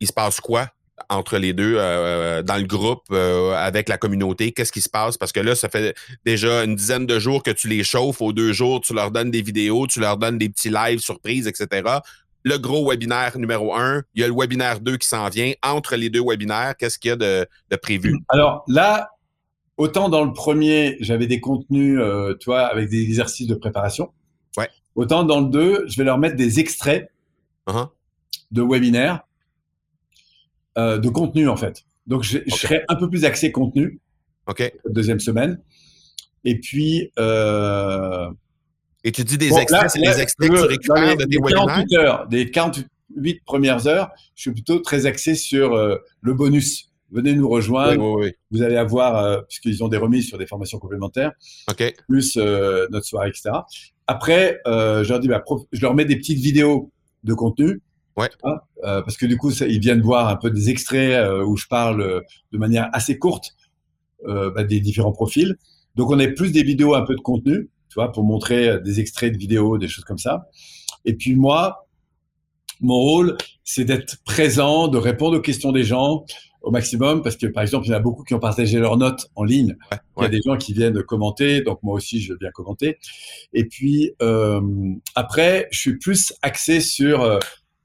il 0.00 0.06
se 0.06 0.14
passe 0.14 0.40
quoi 0.40 0.68
entre 1.10 1.36
les 1.38 1.52
deux 1.52 1.76
euh, 1.76 2.42
dans 2.42 2.56
le 2.56 2.66
groupe 2.66 3.04
euh, 3.12 3.52
avec 3.54 3.88
la 3.88 3.98
communauté? 3.98 4.52
Qu'est-ce 4.52 4.72
qui 4.72 4.80
se 4.80 4.88
passe? 4.88 5.16
Parce 5.18 5.32
que 5.32 5.40
là, 5.40 5.54
ça 5.54 5.68
fait 5.68 5.94
déjà 6.24 6.64
une 6.64 6.74
dizaine 6.74 7.06
de 7.06 7.18
jours 7.18 7.42
que 7.42 7.50
tu 7.50 7.68
les 7.68 7.84
chauffes. 7.84 8.20
Aux 8.20 8.32
deux 8.32 8.52
jours, 8.52 8.80
tu 8.80 8.94
leur 8.94 9.10
donnes 9.10 9.30
des 9.30 9.42
vidéos, 9.42 9.86
tu 9.86 10.00
leur 10.00 10.16
donnes 10.16 10.38
des 10.38 10.48
petits 10.48 10.70
lives 10.70 11.00
surprises, 11.00 11.46
etc. 11.46 11.98
Le 12.44 12.56
gros 12.56 12.88
webinaire 12.88 13.38
numéro 13.38 13.74
un, 13.74 14.02
il 14.14 14.22
y 14.22 14.24
a 14.24 14.28
le 14.28 14.34
webinaire 14.34 14.80
2 14.80 14.96
qui 14.96 15.08
s'en 15.08 15.28
vient. 15.28 15.52
Entre 15.62 15.96
les 15.96 16.08
deux 16.08 16.22
webinaires, 16.22 16.74
qu'est-ce 16.78 16.98
qu'il 16.98 17.10
y 17.10 17.12
a 17.12 17.16
de, 17.16 17.46
prévu? 17.82 18.16
Alors 18.28 18.64
là, 18.68 19.08
autant 19.78 20.08
dans 20.08 20.24
le 20.24 20.32
premier, 20.32 20.96
j'avais 21.00 21.26
des 21.26 21.40
contenus, 21.40 21.98
euh, 22.00 22.34
tu 22.38 22.46
vois, 22.46 22.66
avec 22.66 22.90
des 22.90 23.02
exercices 23.02 23.46
de 23.46 23.54
préparation. 23.54 24.12
Ouais. 24.56 24.68
Autant 24.94 25.24
dans 25.24 25.40
le 25.40 25.48
2, 25.48 25.84
je 25.88 25.96
vais 25.96 26.04
leur 26.04 26.18
mettre 26.18 26.36
des 26.36 26.60
extraits 26.60 27.10
uh-huh. 27.66 27.88
de 28.50 28.62
webinaires 28.62 29.22
euh, 30.78 30.98
de 30.98 31.08
contenu 31.08 31.48
en 31.48 31.56
fait. 31.56 31.84
Donc 32.06 32.22
je, 32.22 32.38
serai 32.48 32.84
un 32.88 32.94
peu 32.94 33.10
plus 33.10 33.24
axé 33.24 33.50
contenu. 33.50 34.00
Ok. 34.46 34.72
Deuxième 34.88 35.18
semaine. 35.18 35.60
Et 36.44 36.60
puis. 36.60 37.10
Euh, 37.18 38.30
Et 39.02 39.10
tu 39.10 39.24
dis 39.24 39.38
des 39.38 39.56
extraits, 39.56 39.90
c'est 39.90 40.00
des 40.00 40.20
extraits 40.20 40.50
que 40.50 40.56
tu 40.56 40.62
récupères 40.62 41.16
de 41.16 41.24
tes 41.24 41.38
48 41.38 41.92
heures, 41.94 42.28
des 42.28 42.50
48 42.50 43.44
premières 43.44 43.86
heures, 43.88 44.10
je 44.36 44.42
suis 44.42 44.52
plutôt 44.52 44.78
très 44.78 45.06
axé 45.06 45.34
sur 45.34 45.74
euh, 45.74 45.96
le 46.20 46.32
bonus. 46.32 46.87
Venez 47.10 47.34
nous 47.34 47.48
rejoindre. 47.48 48.20
Vous 48.50 48.62
allez 48.62 48.76
avoir, 48.76 49.44
puisqu'ils 49.46 49.82
ont 49.82 49.88
des 49.88 49.96
remises 49.96 50.28
sur 50.28 50.38
des 50.38 50.46
formations 50.46 50.78
complémentaires, 50.78 51.32
Ok. 51.70 51.94
plus 52.08 52.36
notre 52.36 53.06
soirée, 53.06 53.30
etc. 53.30 53.50
Après, 54.06 54.60
je 54.66 55.08
leur 55.08 55.20
dis, 55.20 55.28
bah, 55.28 55.42
je 55.72 55.80
leur 55.80 55.94
mets 55.94 56.04
des 56.04 56.16
petites 56.16 56.38
vidéos 56.38 56.90
de 57.24 57.34
contenu 57.34 57.80
Ouais. 58.18 58.30
Hein, 58.42 58.56
euh, 58.82 59.00
parce 59.02 59.16
que 59.16 59.26
du 59.26 59.36
coup, 59.36 59.52
ça, 59.52 59.68
ils 59.68 59.78
viennent 59.78 60.00
voir 60.00 60.26
un 60.28 60.34
peu 60.34 60.50
des 60.50 60.70
extraits 60.70 61.12
euh, 61.12 61.44
où 61.44 61.56
je 61.56 61.68
parle 61.68 62.00
euh, 62.00 62.20
de 62.50 62.58
manière 62.58 62.90
assez 62.92 63.16
courte 63.16 63.54
bah, 64.26 64.64
des 64.64 64.80
différents 64.80 65.12
profils. 65.12 65.54
Donc, 65.94 66.10
on 66.10 66.18
a 66.18 66.26
plus 66.26 66.50
des 66.50 66.64
vidéos, 66.64 66.96
un 66.96 67.02
peu 67.02 67.14
de 67.14 67.20
contenu, 67.20 67.70
tu 67.88 67.94
vois, 67.94 68.10
pour 68.10 68.24
montrer 68.24 68.80
des 68.80 68.98
extraits 68.98 69.32
de 69.32 69.38
vidéos, 69.38 69.78
des 69.78 69.86
choses 69.86 70.04
comme 70.04 70.18
ça. 70.18 70.48
Et 71.04 71.14
puis 71.14 71.36
moi, 71.36 71.86
mon 72.80 72.96
rôle, 72.96 73.36
c'est 73.62 73.84
d'être 73.84 74.16
présent, 74.24 74.88
de 74.88 74.98
répondre 74.98 75.38
aux 75.38 75.40
questions 75.40 75.70
des 75.70 75.84
gens 75.84 76.24
au 76.62 76.70
maximum, 76.70 77.22
parce 77.22 77.36
que 77.36 77.46
par 77.46 77.62
exemple, 77.62 77.86
il 77.86 77.90
y 77.90 77.94
en 77.94 77.98
a 77.98 78.00
beaucoup 78.00 78.24
qui 78.24 78.34
ont 78.34 78.40
partagé 78.40 78.78
leurs 78.78 78.96
notes 78.96 79.28
en 79.36 79.44
ligne. 79.44 79.76
Il 80.16 80.22
y 80.22 80.26
a 80.26 80.28
des 80.28 80.40
gens 80.44 80.56
qui 80.56 80.72
viennent 80.72 81.02
commenter, 81.02 81.62
donc 81.62 81.82
moi 81.82 81.94
aussi, 81.94 82.20
je 82.20 82.34
viens 82.40 82.50
commenter. 82.50 82.98
Et 83.52 83.64
puis 83.64 84.12
euh, 84.22 84.60
après, 85.14 85.68
je 85.70 85.78
suis 85.78 85.98
plus 85.98 86.32
axé 86.42 86.80
sur 86.80 87.38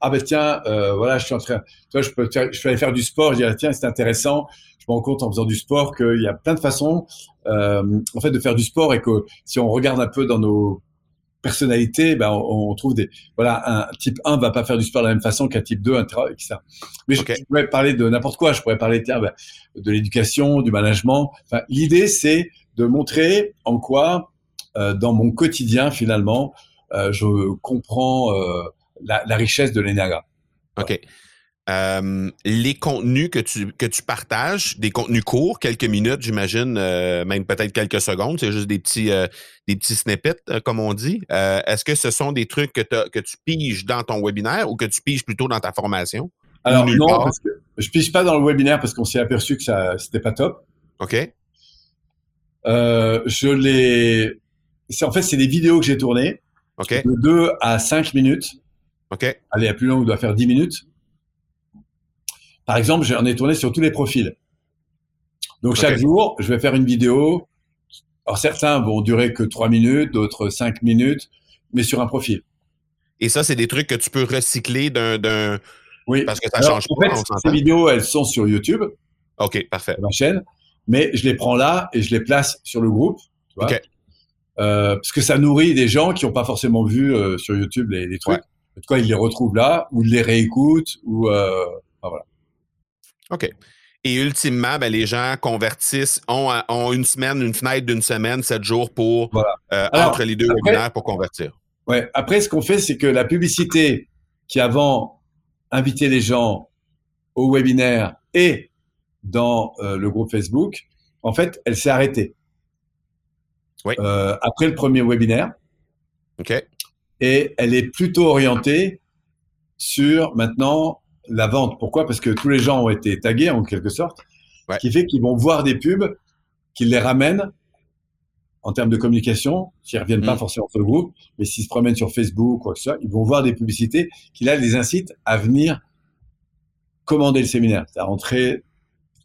ah 0.04 0.10
ben 0.10 0.20
tiens, 0.20 0.60
euh, 0.66 0.94
voilà, 0.94 1.16
je 1.16 1.24
suis 1.24 1.34
en 1.34 1.38
train, 1.38 1.60
tu 1.60 1.92
vois, 1.94 2.02
je 2.02 2.10
peux, 2.10 2.28
je 2.30 2.60
peux 2.60 2.68
aller 2.68 2.76
faire 2.76 2.92
du 2.92 3.02
sport. 3.02 3.32
Je 3.32 3.42
dis 3.42 3.56
tiens, 3.56 3.72
c'est 3.72 3.86
intéressant. 3.86 4.46
Je 4.78 4.84
me 4.86 4.92
rends 4.92 5.00
compte 5.00 5.22
en 5.22 5.30
faisant 5.30 5.46
du 5.46 5.56
sport 5.56 5.96
qu'il 5.96 6.20
y 6.20 6.26
a 6.26 6.34
plein 6.34 6.52
de 6.52 6.60
façons, 6.60 7.06
euh, 7.46 7.82
en 8.14 8.20
fait, 8.20 8.30
de 8.30 8.38
faire 8.38 8.54
du 8.54 8.64
sport 8.64 8.92
et 8.92 9.00
que 9.00 9.24
si 9.46 9.58
on 9.58 9.70
regarde 9.70 9.98
un 10.00 10.06
peu 10.06 10.26
dans 10.26 10.38
nos 10.38 10.82
personnalités, 11.44 12.16
ben 12.16 12.30
on, 12.30 12.74
trouve 12.74 12.94
des, 12.94 13.08
voilà, 13.36 13.62
un 13.66 13.86
type 13.98 14.18
1 14.24 14.38
va 14.38 14.50
pas 14.50 14.64
faire 14.64 14.76
du 14.76 14.84
sport 14.84 15.02
de 15.02 15.08
la 15.08 15.14
même 15.14 15.22
façon 15.22 15.46
qu'un 15.46 15.62
type 15.62 15.80
2, 15.80 16.00
etc. 16.00 16.56
Mais 17.06 17.14
je, 17.14 17.22
pourrais 17.44 17.68
parler 17.68 17.94
de 17.94 18.08
n'importe 18.08 18.36
quoi. 18.36 18.52
Je 18.52 18.62
pourrais 18.62 18.78
parler 18.78 19.02
tiens, 19.02 19.20
ben, 19.20 19.32
de 19.76 19.92
l'éducation, 19.92 20.60
du 20.62 20.72
management. 20.72 21.30
Enfin, 21.44 21.62
l'idée 21.68 22.08
c'est 22.08 22.50
de 22.76 22.86
montrer 22.86 23.54
en 23.64 23.78
quoi, 23.78 24.32
euh, 24.76 24.94
dans 24.94 25.12
mon 25.12 25.30
quotidien 25.30 25.92
finalement, 25.92 26.52
euh, 26.92 27.12
je 27.12 27.52
comprends. 27.60 28.34
Euh, 28.34 28.64
la, 29.02 29.36
richesse 29.36 29.72
de 29.72 29.80
l'énéagramme. 29.80 30.22
OK. 30.78 31.00
Euh, 31.70 32.30
les 32.44 32.74
contenus 32.74 33.30
que 33.30 33.38
tu, 33.38 33.72
que 33.72 33.86
tu 33.86 34.02
partages, 34.02 34.78
des 34.78 34.90
contenus 34.90 35.24
courts, 35.24 35.58
quelques 35.58 35.84
minutes, 35.84 36.20
j'imagine, 36.20 36.76
euh, 36.76 37.24
même 37.24 37.46
peut-être 37.46 37.72
quelques 37.72 38.02
secondes, 38.02 38.38
c'est 38.38 38.52
juste 38.52 38.66
des 38.66 38.78
petits, 38.78 39.10
euh, 39.10 39.26
des 39.66 39.76
petits 39.76 39.94
snippets, 39.94 40.42
comme 40.64 40.78
on 40.78 40.92
dit. 40.92 41.22
Est-ce 41.30 41.84
que 41.84 41.94
ce 41.94 42.10
sont 42.10 42.32
des 42.32 42.46
trucs 42.46 42.72
que, 42.72 43.08
que 43.08 43.18
tu 43.18 43.36
piges 43.44 43.86
dans 43.86 44.02
ton 44.02 44.24
webinaire 44.24 44.70
ou 44.70 44.76
que 44.76 44.84
tu 44.84 45.00
piges 45.00 45.24
plutôt 45.24 45.48
dans 45.48 45.60
ta 45.60 45.72
formation? 45.72 46.30
Alors 46.64 46.86
non, 46.86 47.06
parce 47.06 47.38
que 47.38 47.48
je 47.76 47.90
pige 47.90 48.12
pas 48.12 48.24
dans 48.24 48.38
le 48.38 48.46
webinaire 48.46 48.80
parce 48.80 48.94
qu'on 48.94 49.04
s'est 49.04 49.18
aperçu 49.18 49.56
que 49.56 49.62
ça 49.62 49.96
c'était 49.98 50.20
pas 50.20 50.32
top. 50.32 50.66
OK. 50.98 51.32
je 52.64 53.48
les 53.48 54.32
en 55.02 55.12
fait 55.12 55.22
c'est 55.22 55.36
des 55.36 55.46
vidéos 55.46 55.80
que 55.80 55.86
j'ai 55.86 55.98
tournées. 55.98 56.40
OK. 56.76 57.04
De 57.04 57.20
2 57.20 57.52
à 57.60 57.78
5 57.78 58.14
minutes. 58.14 58.50
OK. 59.10 59.40
Allez, 59.50 59.68
à 59.68 59.74
plus 59.74 59.86
long, 59.86 59.98
on 59.98 60.02
doit 60.02 60.16
faire 60.16 60.34
10 60.34 60.46
minutes. 60.46 60.86
Par 62.66 62.76
exemple, 62.76 63.04
j'en 63.04 63.24
ai 63.24 63.36
tourné 63.36 63.54
sur 63.54 63.72
tous 63.72 63.80
les 63.80 63.90
profils. 63.90 64.36
Donc 65.62 65.76
chaque 65.76 65.98
jour, 65.98 66.36
je 66.38 66.48
vais 66.48 66.58
faire 66.58 66.74
une 66.74 66.84
vidéo. 66.84 67.48
Alors 68.26 68.38
certains 68.38 68.80
vont 68.80 69.00
durer 69.00 69.32
que 69.32 69.42
3 69.42 69.68
minutes, 69.68 70.12
d'autres 70.12 70.48
5 70.48 70.82
minutes, 70.82 71.30
mais 71.72 71.82
sur 71.82 72.00
un 72.00 72.06
profil. 72.06 72.42
Et 73.20 73.28
ça, 73.28 73.44
c'est 73.44 73.56
des 73.56 73.68
trucs 73.68 73.86
que 73.86 73.94
tu 73.94 74.10
peux 74.10 74.24
recycler 74.24 74.90
d'un... 74.90 75.58
Oui. 76.06 76.24
Parce 76.24 76.40
que 76.40 76.50
ça 76.50 76.60
change 76.60 76.84
en 76.90 77.00
Fait, 77.00 77.16
ces 77.42 77.50
vidéos, 77.50 77.88
elles 77.88 78.04
sont 78.04 78.24
sur 78.24 78.46
YouTube. 78.46 78.82
OK, 79.38 79.66
parfait. 79.70 79.96
Ma 80.00 80.10
chaîne. 80.10 80.42
Mais 80.86 81.10
je 81.14 81.24
les 81.24 81.34
prends 81.34 81.56
là 81.56 81.88
et 81.94 82.02
je 82.02 82.14
les 82.14 82.20
place 82.20 82.60
sur 82.62 82.82
le 82.82 82.90
groupe. 82.90 83.18
Tu 83.48 83.54
vois, 83.56 83.70
euh, 84.60 84.94
parce 84.96 85.12
que 85.12 85.20
ça 85.20 85.38
nourrit 85.38 85.74
des 85.74 85.88
gens 85.88 86.12
qui 86.12 86.26
n'ont 86.26 86.32
pas 86.32 86.44
forcément 86.44 86.84
vu 86.84 87.14
euh, 87.14 87.38
sur 87.38 87.56
YouTube 87.56 87.90
les, 87.90 88.06
les 88.06 88.18
trucs. 88.18 88.40
En 88.76 88.80
tout 88.80 88.94
cas, 88.94 88.98
ils 88.98 89.06
les 89.06 89.14
retrouvent 89.14 89.54
là, 89.54 89.88
ou 89.92 90.04
ils 90.04 90.10
les 90.10 90.22
réécoutent, 90.22 90.98
ou 91.04 91.28
euh, 91.28 91.64
enfin, 92.02 92.10
voilà. 92.10 92.24
OK. 93.34 93.50
Et 94.06 94.14
ultimement, 94.16 94.78
ben, 94.78 94.92
les 94.92 95.06
gens 95.06 95.34
convertissent, 95.40 96.20
ont, 96.28 96.52
ont, 96.68 96.92
une 96.92 97.04
semaine, 97.04 97.40
une 97.40 97.54
fenêtre 97.54 97.86
d'une 97.86 98.02
semaine, 98.02 98.42
sept 98.42 98.62
jours 98.62 98.92
pour 98.92 99.30
euh, 99.72 99.88
entre 99.92 100.24
les 100.24 100.36
deux 100.36 100.48
webinaires 100.48 100.92
pour 100.92 101.04
convertir. 101.04 101.58
Ouais. 101.86 102.10
Après, 102.12 102.42
ce 102.42 102.48
qu'on 102.48 102.60
fait, 102.60 102.78
c'est 102.78 102.98
que 102.98 103.06
la 103.06 103.24
publicité 103.24 104.08
qui 104.46 104.60
avant 104.60 105.22
invitait 105.70 106.08
les 106.08 106.20
gens 106.20 106.68
au 107.34 107.52
webinaire 107.52 108.16
et 108.34 108.70
dans 109.22 109.72
euh, 109.78 109.96
le 109.96 110.10
groupe 110.10 110.30
Facebook, 110.30 110.86
en 111.22 111.32
fait, 111.32 111.60
elle 111.64 111.76
s'est 111.76 111.90
arrêtée. 111.90 112.34
Oui. 113.86 113.94
Euh, 113.98 114.36
après 114.42 114.66
le 114.66 114.74
premier 114.74 115.02
webinaire. 115.02 115.52
OK. 116.38 116.52
Et 117.20 117.54
elle 117.56 117.74
est 117.74 117.90
plutôt 117.90 118.26
orientée 118.26 119.00
sur 119.78 120.34
maintenant 120.36 121.00
la 121.28 121.46
vente. 121.46 121.78
Pourquoi? 121.78 122.06
Parce 122.06 122.20
que 122.20 122.30
tous 122.30 122.48
les 122.48 122.58
gens 122.58 122.84
ont 122.84 122.88
été 122.88 123.18
tagués 123.20 123.50
en 123.50 123.62
quelque 123.62 123.88
sorte, 123.88 124.18
ce 124.70 124.78
qui 124.78 124.92
fait 124.92 125.06
qu'ils 125.06 125.22
vont 125.22 125.36
voir 125.36 125.62
des 125.62 125.76
pubs 125.76 126.16
qui 126.74 126.84
les 126.84 126.98
ramènent 126.98 127.52
en 128.62 128.72
termes 128.72 128.88
de 128.88 128.96
communication, 128.96 129.72
s'ils 129.82 130.00
reviennent 130.00 130.24
pas 130.24 130.34
mm. 130.34 130.38
forcément 130.38 130.68
sur 130.68 130.78
le 130.78 130.86
groupe, 130.86 131.14
mais 131.38 131.44
s'ils 131.44 131.64
se 131.64 131.68
promènent 131.68 131.96
sur 131.96 132.10
Facebook 132.10 132.56
ou 132.56 132.58
quoi 132.58 132.72
que 132.72 132.78
ce 132.78 132.84
soit, 132.84 132.98
ils 133.02 133.10
vont 133.10 133.22
voir 133.22 133.42
des 133.42 133.52
publicités 133.52 134.08
qui 134.32 134.44
là 134.44 134.56
les 134.56 134.74
incitent 134.74 135.14
à 135.24 135.36
venir 135.36 135.80
commander 137.04 137.40
le 137.40 137.46
séminaire, 137.46 137.84
à 137.96 138.04
rentrer, 138.04 138.64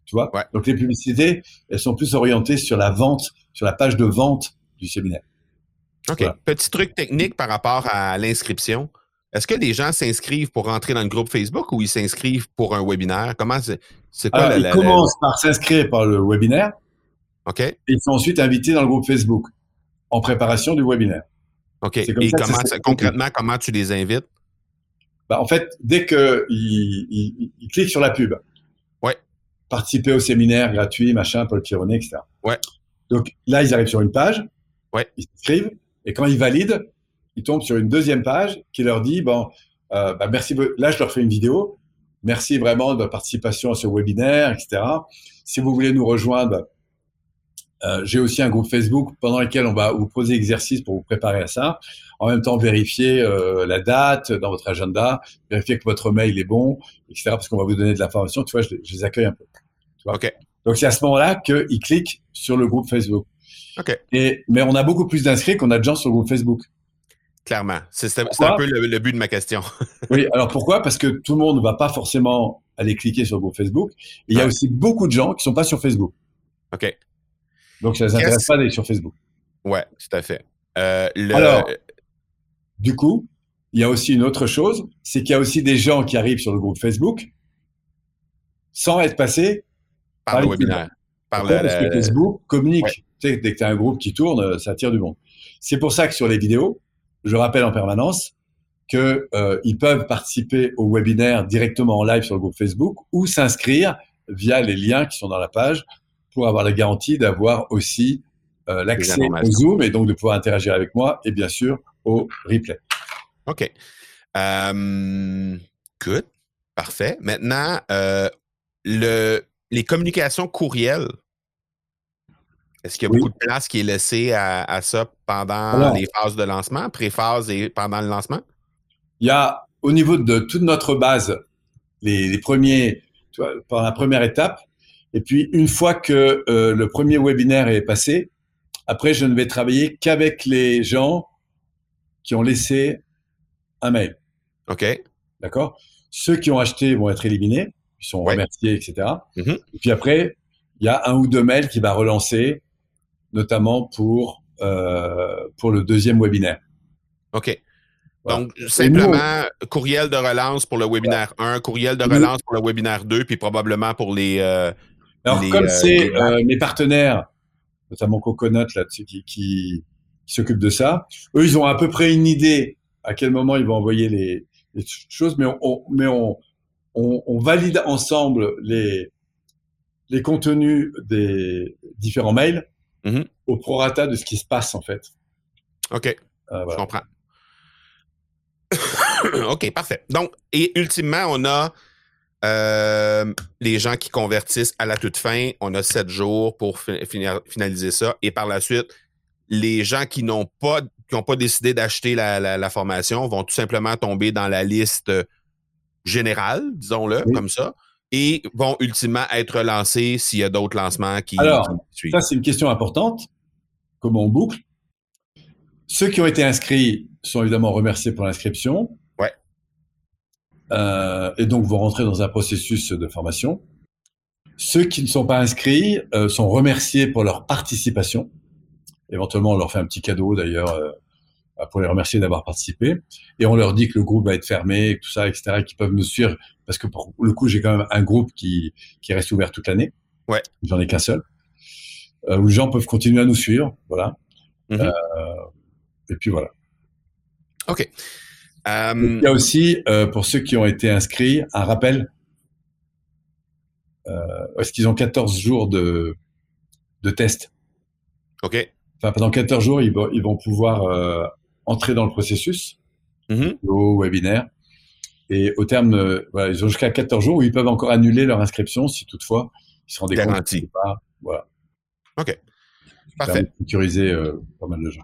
tu 0.06 0.16
vois. 0.16 0.30
Donc 0.54 0.68
les 0.68 0.76
publicités, 0.76 1.41
elles 1.70 1.80
sont 1.80 1.95
plus 1.95 2.16
orientées 2.16 2.58
sur 2.58 2.76
la 2.76 2.91
vente, 2.91 3.32
sur 3.54 3.66
la 3.66 3.72
page 3.72 3.95
de 3.95 4.04
vente 4.04 4.56
du 4.78 4.88
séminaire. 4.88 5.22
OK. 6.10 6.26
Petit 6.43 6.70
truc 6.70 6.95
technique 6.95 7.36
par 7.36 7.47
rapport 7.47 7.88
à 7.89 8.18
l'inscription. 8.18 8.89
Est-ce 9.32 9.46
que 9.46 9.54
les 9.54 9.74
gens 9.74 9.92
s'inscrivent 9.92 10.52
pour 10.52 10.66
rentrer 10.66 10.94
dans 10.94 11.04
le 11.04 11.08
groupe 11.08 11.30
Facebook 11.30 11.72
ou 11.72 11.82
ils 11.82 11.88
s'inscrivent 11.88 12.48
pour 12.56 12.76
un 12.76 12.84
webinaire? 12.86 13.36
Comment 13.38 13.60
c'est 14.12 14.32
quoi 14.32 14.56
Ils 14.58 14.70
commencent 14.72 15.18
par 15.22 15.38
s'inscrire 15.38 15.90
par 15.90 16.06
le 16.06 16.20
webinaire. 16.20 16.74
OK. 17.46 17.60
Et 17.60 17.78
ils 17.88 18.02
sont 18.02 18.12
ensuite 18.12 18.40
invités 18.40 18.74
dans 18.74 18.82
le 18.82 18.88
groupe 18.88 19.06
Facebook 19.06 19.48
en 20.10 20.22
préparation 20.22 20.74
du 20.74 20.84
webinaire. 20.84 21.24
OK. 21.82 21.98
Et 21.98 22.32
comment, 22.32 22.58
concrètement, 22.84 23.28
comment 23.34 23.58
tu 23.58 23.72
les 23.72 23.92
invites? 23.92 24.26
Bah, 25.30 25.40
en 25.40 25.46
fait, 25.46 25.70
dès 25.80 26.08
qu'ils 26.08 26.46
ils, 26.50 27.52
ils, 27.60 27.68
cliquent 27.68 27.90
sur 27.90 28.02
la 28.02 28.10
pub, 28.10 28.34
ouais. 29.04 29.16
participer 29.70 30.12
au 30.14 30.20
séminaire 30.20 30.74
gratuit, 30.74 31.14
machin, 31.14 31.46
Paul 31.46 31.62
Pironnet, 31.62 31.98
etc. 31.98 32.18
Ouais. 32.44 32.58
Donc 33.12 33.36
là, 33.46 33.62
ils 33.62 33.74
arrivent 33.76 33.88
sur 33.88 34.02
une 34.02 34.12
page, 34.12 34.44
ouais. 34.92 35.08
ils 35.18 35.26
s'inscrivent, 35.26 35.72
et 36.06 36.14
quand 36.14 36.26
ils 36.26 36.38
valident, 36.38 36.82
ils 37.40 37.44
tombent 37.44 37.62
sur 37.62 37.78
une 37.78 37.88
deuxième 37.88 38.22
page 38.22 38.62
qui 38.74 38.84
leur 38.84 39.00
dit 39.00 39.22
bon, 39.22 39.48
euh, 39.94 40.14
bah, 40.14 40.28
merci. 40.28 40.56
Là, 40.78 40.92
je 40.92 41.00
leur 41.00 41.10
fais 41.10 41.22
une 41.22 41.30
vidéo. 41.30 41.78
Merci 42.22 42.58
vraiment 42.58 42.94
de 42.94 42.98
votre 43.00 43.12
participation 43.12 43.72
à 43.72 43.76
ce 43.76 43.88
webinaire, 43.88 44.52
etc. 44.52 44.82
Si 45.46 45.62
vous 45.62 45.74
voulez 45.74 45.94
nous 45.94 46.06
rejoindre, 46.06 46.68
euh, 47.86 48.04
j'ai 48.04 48.20
aussi 48.20 48.42
un 48.42 48.50
groupe 48.50 48.70
Facebook 48.70 49.14
pendant 49.22 49.40
lequel 49.40 49.66
on 49.66 49.74
va 49.74 49.94
vous 49.94 50.08
poser 50.08 50.34
exercices 50.34 50.82
pour 50.82 50.96
vous 50.96 51.02
préparer 51.02 51.42
à 51.42 51.48
ça. 51.48 51.80
En 52.20 52.28
même 52.28 52.42
temps, 52.42 52.58
vérifier 52.58 53.22
euh, 53.22 53.66
la 53.66 53.80
date 53.80 54.34
dans 54.34 54.50
votre 54.50 54.68
agenda, 54.68 55.22
vérifier 55.50 55.80
que 55.80 55.86
votre 55.86 56.12
mail 56.12 56.38
est 56.38 56.44
bon, 56.44 56.78
etc. 57.10 57.30
Parce 57.32 57.48
qu'on 57.48 57.56
va 57.56 57.64
vous 57.64 57.76
donner 57.76 57.94
de 57.94 58.00
l'information. 58.00 58.44
Tu 58.44 58.52
vois, 58.52 58.64
je, 58.64 58.76
les 58.76 59.04
accueille 59.06 59.26
un 59.26 59.32
peu. 59.32 59.46
Ok. 60.08 60.30
Donc 60.66 60.76
c'est 60.76 60.88
à 60.88 60.92
ce 60.92 61.06
moment-là 61.06 61.36
qu'ils 61.36 61.80
cliquent 61.80 62.22
sur 62.34 62.58
le 62.58 62.68
groupe 62.68 62.90
Facebook. 62.90 63.26
Ok. 63.78 63.98
Et 64.12 64.44
mais 64.50 64.62
on 64.62 64.76
a 64.76 64.84
beaucoup 64.84 65.08
plus 65.08 65.24
d'inscrits 65.24 65.56
qu'on 65.56 65.72
a 65.72 65.80
de 65.80 65.86
gens 65.86 65.96
sur 65.96 66.10
le 66.10 66.16
groupe 66.16 66.28
Facebook. 66.28 66.64
Clairement. 67.50 67.80
C'est 67.89 68.20
un 68.20 68.56
peu 68.58 68.68
le, 68.68 69.00
but 69.00 69.12
de 69.12 69.18
ma 69.18 69.28
question. 69.28 69.62
oui, 70.12 70.28
alors 70.34 70.50
pourquoi? 70.50 70.84
Parce 70.84 71.00
que 71.00 71.08
tout 71.08 71.34
le 71.34 71.39
monde 71.39 71.58
ne 71.58 71.64
va 71.64 71.74
pas 71.74 71.89
forcément 71.89 72.62
aller 72.78 72.95
cliquer 72.95 73.26
sur 73.26 73.38
le 73.38 73.39
groupe 73.39 73.56
Facebook. 73.58 73.89
il 74.28 74.38
y 74.38 74.39
a 74.39 74.45
aussi 74.45 74.68
beaucoup 74.68 75.08
de 75.08 75.12
gens 75.12 75.34
qui 75.34 75.39
ne 75.41 75.50
sont 75.50 75.56
pas 75.56 75.64
sur 75.64 75.82
Facebook. 75.82 76.14
OK. 76.76 76.95
Donc, 77.82 77.97
ça 77.97 78.06
ne 78.06 78.10
les 78.12 78.16
intéresse 78.18 78.45
pas 78.45 78.56
d'aller 78.56 78.70
sur 78.70 78.86
Facebook. 78.86 79.16
Ouais, 79.66 79.84
tout 79.97 80.16
à 80.16 80.22
fait. 80.22 80.45
Euh, 80.78 81.10
alors, 81.34 81.68
du 82.78 82.95
coup, 82.95 83.26
il 83.74 83.80
y 83.80 83.84
a 83.84 83.89
aussi 83.89 84.14
une 84.14 84.22
autre 84.22 84.45
chose, 84.45 84.86
c'est 85.02 85.24
qu'il 85.24 85.32
y 85.32 85.34
a 85.34 85.39
aussi 85.39 85.64
des 85.64 85.76
gens 85.76 86.04
qui 86.04 86.18
arrivent 86.18 86.38
sur 86.38 86.54
le 86.54 86.60
groupe 86.60 86.78
Facebook 86.78 87.32
sans 88.74 89.00
être 89.00 89.16
passés 89.16 89.64
par, 90.24 90.41
le 90.41 90.50
webinaire. 90.50 90.89
Par 91.32 91.47
Parce 91.47 91.78
que 91.78 91.91
Facebook 91.93 92.41
communique. 92.45 93.04
Tu 93.20 93.28
sais, 93.28 93.38
dès 93.38 93.54
que 93.54 93.58
tu 93.58 93.64
as 93.64 93.70
un 93.70 93.76
groupe 93.76 94.00
qui 94.00 94.14
tourne, 94.14 94.60
ça 94.60 94.70
attire 94.70 94.91
du 94.91 95.00
monde. 95.00 95.16
C'est 95.60 95.80
pour 95.80 95.91
ça 95.91 96.08
que 96.08 96.14
sur 96.14 96.28
les 96.28 96.38
vidéos, 96.38 96.80
je 97.24 97.36
rappelle 97.36 97.64
en 97.64 97.72
permanence 97.72 98.34
qu'ils 98.88 99.28
euh, 99.34 99.60
peuvent 99.80 100.08
participer 100.08 100.74
au 100.78 100.92
webinaire 100.92 101.46
directement 101.46 102.00
en 102.00 102.04
live 102.04 102.24
sur 102.24 102.36
le 102.36 102.40
groupe 102.40 102.58
Facebook 102.58 102.98
ou 103.12 103.28
s'inscrire 103.28 103.98
via 104.28 104.62
les 104.62 104.76
liens 104.76 105.06
qui 105.06 105.18
sont 105.18 105.28
dans 105.28 105.38
la 105.38 105.48
page 105.48 105.86
pour 106.34 106.48
avoir 106.48 106.64
la 106.64 106.72
garantie 106.72 107.18
d'avoir 107.18 107.72
aussi 107.72 108.24
euh, 108.70 108.84
l'accès 108.84 109.20
au 109.20 109.52
Zoom 109.52 109.82
et 109.82 109.90
donc 109.90 110.08
de 110.08 110.14
pouvoir 110.14 110.36
interagir 110.36 110.74
avec 110.74 110.94
moi 110.94 111.22
et 111.26 111.32
bien 111.32 111.50
sûr 111.50 111.80
au 112.06 112.28
replay. 112.46 112.78
OK. 113.46 113.72
Euh, 114.38 115.58
good. 116.04 116.26
Parfait. 116.76 117.18
Maintenant, 117.20 117.80
euh, 117.92 118.30
le, 118.86 119.42
les 119.72 119.84
communications 119.84 120.48
courrielles, 120.48 121.08
est-ce 122.84 122.98
qu'il 122.98 123.10
y 123.10 123.12
a 123.12 123.18
beaucoup 123.18 123.30
de 123.30 123.38
place 123.38 123.68
qui 123.68 123.80
est 123.80 123.84
laissée 123.84 124.32
à, 124.34 124.80
ça 124.82 125.12
pendant 125.30 125.94
les 125.94 126.08
phases 126.16 126.36
de 126.36 126.42
lancement, 126.42 126.90
pré-phase 126.90 127.52
et 127.52 127.70
pendant 127.70 128.02
le 128.02 128.08
lancement? 128.08 128.42
Il 129.20 129.28
y 129.28 129.30
a 129.30 129.68
au 129.84 129.92
niveau 129.92 130.18
de 130.18 130.40
toute 130.40 130.64
notre 130.64 130.96
base, 130.96 131.38
les, 132.02 132.36
premiers, 132.40 133.04
tu 133.32 133.42
vois, 133.42 133.52
pendant 133.68 133.84
la 133.84 133.92
première 133.92 134.24
étape, 134.24 134.60
et 135.14 135.22
puis 135.22 135.50
une 135.54 135.68
fois 135.68 135.94
que 135.94 136.44
euh, 136.50 136.74
le 136.74 136.88
premier 136.88 137.20
webinaire 137.20 137.68
est 137.68 137.84
passé, 137.84 138.32
après 138.88 139.14
je 139.14 139.26
ne 139.26 139.36
vais 139.36 139.46
travailler 139.46 139.98
qu'avec 139.98 140.46
les 140.46 140.84
gens 140.84 141.28
qui 142.24 142.34
ont 142.34 142.42
laissé 142.42 143.04
un 143.84 143.92
mail. 143.92 144.18
OK. 144.68 144.84
D'accord? 145.42 145.78
Ceux 146.10 146.38
qui 146.38 146.50
ont 146.50 146.58
acheté 146.58 146.96
vont 146.96 147.12
être 147.12 147.24
éliminés, 147.28 147.76
ils 148.02 148.08
sont 148.08 148.24
remerciés, 148.24 148.74
etc. 148.74 148.94
Mm-hmm. 149.38 149.60
Et 149.76 149.78
puis 149.80 149.92
après, 149.92 150.38
il 150.80 150.86
y 150.86 150.90
a 150.90 151.04
un 151.06 151.14
ou 151.14 151.28
deux 151.28 151.44
mails 151.44 151.70
qui 151.70 151.80
va 151.80 151.94
relancer 151.94 152.64
notamment 153.32 153.84
pour, 153.96 154.44
pour 154.60 155.72
le 155.72 155.84
deuxième 155.84 156.22
webinaire. 156.22 156.60
OK. 157.34 157.62
Donc, 158.28 158.51
simplement, 158.68 159.43
courriel 159.70 160.10
de 160.10 160.18
relance 160.18 160.66
pour 160.66 160.78
le 160.78 160.86
webinaire 160.86 161.34
1, 161.38 161.60
courriel 161.62 161.97
de 161.97 162.03
relance 162.03 162.41
pour 162.41 162.55
le 162.55 162.62
webinaire 162.62 163.05
2, 163.05 163.26
puis 163.26 163.38
probablement 163.38 163.93
pour 163.93 164.14
les. 164.14 164.38
Euh, 164.39 164.72
Alors, 165.24 165.41
comme 165.49 165.66
euh, 165.66 165.70
c'est 165.70 166.14
euh, 166.16 166.43
mes 166.43 166.57
partenaires, 166.57 167.26
notamment 167.89 168.20
Coconut 168.20 168.68
là-dessus, 168.76 169.05
qui, 169.05 169.24
qui, 169.24 169.84
s'occupent 170.26 170.60
de 170.60 170.70
ça, 170.70 171.07
eux, 171.36 171.43
ils 171.43 171.57
ont 171.57 171.66
à 171.66 171.76
peu 171.76 171.89
près 171.89 172.14
une 172.14 172.28
idée 172.28 172.78
à 173.03 173.14
quel 173.16 173.32
moment 173.32 173.55
ils 173.55 173.66
vont 173.66 173.76
envoyer 173.76 174.10
les, 174.10 174.45
les 174.76 174.86
choses, 175.10 175.38
mais 175.38 175.47
on, 175.62 175.84
mais 175.89 176.05
on, 176.05 176.38
on, 176.93 177.24
on, 177.26 177.39
valide 177.39 177.82
ensemble 177.86 178.53
les, 178.62 179.12
les 180.10 180.22
contenus 180.22 180.91
des 181.03 181.78
différents 181.97 182.34
mails 182.34 182.68
Mhm. 183.06 183.26
au 183.47 183.58
prorata 183.58 184.08
de 184.08 184.16
ce 184.16 184.26
qui 184.26 184.38
se 184.38 184.45
passe, 184.45 184.76
en 184.76 184.82
fait. 184.82 185.02
OK. 185.91 186.08
Euh, 186.52 186.66
Je 186.70 186.76
comprends. 186.76 187.02
OK, 189.50 189.72
parfait. 189.72 190.04
Donc, 190.10 190.32
et 190.52 190.78
ultimement, 190.78 191.26
on 191.30 191.45
a 191.45 191.74
Euh, 192.45 193.34
les 193.60 193.80
gens 193.80 193.97
qui 193.97 194.10
convertissent 194.10 194.74
à 194.80 194.86
la 194.86 194.95
toute 194.95 195.18
fin, 195.18 195.52
on 195.60 195.74
a 195.74 195.84
sept 195.84 196.10
jours 196.10 196.56
pour 196.58 196.80
finaliser 196.80 197.91
ça. 197.91 198.16
Et 198.22 198.32
par 198.32 198.47
la 198.47 198.62
suite, 198.62 198.88
les 199.50 199.84
gens 199.84 200.06
qui 200.06 200.24
n'ont 200.24 200.45
pas 200.60 200.82
qui 200.82 201.16
n'ont 201.16 201.24
pas 201.24 201.36
décidé 201.36 201.74
d'acheter 201.74 202.14
la, 202.14 202.70
formation 202.70 203.28
vont 203.28 203.43
tout 203.43 203.56
simplement 203.56 203.97
tomber 203.97 204.32
dans 204.32 204.47
la 204.47 204.64
liste 204.64 205.12
générale, 206.06 206.62
disons-le, 206.76 207.24
comme 207.34 207.50
ça, 207.50 207.74
et 208.12 208.41
vont 208.53 208.76
ultimement 208.80 209.26
être 209.32 209.62
lancés 209.62 210.18
s'il 210.18 210.39
y 210.39 210.43
a 210.43 210.49
d'autres 210.49 210.78
lancements 210.78 211.22
qui, 211.22 211.38
Alors, 211.39 211.68
ça, 212.12 212.22
c'est 212.22 212.36
une 212.36 212.41
question 212.41 212.70
importante. 212.70 213.22
Comment 213.99 214.24
on 214.24 214.30
boucle 214.30 214.60
Ceux 215.88 216.10
qui 216.10 216.22
ont 216.22 216.26
été 216.26 216.43
inscrits 216.43 217.10
sont 217.24 217.41
évidemment 217.41 217.72
remerciés 217.72 218.12
pour 218.12 218.26
l'inscription. 218.26 218.97
Ouais. 219.20 219.34
Euh, 220.72 221.34
et 221.38 221.45
donc 221.45 221.66
vont 221.66 221.80
rentrer 221.80 222.03
dans 222.03 222.22
un 222.22 222.30
processus 222.30 222.91
de 222.91 223.07
formation. 223.07 223.62
Ceux 224.57 224.84
qui 224.84 225.01
ne 225.01 225.07
sont 225.07 225.26
pas 225.26 225.39
inscrits 225.39 225.99
euh, 226.14 226.28
sont 226.30 226.49
remerciés 226.49 227.07
pour 227.07 227.24
leur 227.24 227.45
participation. 227.45 228.30
Éventuellement, 229.10 229.51
on 229.51 229.57
leur 229.57 229.72
fait 229.72 229.80
un 229.80 229.86
petit 229.86 230.01
cadeau 230.01 230.36
d'ailleurs 230.36 230.74
euh, 230.74 230.91
pour 231.72 231.82
les 231.82 231.88
remercier 231.88 232.20
d'avoir 232.20 232.43
participé. 232.43 232.97
Et 233.39 233.45
on 233.45 233.55
leur 233.55 233.74
dit 233.74 233.88
que 233.88 233.97
le 233.97 234.05
groupe 234.05 234.26
va 234.26 234.34
être 234.34 234.45
fermé, 234.45 234.91
et 234.91 234.99
tout 234.99 235.10
ça, 235.10 235.28
etc., 235.28 235.57
et 235.60 235.64
qu'ils 235.64 235.78
peuvent 235.78 235.93
nous 235.93 236.03
suivre. 236.03 236.36
Parce 236.70 236.78
que 236.78 236.86
pour 236.86 237.16
le 237.20 237.34
coup, 237.34 237.48
j'ai 237.48 237.62
quand 237.62 237.76
même 237.76 237.88
un 237.90 238.04
groupe 238.04 238.32
qui, 238.36 238.76
qui 239.02 239.12
reste 239.16 239.32
ouvert 239.32 239.50
toute 239.50 239.68
l'année. 239.68 239.92
Ouais. 240.28 240.44
J'en 240.62 240.80
ai 240.80 240.86
qu'un 240.86 241.00
seul. 241.00 241.24
Euh, 242.30 242.38
où 242.38 242.46
les 242.46 242.54
gens 242.54 242.70
peuvent 242.70 242.86
continuer 242.86 243.20
à 243.20 243.26
nous 243.26 243.34
suivre. 243.34 243.76
Voilà. 243.88 244.16
Mm-hmm. 244.70 244.82
Euh, 244.82 245.46
et 246.12 246.16
puis 246.18 246.30
voilà. 246.30 246.50
OK. 247.68 247.90
Il 248.68 249.20
y 249.24 249.26
a 249.26 249.32
aussi, 249.32 249.82
euh, 249.88 250.06
pour 250.06 250.28
ceux 250.28 250.42
qui 250.42 250.58
ont 250.58 250.66
été 250.66 250.92
inscrits, 250.92 251.42
un 251.54 251.64
rappel. 251.64 252.12
Est-ce 254.60 254.72
qu'ils 254.72 254.88
ont 254.88 254.94
14 254.94 255.40
jours 255.40 255.70
de, 255.70 256.18
de 257.02 257.10
test? 257.10 257.52
OK. 258.44 258.72
Enfin, 258.98 259.12
pendant 259.12 259.32
14 259.32 259.64
jours, 259.64 259.82
ils, 259.82 259.92
vont, 259.92 260.12
ils 260.12 260.22
vont 260.22 260.38
pouvoir 260.38 261.32
entrer 261.66 261.96
dans 261.96 262.06
le 262.06 262.12
processus 262.12 262.80
mm-hmm. 263.32 263.58
au 263.68 264.00
webinaire. 264.00 264.46
Et 265.30 265.54
au 265.58 265.66
terme, 265.66 266.24
voilà, 266.34 266.50
ils 266.50 266.64
ont 266.66 266.68
jusqu'à 266.68 266.90
14 266.90 267.24
jours 267.24 267.38
où 267.38 267.42
ils 267.42 267.52
peuvent 267.52 267.68
encore 267.68 267.92
annuler 267.92 268.26
leur 268.26 268.42
inscription 268.42 268.88
si 268.88 269.06
toutefois 269.06 269.52
ils 269.88 269.94
se 269.94 270.00
rendent 270.00 270.16
compte. 270.16 270.72
Pas, 270.74 271.02
voilà. 271.22 271.48
OK. 272.18 272.40
Parfait. 273.18 273.52
Sécuriser 273.60 274.12
euh, 274.12 274.42
pas 274.60 274.68
mal 274.68 274.82
de 274.84 274.90
gens. 274.90 275.04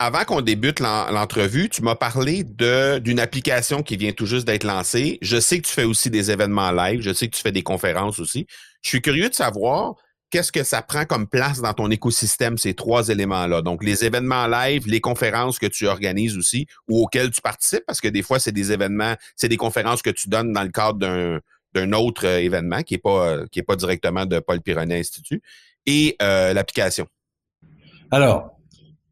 Avant 0.00 0.24
qu'on 0.24 0.42
débute 0.42 0.78
l'entrevue, 0.78 1.68
tu 1.68 1.82
m'as 1.82 1.96
parlé 1.96 2.44
d'une 2.44 3.18
application 3.18 3.82
qui 3.82 3.96
vient 3.96 4.12
tout 4.12 4.26
juste 4.26 4.46
d'être 4.46 4.62
lancée. 4.62 5.18
Je 5.22 5.40
sais 5.40 5.58
que 5.58 5.66
tu 5.66 5.72
fais 5.72 5.84
aussi 5.84 6.08
des 6.08 6.30
événements 6.30 6.70
live. 6.70 7.00
Je 7.00 7.12
sais 7.12 7.26
que 7.26 7.34
tu 7.34 7.42
fais 7.42 7.50
des 7.50 7.64
conférences 7.64 8.20
aussi. 8.20 8.46
Je 8.82 8.90
suis 8.90 9.02
curieux 9.02 9.28
de 9.28 9.34
savoir 9.34 9.96
qu'est-ce 10.30 10.52
que 10.52 10.62
ça 10.62 10.82
prend 10.82 11.04
comme 11.04 11.26
place 11.26 11.60
dans 11.60 11.72
ton 11.72 11.90
écosystème, 11.90 12.58
ces 12.58 12.74
trois 12.74 13.08
éléments-là? 13.08 13.62
Donc, 13.62 13.82
les 13.82 14.04
événements 14.04 14.46
live, 14.46 14.86
les 14.86 15.00
conférences 15.00 15.58
que 15.58 15.66
tu 15.66 15.86
organises 15.86 16.36
aussi 16.36 16.66
ou 16.88 17.02
auxquelles 17.02 17.30
tu 17.30 17.40
participes, 17.40 17.84
parce 17.86 18.00
que 18.00 18.08
des 18.08 18.22
fois, 18.22 18.38
c'est 18.38 18.52
des 18.52 18.72
événements, 18.72 19.14
c'est 19.36 19.48
des 19.48 19.56
conférences 19.56 20.02
que 20.02 20.10
tu 20.10 20.28
donnes 20.28 20.52
dans 20.52 20.62
le 20.62 20.70
cadre 20.70 21.40
d'un 21.74 21.92
autre 21.92 22.26
euh, 22.26 22.38
événement 22.40 22.82
qui 22.82 22.94
n'est 22.94 22.98
pas, 22.98 23.28
euh, 23.28 23.46
qui 23.50 23.60
est 23.60 23.64
pas 23.64 23.76
directement 23.76 24.26
de 24.26 24.38
Paul 24.40 24.60
Pironnet 24.60 25.00
Institut, 25.00 25.42
et 25.86 26.16
euh, 26.20 26.52
l'application. 26.52 27.06
Alors, 28.10 28.58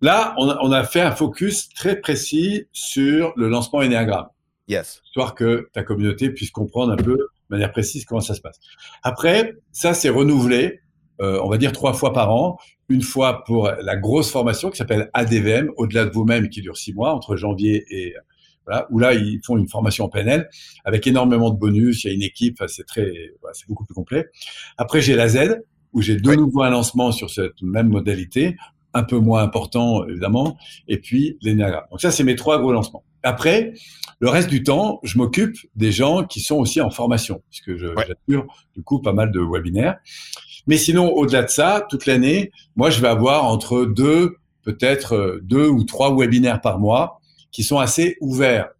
là, 0.00 0.34
on 0.38 0.72
a, 0.72 0.84
fait 0.84 1.00
un 1.00 1.12
focus 1.12 1.68
très 1.70 2.00
précis 2.00 2.66
sur 2.72 3.32
le 3.36 3.48
lancement 3.48 3.80
Enneagram. 3.80 4.26
Yes. 4.68 5.00
Histoire 5.06 5.34
que 5.34 5.68
ta 5.72 5.82
communauté 5.82 6.30
puisse 6.30 6.50
comprendre 6.50 6.92
un 6.92 6.96
peu 6.96 7.16
de 7.16 7.28
manière 7.50 7.70
précise 7.70 8.04
comment 8.04 8.20
ça 8.20 8.34
se 8.34 8.40
passe. 8.40 8.58
Après, 9.02 9.54
ça, 9.70 9.94
c'est 9.94 10.08
renouvelé 10.08 10.80
euh, 11.20 11.40
on 11.42 11.48
va 11.48 11.58
dire 11.58 11.72
trois 11.72 11.92
fois 11.92 12.12
par 12.12 12.32
an, 12.32 12.58
une 12.88 13.02
fois 13.02 13.44
pour 13.44 13.70
la 13.70 13.96
grosse 13.96 14.30
formation 14.30 14.70
qui 14.70 14.76
s'appelle 14.76 15.10
ADVM, 15.12 15.70
au-delà 15.76 16.04
de 16.04 16.10
vous-même, 16.10 16.48
qui 16.48 16.62
dure 16.62 16.76
six 16.76 16.94
mois, 16.94 17.12
entre 17.14 17.36
janvier 17.36 17.84
et 17.90 18.14
voilà, 18.66 18.86
où 18.90 18.98
là 18.98 19.14
ils 19.14 19.40
font 19.44 19.56
une 19.56 19.68
formation 19.68 20.04
en 20.04 20.08
PNL 20.08 20.48
avec 20.84 21.06
énormément 21.06 21.50
de 21.50 21.58
bonus, 21.58 22.04
il 22.04 22.08
y 22.08 22.10
a 22.10 22.14
une 22.14 22.22
équipe, 22.22 22.62
c'est 22.66 22.86
très, 22.86 23.12
c'est 23.52 23.68
beaucoup 23.68 23.84
plus 23.84 23.94
complet. 23.94 24.26
Après 24.76 25.00
j'ai 25.00 25.14
la 25.14 25.28
Z 25.28 25.62
où 25.92 26.02
j'ai 26.02 26.16
de 26.16 26.34
nouveau 26.34 26.62
un 26.62 26.70
lancement 26.70 27.12
sur 27.12 27.30
cette 27.30 27.62
même 27.62 27.88
modalité, 27.88 28.56
un 28.92 29.02
peu 29.02 29.18
moins 29.18 29.42
important 29.42 30.06
évidemment, 30.06 30.56
et 30.88 30.98
puis 30.98 31.38
l'Enneagram. 31.42 31.84
Donc 31.90 32.00
ça 32.00 32.10
c'est 32.10 32.24
mes 32.24 32.36
trois 32.36 32.58
gros 32.58 32.72
lancements. 32.72 33.04
Après, 33.22 33.72
le 34.20 34.28
reste 34.28 34.48
du 34.48 34.62
temps, 34.62 35.00
je 35.02 35.18
m'occupe 35.18 35.56
des 35.74 35.90
gens 35.90 36.24
qui 36.24 36.40
sont 36.40 36.56
aussi 36.56 36.80
en 36.80 36.90
formation, 36.90 37.42
puisque 37.50 37.76
je 37.76 37.88
j'assure 37.96 38.46
du 38.74 38.82
coup 38.82 39.00
pas 39.00 39.12
mal 39.12 39.32
de 39.32 39.40
webinaires. 39.40 39.98
Mais 40.66 40.76
sinon, 40.76 41.12
au-delà 41.12 41.42
de 41.42 41.50
ça, 41.50 41.86
toute 41.88 42.06
l'année, 42.06 42.50
moi, 42.74 42.90
je 42.90 43.00
vais 43.00 43.08
avoir 43.08 43.44
entre 43.44 43.84
deux, 43.84 44.36
peut-être 44.62 45.14
euh, 45.14 45.40
deux 45.42 45.68
ou 45.68 45.84
trois 45.84 46.14
webinaires 46.16 46.60
par 46.60 46.78
mois 46.78 47.20
qui 47.52 47.62
sont 47.62 47.78
assez 47.78 48.16
ouverts 48.20 48.70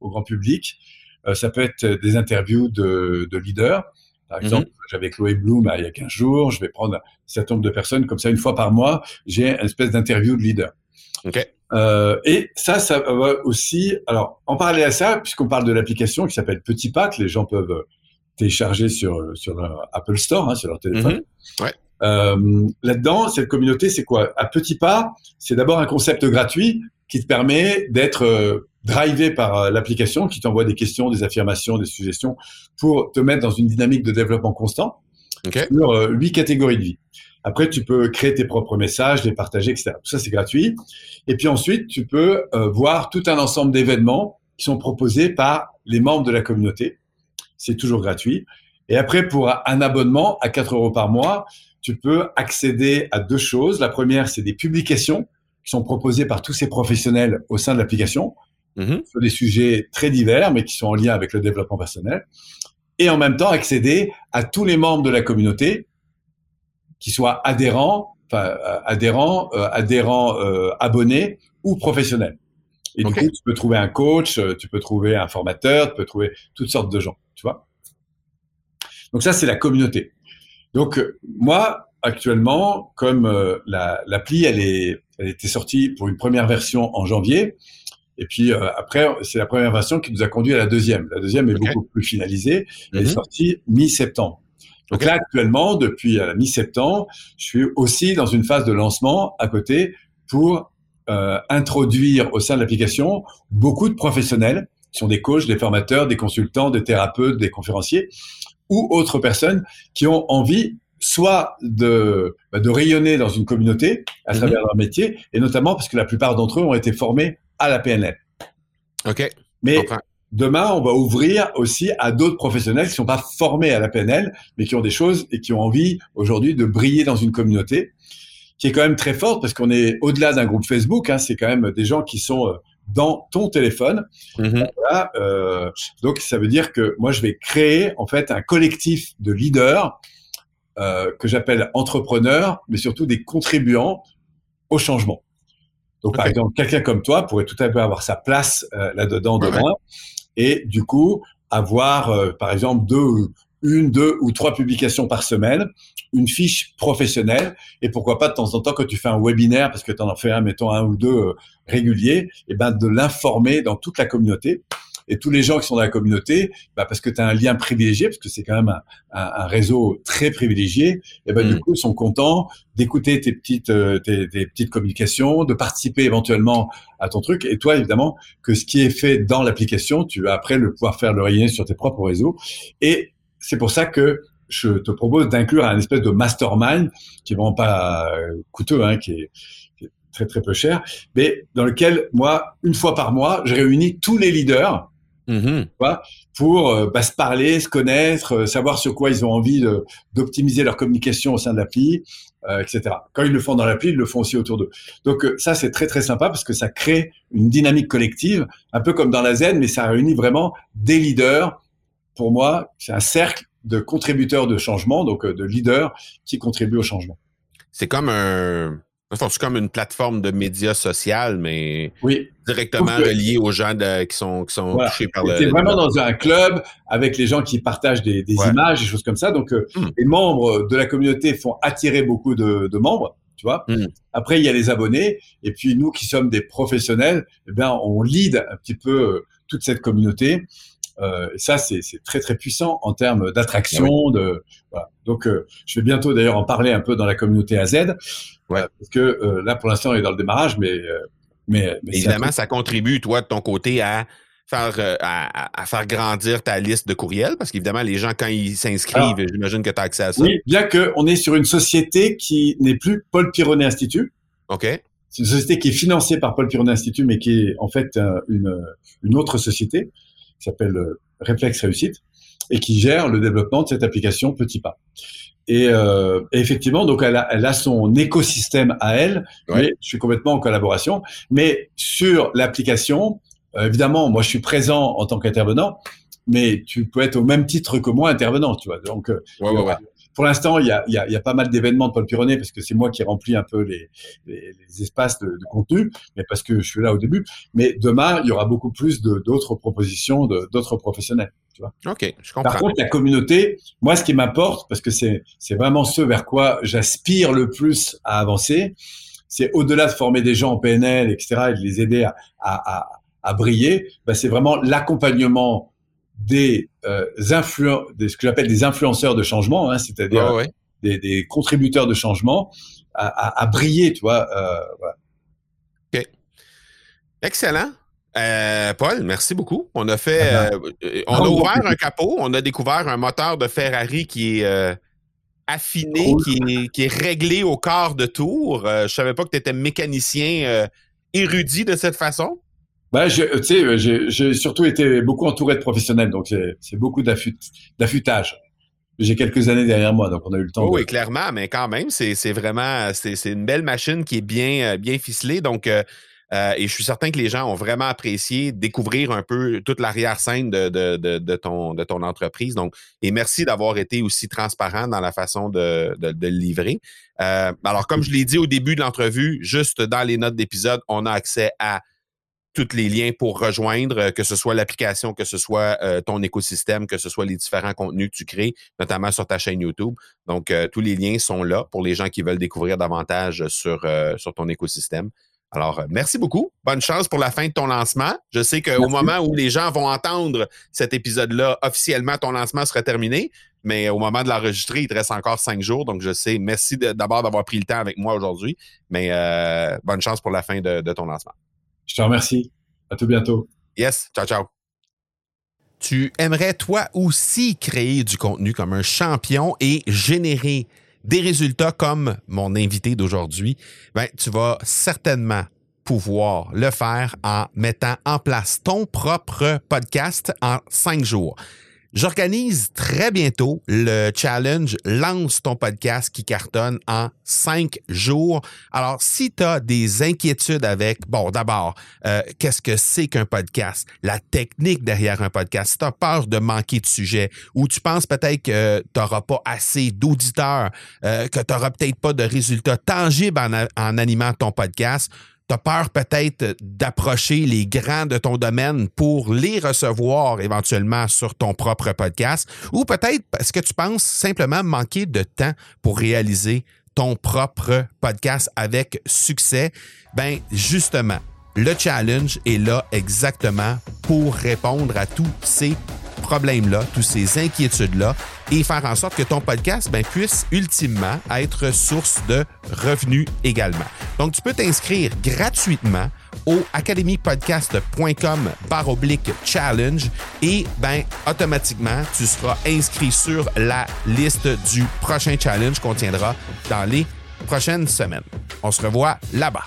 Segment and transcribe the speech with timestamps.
[0.00, 0.78] au grand public.
[1.26, 3.84] Euh, ça peut être des interviews de, de leaders.
[4.28, 4.44] Par mhm.
[4.44, 6.50] exemple, j'avais Chloé Bloom il y a 15 jours.
[6.50, 9.02] Je vais prendre un certain nombre de personnes comme ça une fois par mois.
[9.26, 10.72] J'ai une espèce d'interview de leader.
[11.24, 11.44] Okay.
[11.72, 13.96] Euh, et ça, ça va aussi.
[14.06, 17.28] Alors, en parallèle à ça, puisqu'on parle de l'application qui s'appelle Petit Pas, que les
[17.28, 17.84] gens peuvent
[18.36, 19.56] télécharger sur sur
[19.92, 21.22] Apple Store, hein, sur leur téléphone.
[21.60, 21.64] Mhm.
[21.66, 21.72] Ouais.
[22.02, 24.32] Euh, Là-dedans, cette communauté, c'est quoi?
[24.36, 29.56] À petits pas, c'est d'abord un concept gratuit qui te permet d'être euh, drivé par
[29.58, 32.36] euh, l'application, qui t'envoie des questions, des affirmations, des suggestions
[32.78, 35.00] pour te mettre dans une dynamique de développement constant
[35.46, 35.66] okay.
[35.70, 36.98] sur huit catégories de vie.
[37.46, 39.92] Après, tu peux créer tes propres messages, les partager, etc.
[40.02, 40.74] Tout ça, c'est gratuit.
[41.26, 46.00] Et puis ensuite, tu peux voir tout un ensemble d'événements qui sont proposés par les
[46.00, 46.98] membres de la communauté
[47.64, 48.46] c'est toujours gratuit.
[48.88, 51.46] Et après, pour un abonnement à 4 euros par mois,
[51.80, 53.80] tu peux accéder à deux choses.
[53.80, 55.26] La première, c'est des publications
[55.64, 58.34] qui sont proposées par tous ces professionnels au sein de l'application
[58.76, 59.06] mm-hmm.
[59.06, 62.26] sur des sujets très divers, mais qui sont en lien avec le développement personnel.
[62.98, 65.86] Et en même temps, accéder à tous les membres de la communauté,
[67.00, 72.38] qui soient adhérents, enfin euh, adhérents, euh, adhérents euh, abonnés ou professionnels.
[72.96, 76.04] Et du coup, tu peux trouver un coach, tu peux trouver un formateur, tu peux
[76.04, 77.66] trouver toutes sortes de gens tu vois.
[79.12, 80.12] Donc ça, c'est la communauté.
[80.74, 81.00] Donc
[81.38, 87.06] moi, actuellement, comme euh, l'appli, elle est, elle était sortie pour une première version en
[87.06, 87.56] janvier,
[88.18, 91.08] et puis euh, après, c'est la première version qui nous a conduit à la deuxième.
[91.12, 92.66] La deuxième est beaucoup plus finalisée.
[92.92, 93.08] Elle est mhm.
[93.08, 94.40] sortie mi-septembre.
[94.92, 97.08] Donc là, actuellement, depuis euh, mi-septembre,
[97.38, 99.96] je suis aussi dans une phase de lancement à côté
[100.28, 100.70] pour
[101.50, 106.16] introduire au sein de l'application beaucoup de professionnels qui sont des coachs, des formateurs, des
[106.16, 108.08] consultants, des thérapeutes, des conférenciers
[108.70, 114.32] ou autres personnes qui ont envie soit de, bah, de rayonner dans une communauté à
[114.32, 114.38] mhm.
[114.38, 117.68] travers leur métier, et notamment parce que la plupart d'entre eux ont été formés à
[117.68, 118.16] la PNL.
[119.06, 119.28] OK.
[119.62, 119.84] Mais
[120.32, 123.88] demain, on va ouvrir aussi à d'autres professionnels qui ne sont pas formés à la
[123.88, 127.32] PNL, mais qui ont des choses et qui ont envie aujourd'hui de briller dans une
[127.32, 127.92] communauté
[128.58, 131.10] qui est quand même très forte parce qu'on est au-delà d'un groupe Facebook.
[131.10, 132.54] Hein, c'est quand même des gens qui sont euh,
[132.88, 134.06] dans ton téléphone.
[134.38, 134.68] Mhm.
[134.76, 135.70] Voilà, euh,
[136.02, 140.00] donc ça veut dire que moi je vais créer en fait un collectif de leaders
[140.78, 144.02] euh, que j'appelle entrepreneurs, mais surtout des contribuants
[144.70, 145.22] au changement.
[146.02, 149.38] Donc par exemple, quelqu'un comme toi pourrait tout à fait avoir sa place euh, là-dedans
[149.38, 149.72] Ouais, demain,
[150.36, 153.28] et du coup avoir par exemple deux,
[153.62, 155.70] une, deux ou trois publications par semaine,
[156.14, 159.70] une fiche professionnelle, et pourquoi pas de temps en temps quand tu fais un webinaire,
[159.70, 161.32] parce que tu en as fait un, mettons un ou deux euh,
[161.66, 164.62] réguliers, et ben de l'informer dans toute la communauté.
[165.06, 167.34] Et tous les gens qui sont dans la communauté, bah parce que tu as un
[167.34, 168.80] lien privilégié, parce que c'est quand même un,
[169.12, 171.60] un- un réseau très privilégié, et ben du Mm.
[171.60, 176.70] coup, ils sont contents d'écouter tes petites, euh, tes, tes petites communications, de participer éventuellement
[177.00, 177.44] à ton truc.
[177.44, 180.98] Et toi, évidemment, que ce qui est fait dans l'application, tu vas après le pouvoir
[180.98, 182.36] faire le rayer sur tes propres réseaux.
[182.80, 186.90] Et c'est pour ça que je te propose d'inclure un espèce de mastermind
[187.24, 189.30] qui est vraiment pas euh, coûteux, hein, qui est,
[189.76, 190.82] qui est très très peu cher,
[191.14, 194.88] mais dans lequel moi, une fois par mois, je réunis tous les leaders
[195.26, 195.68] Mhm.
[196.36, 199.64] pour euh, bah, se parler, se connaître, euh, savoir sur quoi ils ont envie
[200.12, 202.02] d'optimiser leur communication au sein de l'appli,
[202.48, 202.96] euh, etc.
[203.14, 204.70] Quand ils le font dans l'appli, ils le font aussi autour d'eux.
[205.04, 208.92] Donc ça, c'est très très sympa parce que ça crée une dynamique collective, un peu
[208.92, 211.62] comme dans la zen, mais ça réunit vraiment des leaders.
[212.16, 215.92] Pour moi, c'est un cercle de contributeurs de changement, donc euh, de leaders
[216.24, 217.18] qui contribuent au changement.
[217.72, 218.80] C'est comme un.
[219.10, 223.74] enfin, C'est comme une plateforme de médias social, mais Oui, directement euh, reliée aux gens
[223.74, 224.90] de- qui sont, qui sont Voilà.
[224.90, 225.36] touchés par le.
[225.36, 228.50] C'est vraiment dans un club avec les gens qui partagent des, des Ouais.
[228.50, 229.32] images, des choses comme ça.
[229.32, 229.88] Donc, euh, Hmm.
[229.96, 233.64] les membres de la communauté font attirer beaucoup de, de membres, tu vois.
[233.68, 233.86] Hmm.
[234.12, 235.18] Après, il y a les abonnés.
[235.42, 239.26] Et puis, nous qui sommes des professionnels, eh bien, on lead un petit peu euh,
[239.48, 240.42] toute cette communauté.
[241.00, 244.10] Euh, et ça, c'est très, très puissant en termes d'attraction.
[244.10, 244.90] de voilà.
[245.04, 247.74] Donc, euh, je vais bientôt d'ailleurs en parler un peu dans la communauté AZ.
[247.74, 248.60] Ouais.
[248.60, 250.80] Euh, parce que là, pour l'instant, on est dans le démarrage, mais,
[251.86, 254.06] Évidemment, ça contribue, toi, de ton côté, à
[254.46, 259.26] faire, à, faire grandir ta liste de courriels, parce qu'évidemment, les gens, quand ils s'inscrivent,
[259.30, 260.22] j'imagine que tu as accès à ça.
[260.22, 264.12] Oui, bien qu'on est sur une société qui n'est plus Paul Pironet Institut.
[264.48, 264.66] OK?
[265.10, 267.98] C'est une société qui est financée par Paul Pironet Institut, mais qui est en fait
[268.28, 268.64] une,
[269.02, 269.90] une autre société
[270.44, 272.02] qui s'appelle euh, Réflexe Réussite
[272.50, 274.78] et qui gère le développement de cette application Petit Pas.
[275.48, 279.26] Et, euh, et effectivement, donc elle a, elle a son écosystème à elle.
[279.48, 279.56] Ouais.
[279.56, 281.02] Mais je suis complètement en collaboration.
[281.30, 283.20] Mais sur l'application,
[283.56, 285.78] euh, évidemment, moi je suis présent en tant qu'intervenant,
[286.26, 288.80] mais tu peux être au même titre que moi intervenant, tu vois.
[288.80, 289.74] Donc Ouais, ouais, ouais.
[290.14, 292.36] Pour l'instant, il y a, y, a, y a pas mal d'événements de Paul Pironet
[292.36, 293.90] parce que c'est moi qui remplis un peu les,
[294.26, 297.24] les, les espaces de, de contenu, mais parce que je suis là au début.
[297.54, 301.32] Mais demain, il y aura beaucoup plus d'autres propositions d'autres professionnels.
[301.86, 302.58] OK, je Par comprends.
[302.58, 307.32] contre, la communauté, moi, ce qui m'importe, parce que c'est vraiment ce vers quoi j'aspire
[307.32, 308.74] le plus à avancer,
[309.28, 312.78] c'est au-delà de former des gens en PNL, etc., et de les aider à, à,
[312.78, 312.88] à,
[313.22, 315.73] à briller, bah, c'est vraiment l'accompagnement
[316.18, 320.48] des euh, influen des, ce que j'appelle des influenceurs de changement, hein, c'est-à-dire ouais.
[320.82, 322.50] des, des contributeurs de changement
[322.94, 324.28] à, à, à briller, tu vois.
[324.36, 324.96] Euh, voilà.
[327.22, 327.72] Excellent.
[328.16, 329.70] Euh, Paul, merci beaucoup.
[329.74, 330.50] On a fait,
[331.06, 331.68] on a Ah, ouvert bon.
[331.68, 334.76] un capot, on a découvert un moteur de Ferrari qui est
[335.46, 336.22] affiné, Cool.
[336.22, 338.66] qui est, qui est réglé au quart de tour.
[338.66, 340.68] Euh, je savais pas que tu étais mécanicien
[341.12, 342.40] érudit de cette façon.
[342.94, 346.76] Bah, je- tu sais, j'ai j'ai surtout été beaucoup entouré de professionnels, donc c'est c'est
[346.76, 347.36] beaucoup d'affût-
[347.76, 348.36] d'affûtage.
[349.00, 350.62] J'ai quelques années derrière moi, donc on a eu le temps.
[350.62, 354.04] Oh de- oui, clairement, mais quand même, c'est c'est vraiment c'est c'est une belle machine
[354.04, 355.40] qui est bien, euh, bien ficelée.
[355.40, 355.82] Donc, euh,
[356.32, 359.80] euh, et je suis certain que les gens ont vraiment apprécié découvrir un peu toute
[359.80, 362.54] l'arrière-scène de, de, de, de ton, de ton entreprise.
[362.54, 366.78] Donc, et merci d'avoir été aussi transparent dans la façon de, le livrer.
[367.20, 370.80] Euh, alors, comme je l'ai dit au début de l'entrevue, juste dans les notes d'épisode,
[370.86, 371.80] on a accès à
[372.54, 376.22] tous les liens pour rejoindre, euh, que ce soit l'application, que ce soit euh, ton
[376.22, 379.94] écosystème, que ce soit les différents contenus que tu crées, notamment sur ta chaîne YouTube.
[380.26, 383.80] Donc, euh, tous les liens sont là pour les gens qui veulent découvrir davantage sur,
[383.84, 385.10] euh, sur ton écosystème.
[385.54, 386.50] Alors, euh, merci beaucoup.
[386.64, 388.16] Bonne chance pour la fin de ton lancement.
[388.32, 392.82] Je sais qu'au moment où les gens vont entendre cet épisode-là, officiellement, ton lancement sera
[392.82, 393.30] terminé.
[393.62, 395.84] Mais au moment de l'enregistrer, il te reste encore cinq jours.
[395.84, 396.38] Donc, je sais.
[396.38, 398.58] Merci d'abord d'avoir pris le temps avec moi aujourd'hui.
[398.90, 401.32] Mais euh, bonne chance pour la fin de, de ton lancement.
[401.86, 402.52] Je te remercie.
[402.90, 403.48] À tout bientôt.
[403.76, 404.44] Yes, ciao, ciao.
[405.80, 410.66] Tu aimerais toi aussi créer du contenu comme un champion et générer
[411.04, 413.56] des résultats comme mon invité d'aujourd'hui,
[413.94, 415.44] ben, tu vas certainement
[415.84, 421.36] pouvoir le faire en mettant en place ton propre podcast en cinq jours.
[421.94, 428.42] J'organise très bientôt le challenge Lance ton podcast qui cartonne en cinq jours.
[428.72, 433.86] Alors, si tu as des inquiétudes avec, bon, d'abord, euh, qu'est-ce que c'est qu'un podcast?
[434.02, 435.70] La technique derrière un podcast.
[435.70, 439.20] Si tu as peur de manquer de sujet ou tu penses peut-être que tu n'auras
[439.20, 440.72] pas assez d'auditeurs,
[441.04, 445.12] euh, que tu n'auras peut-être pas de résultats tangibles en, en animant ton podcast,
[445.48, 451.34] tu as peur peut-être d'approcher les grands de ton domaine pour les recevoir éventuellement sur
[451.34, 456.64] ton propre podcast, ou peut-être parce que tu penses simplement manquer de temps pour réaliser
[456.94, 459.72] ton propre podcast avec succès,
[460.14, 461.18] ben justement,
[461.56, 465.76] le challenge est là exactement pour répondre à tous ces
[466.24, 468.16] problèmes-là, toutes ces inquiétudes-là
[468.50, 473.84] et faire en sorte que ton podcast ben, puisse ultimement être source de revenus également.
[474.18, 476.10] Donc, tu peux t'inscrire gratuitement
[476.46, 480.10] au academypodcast.com par oblique challenge
[480.42, 486.34] et ben automatiquement tu seras inscrit sur la liste du prochain challenge qu'on tiendra
[486.68, 487.06] dans les
[487.46, 488.22] prochaines semaines.
[488.62, 489.64] On se revoit là-bas.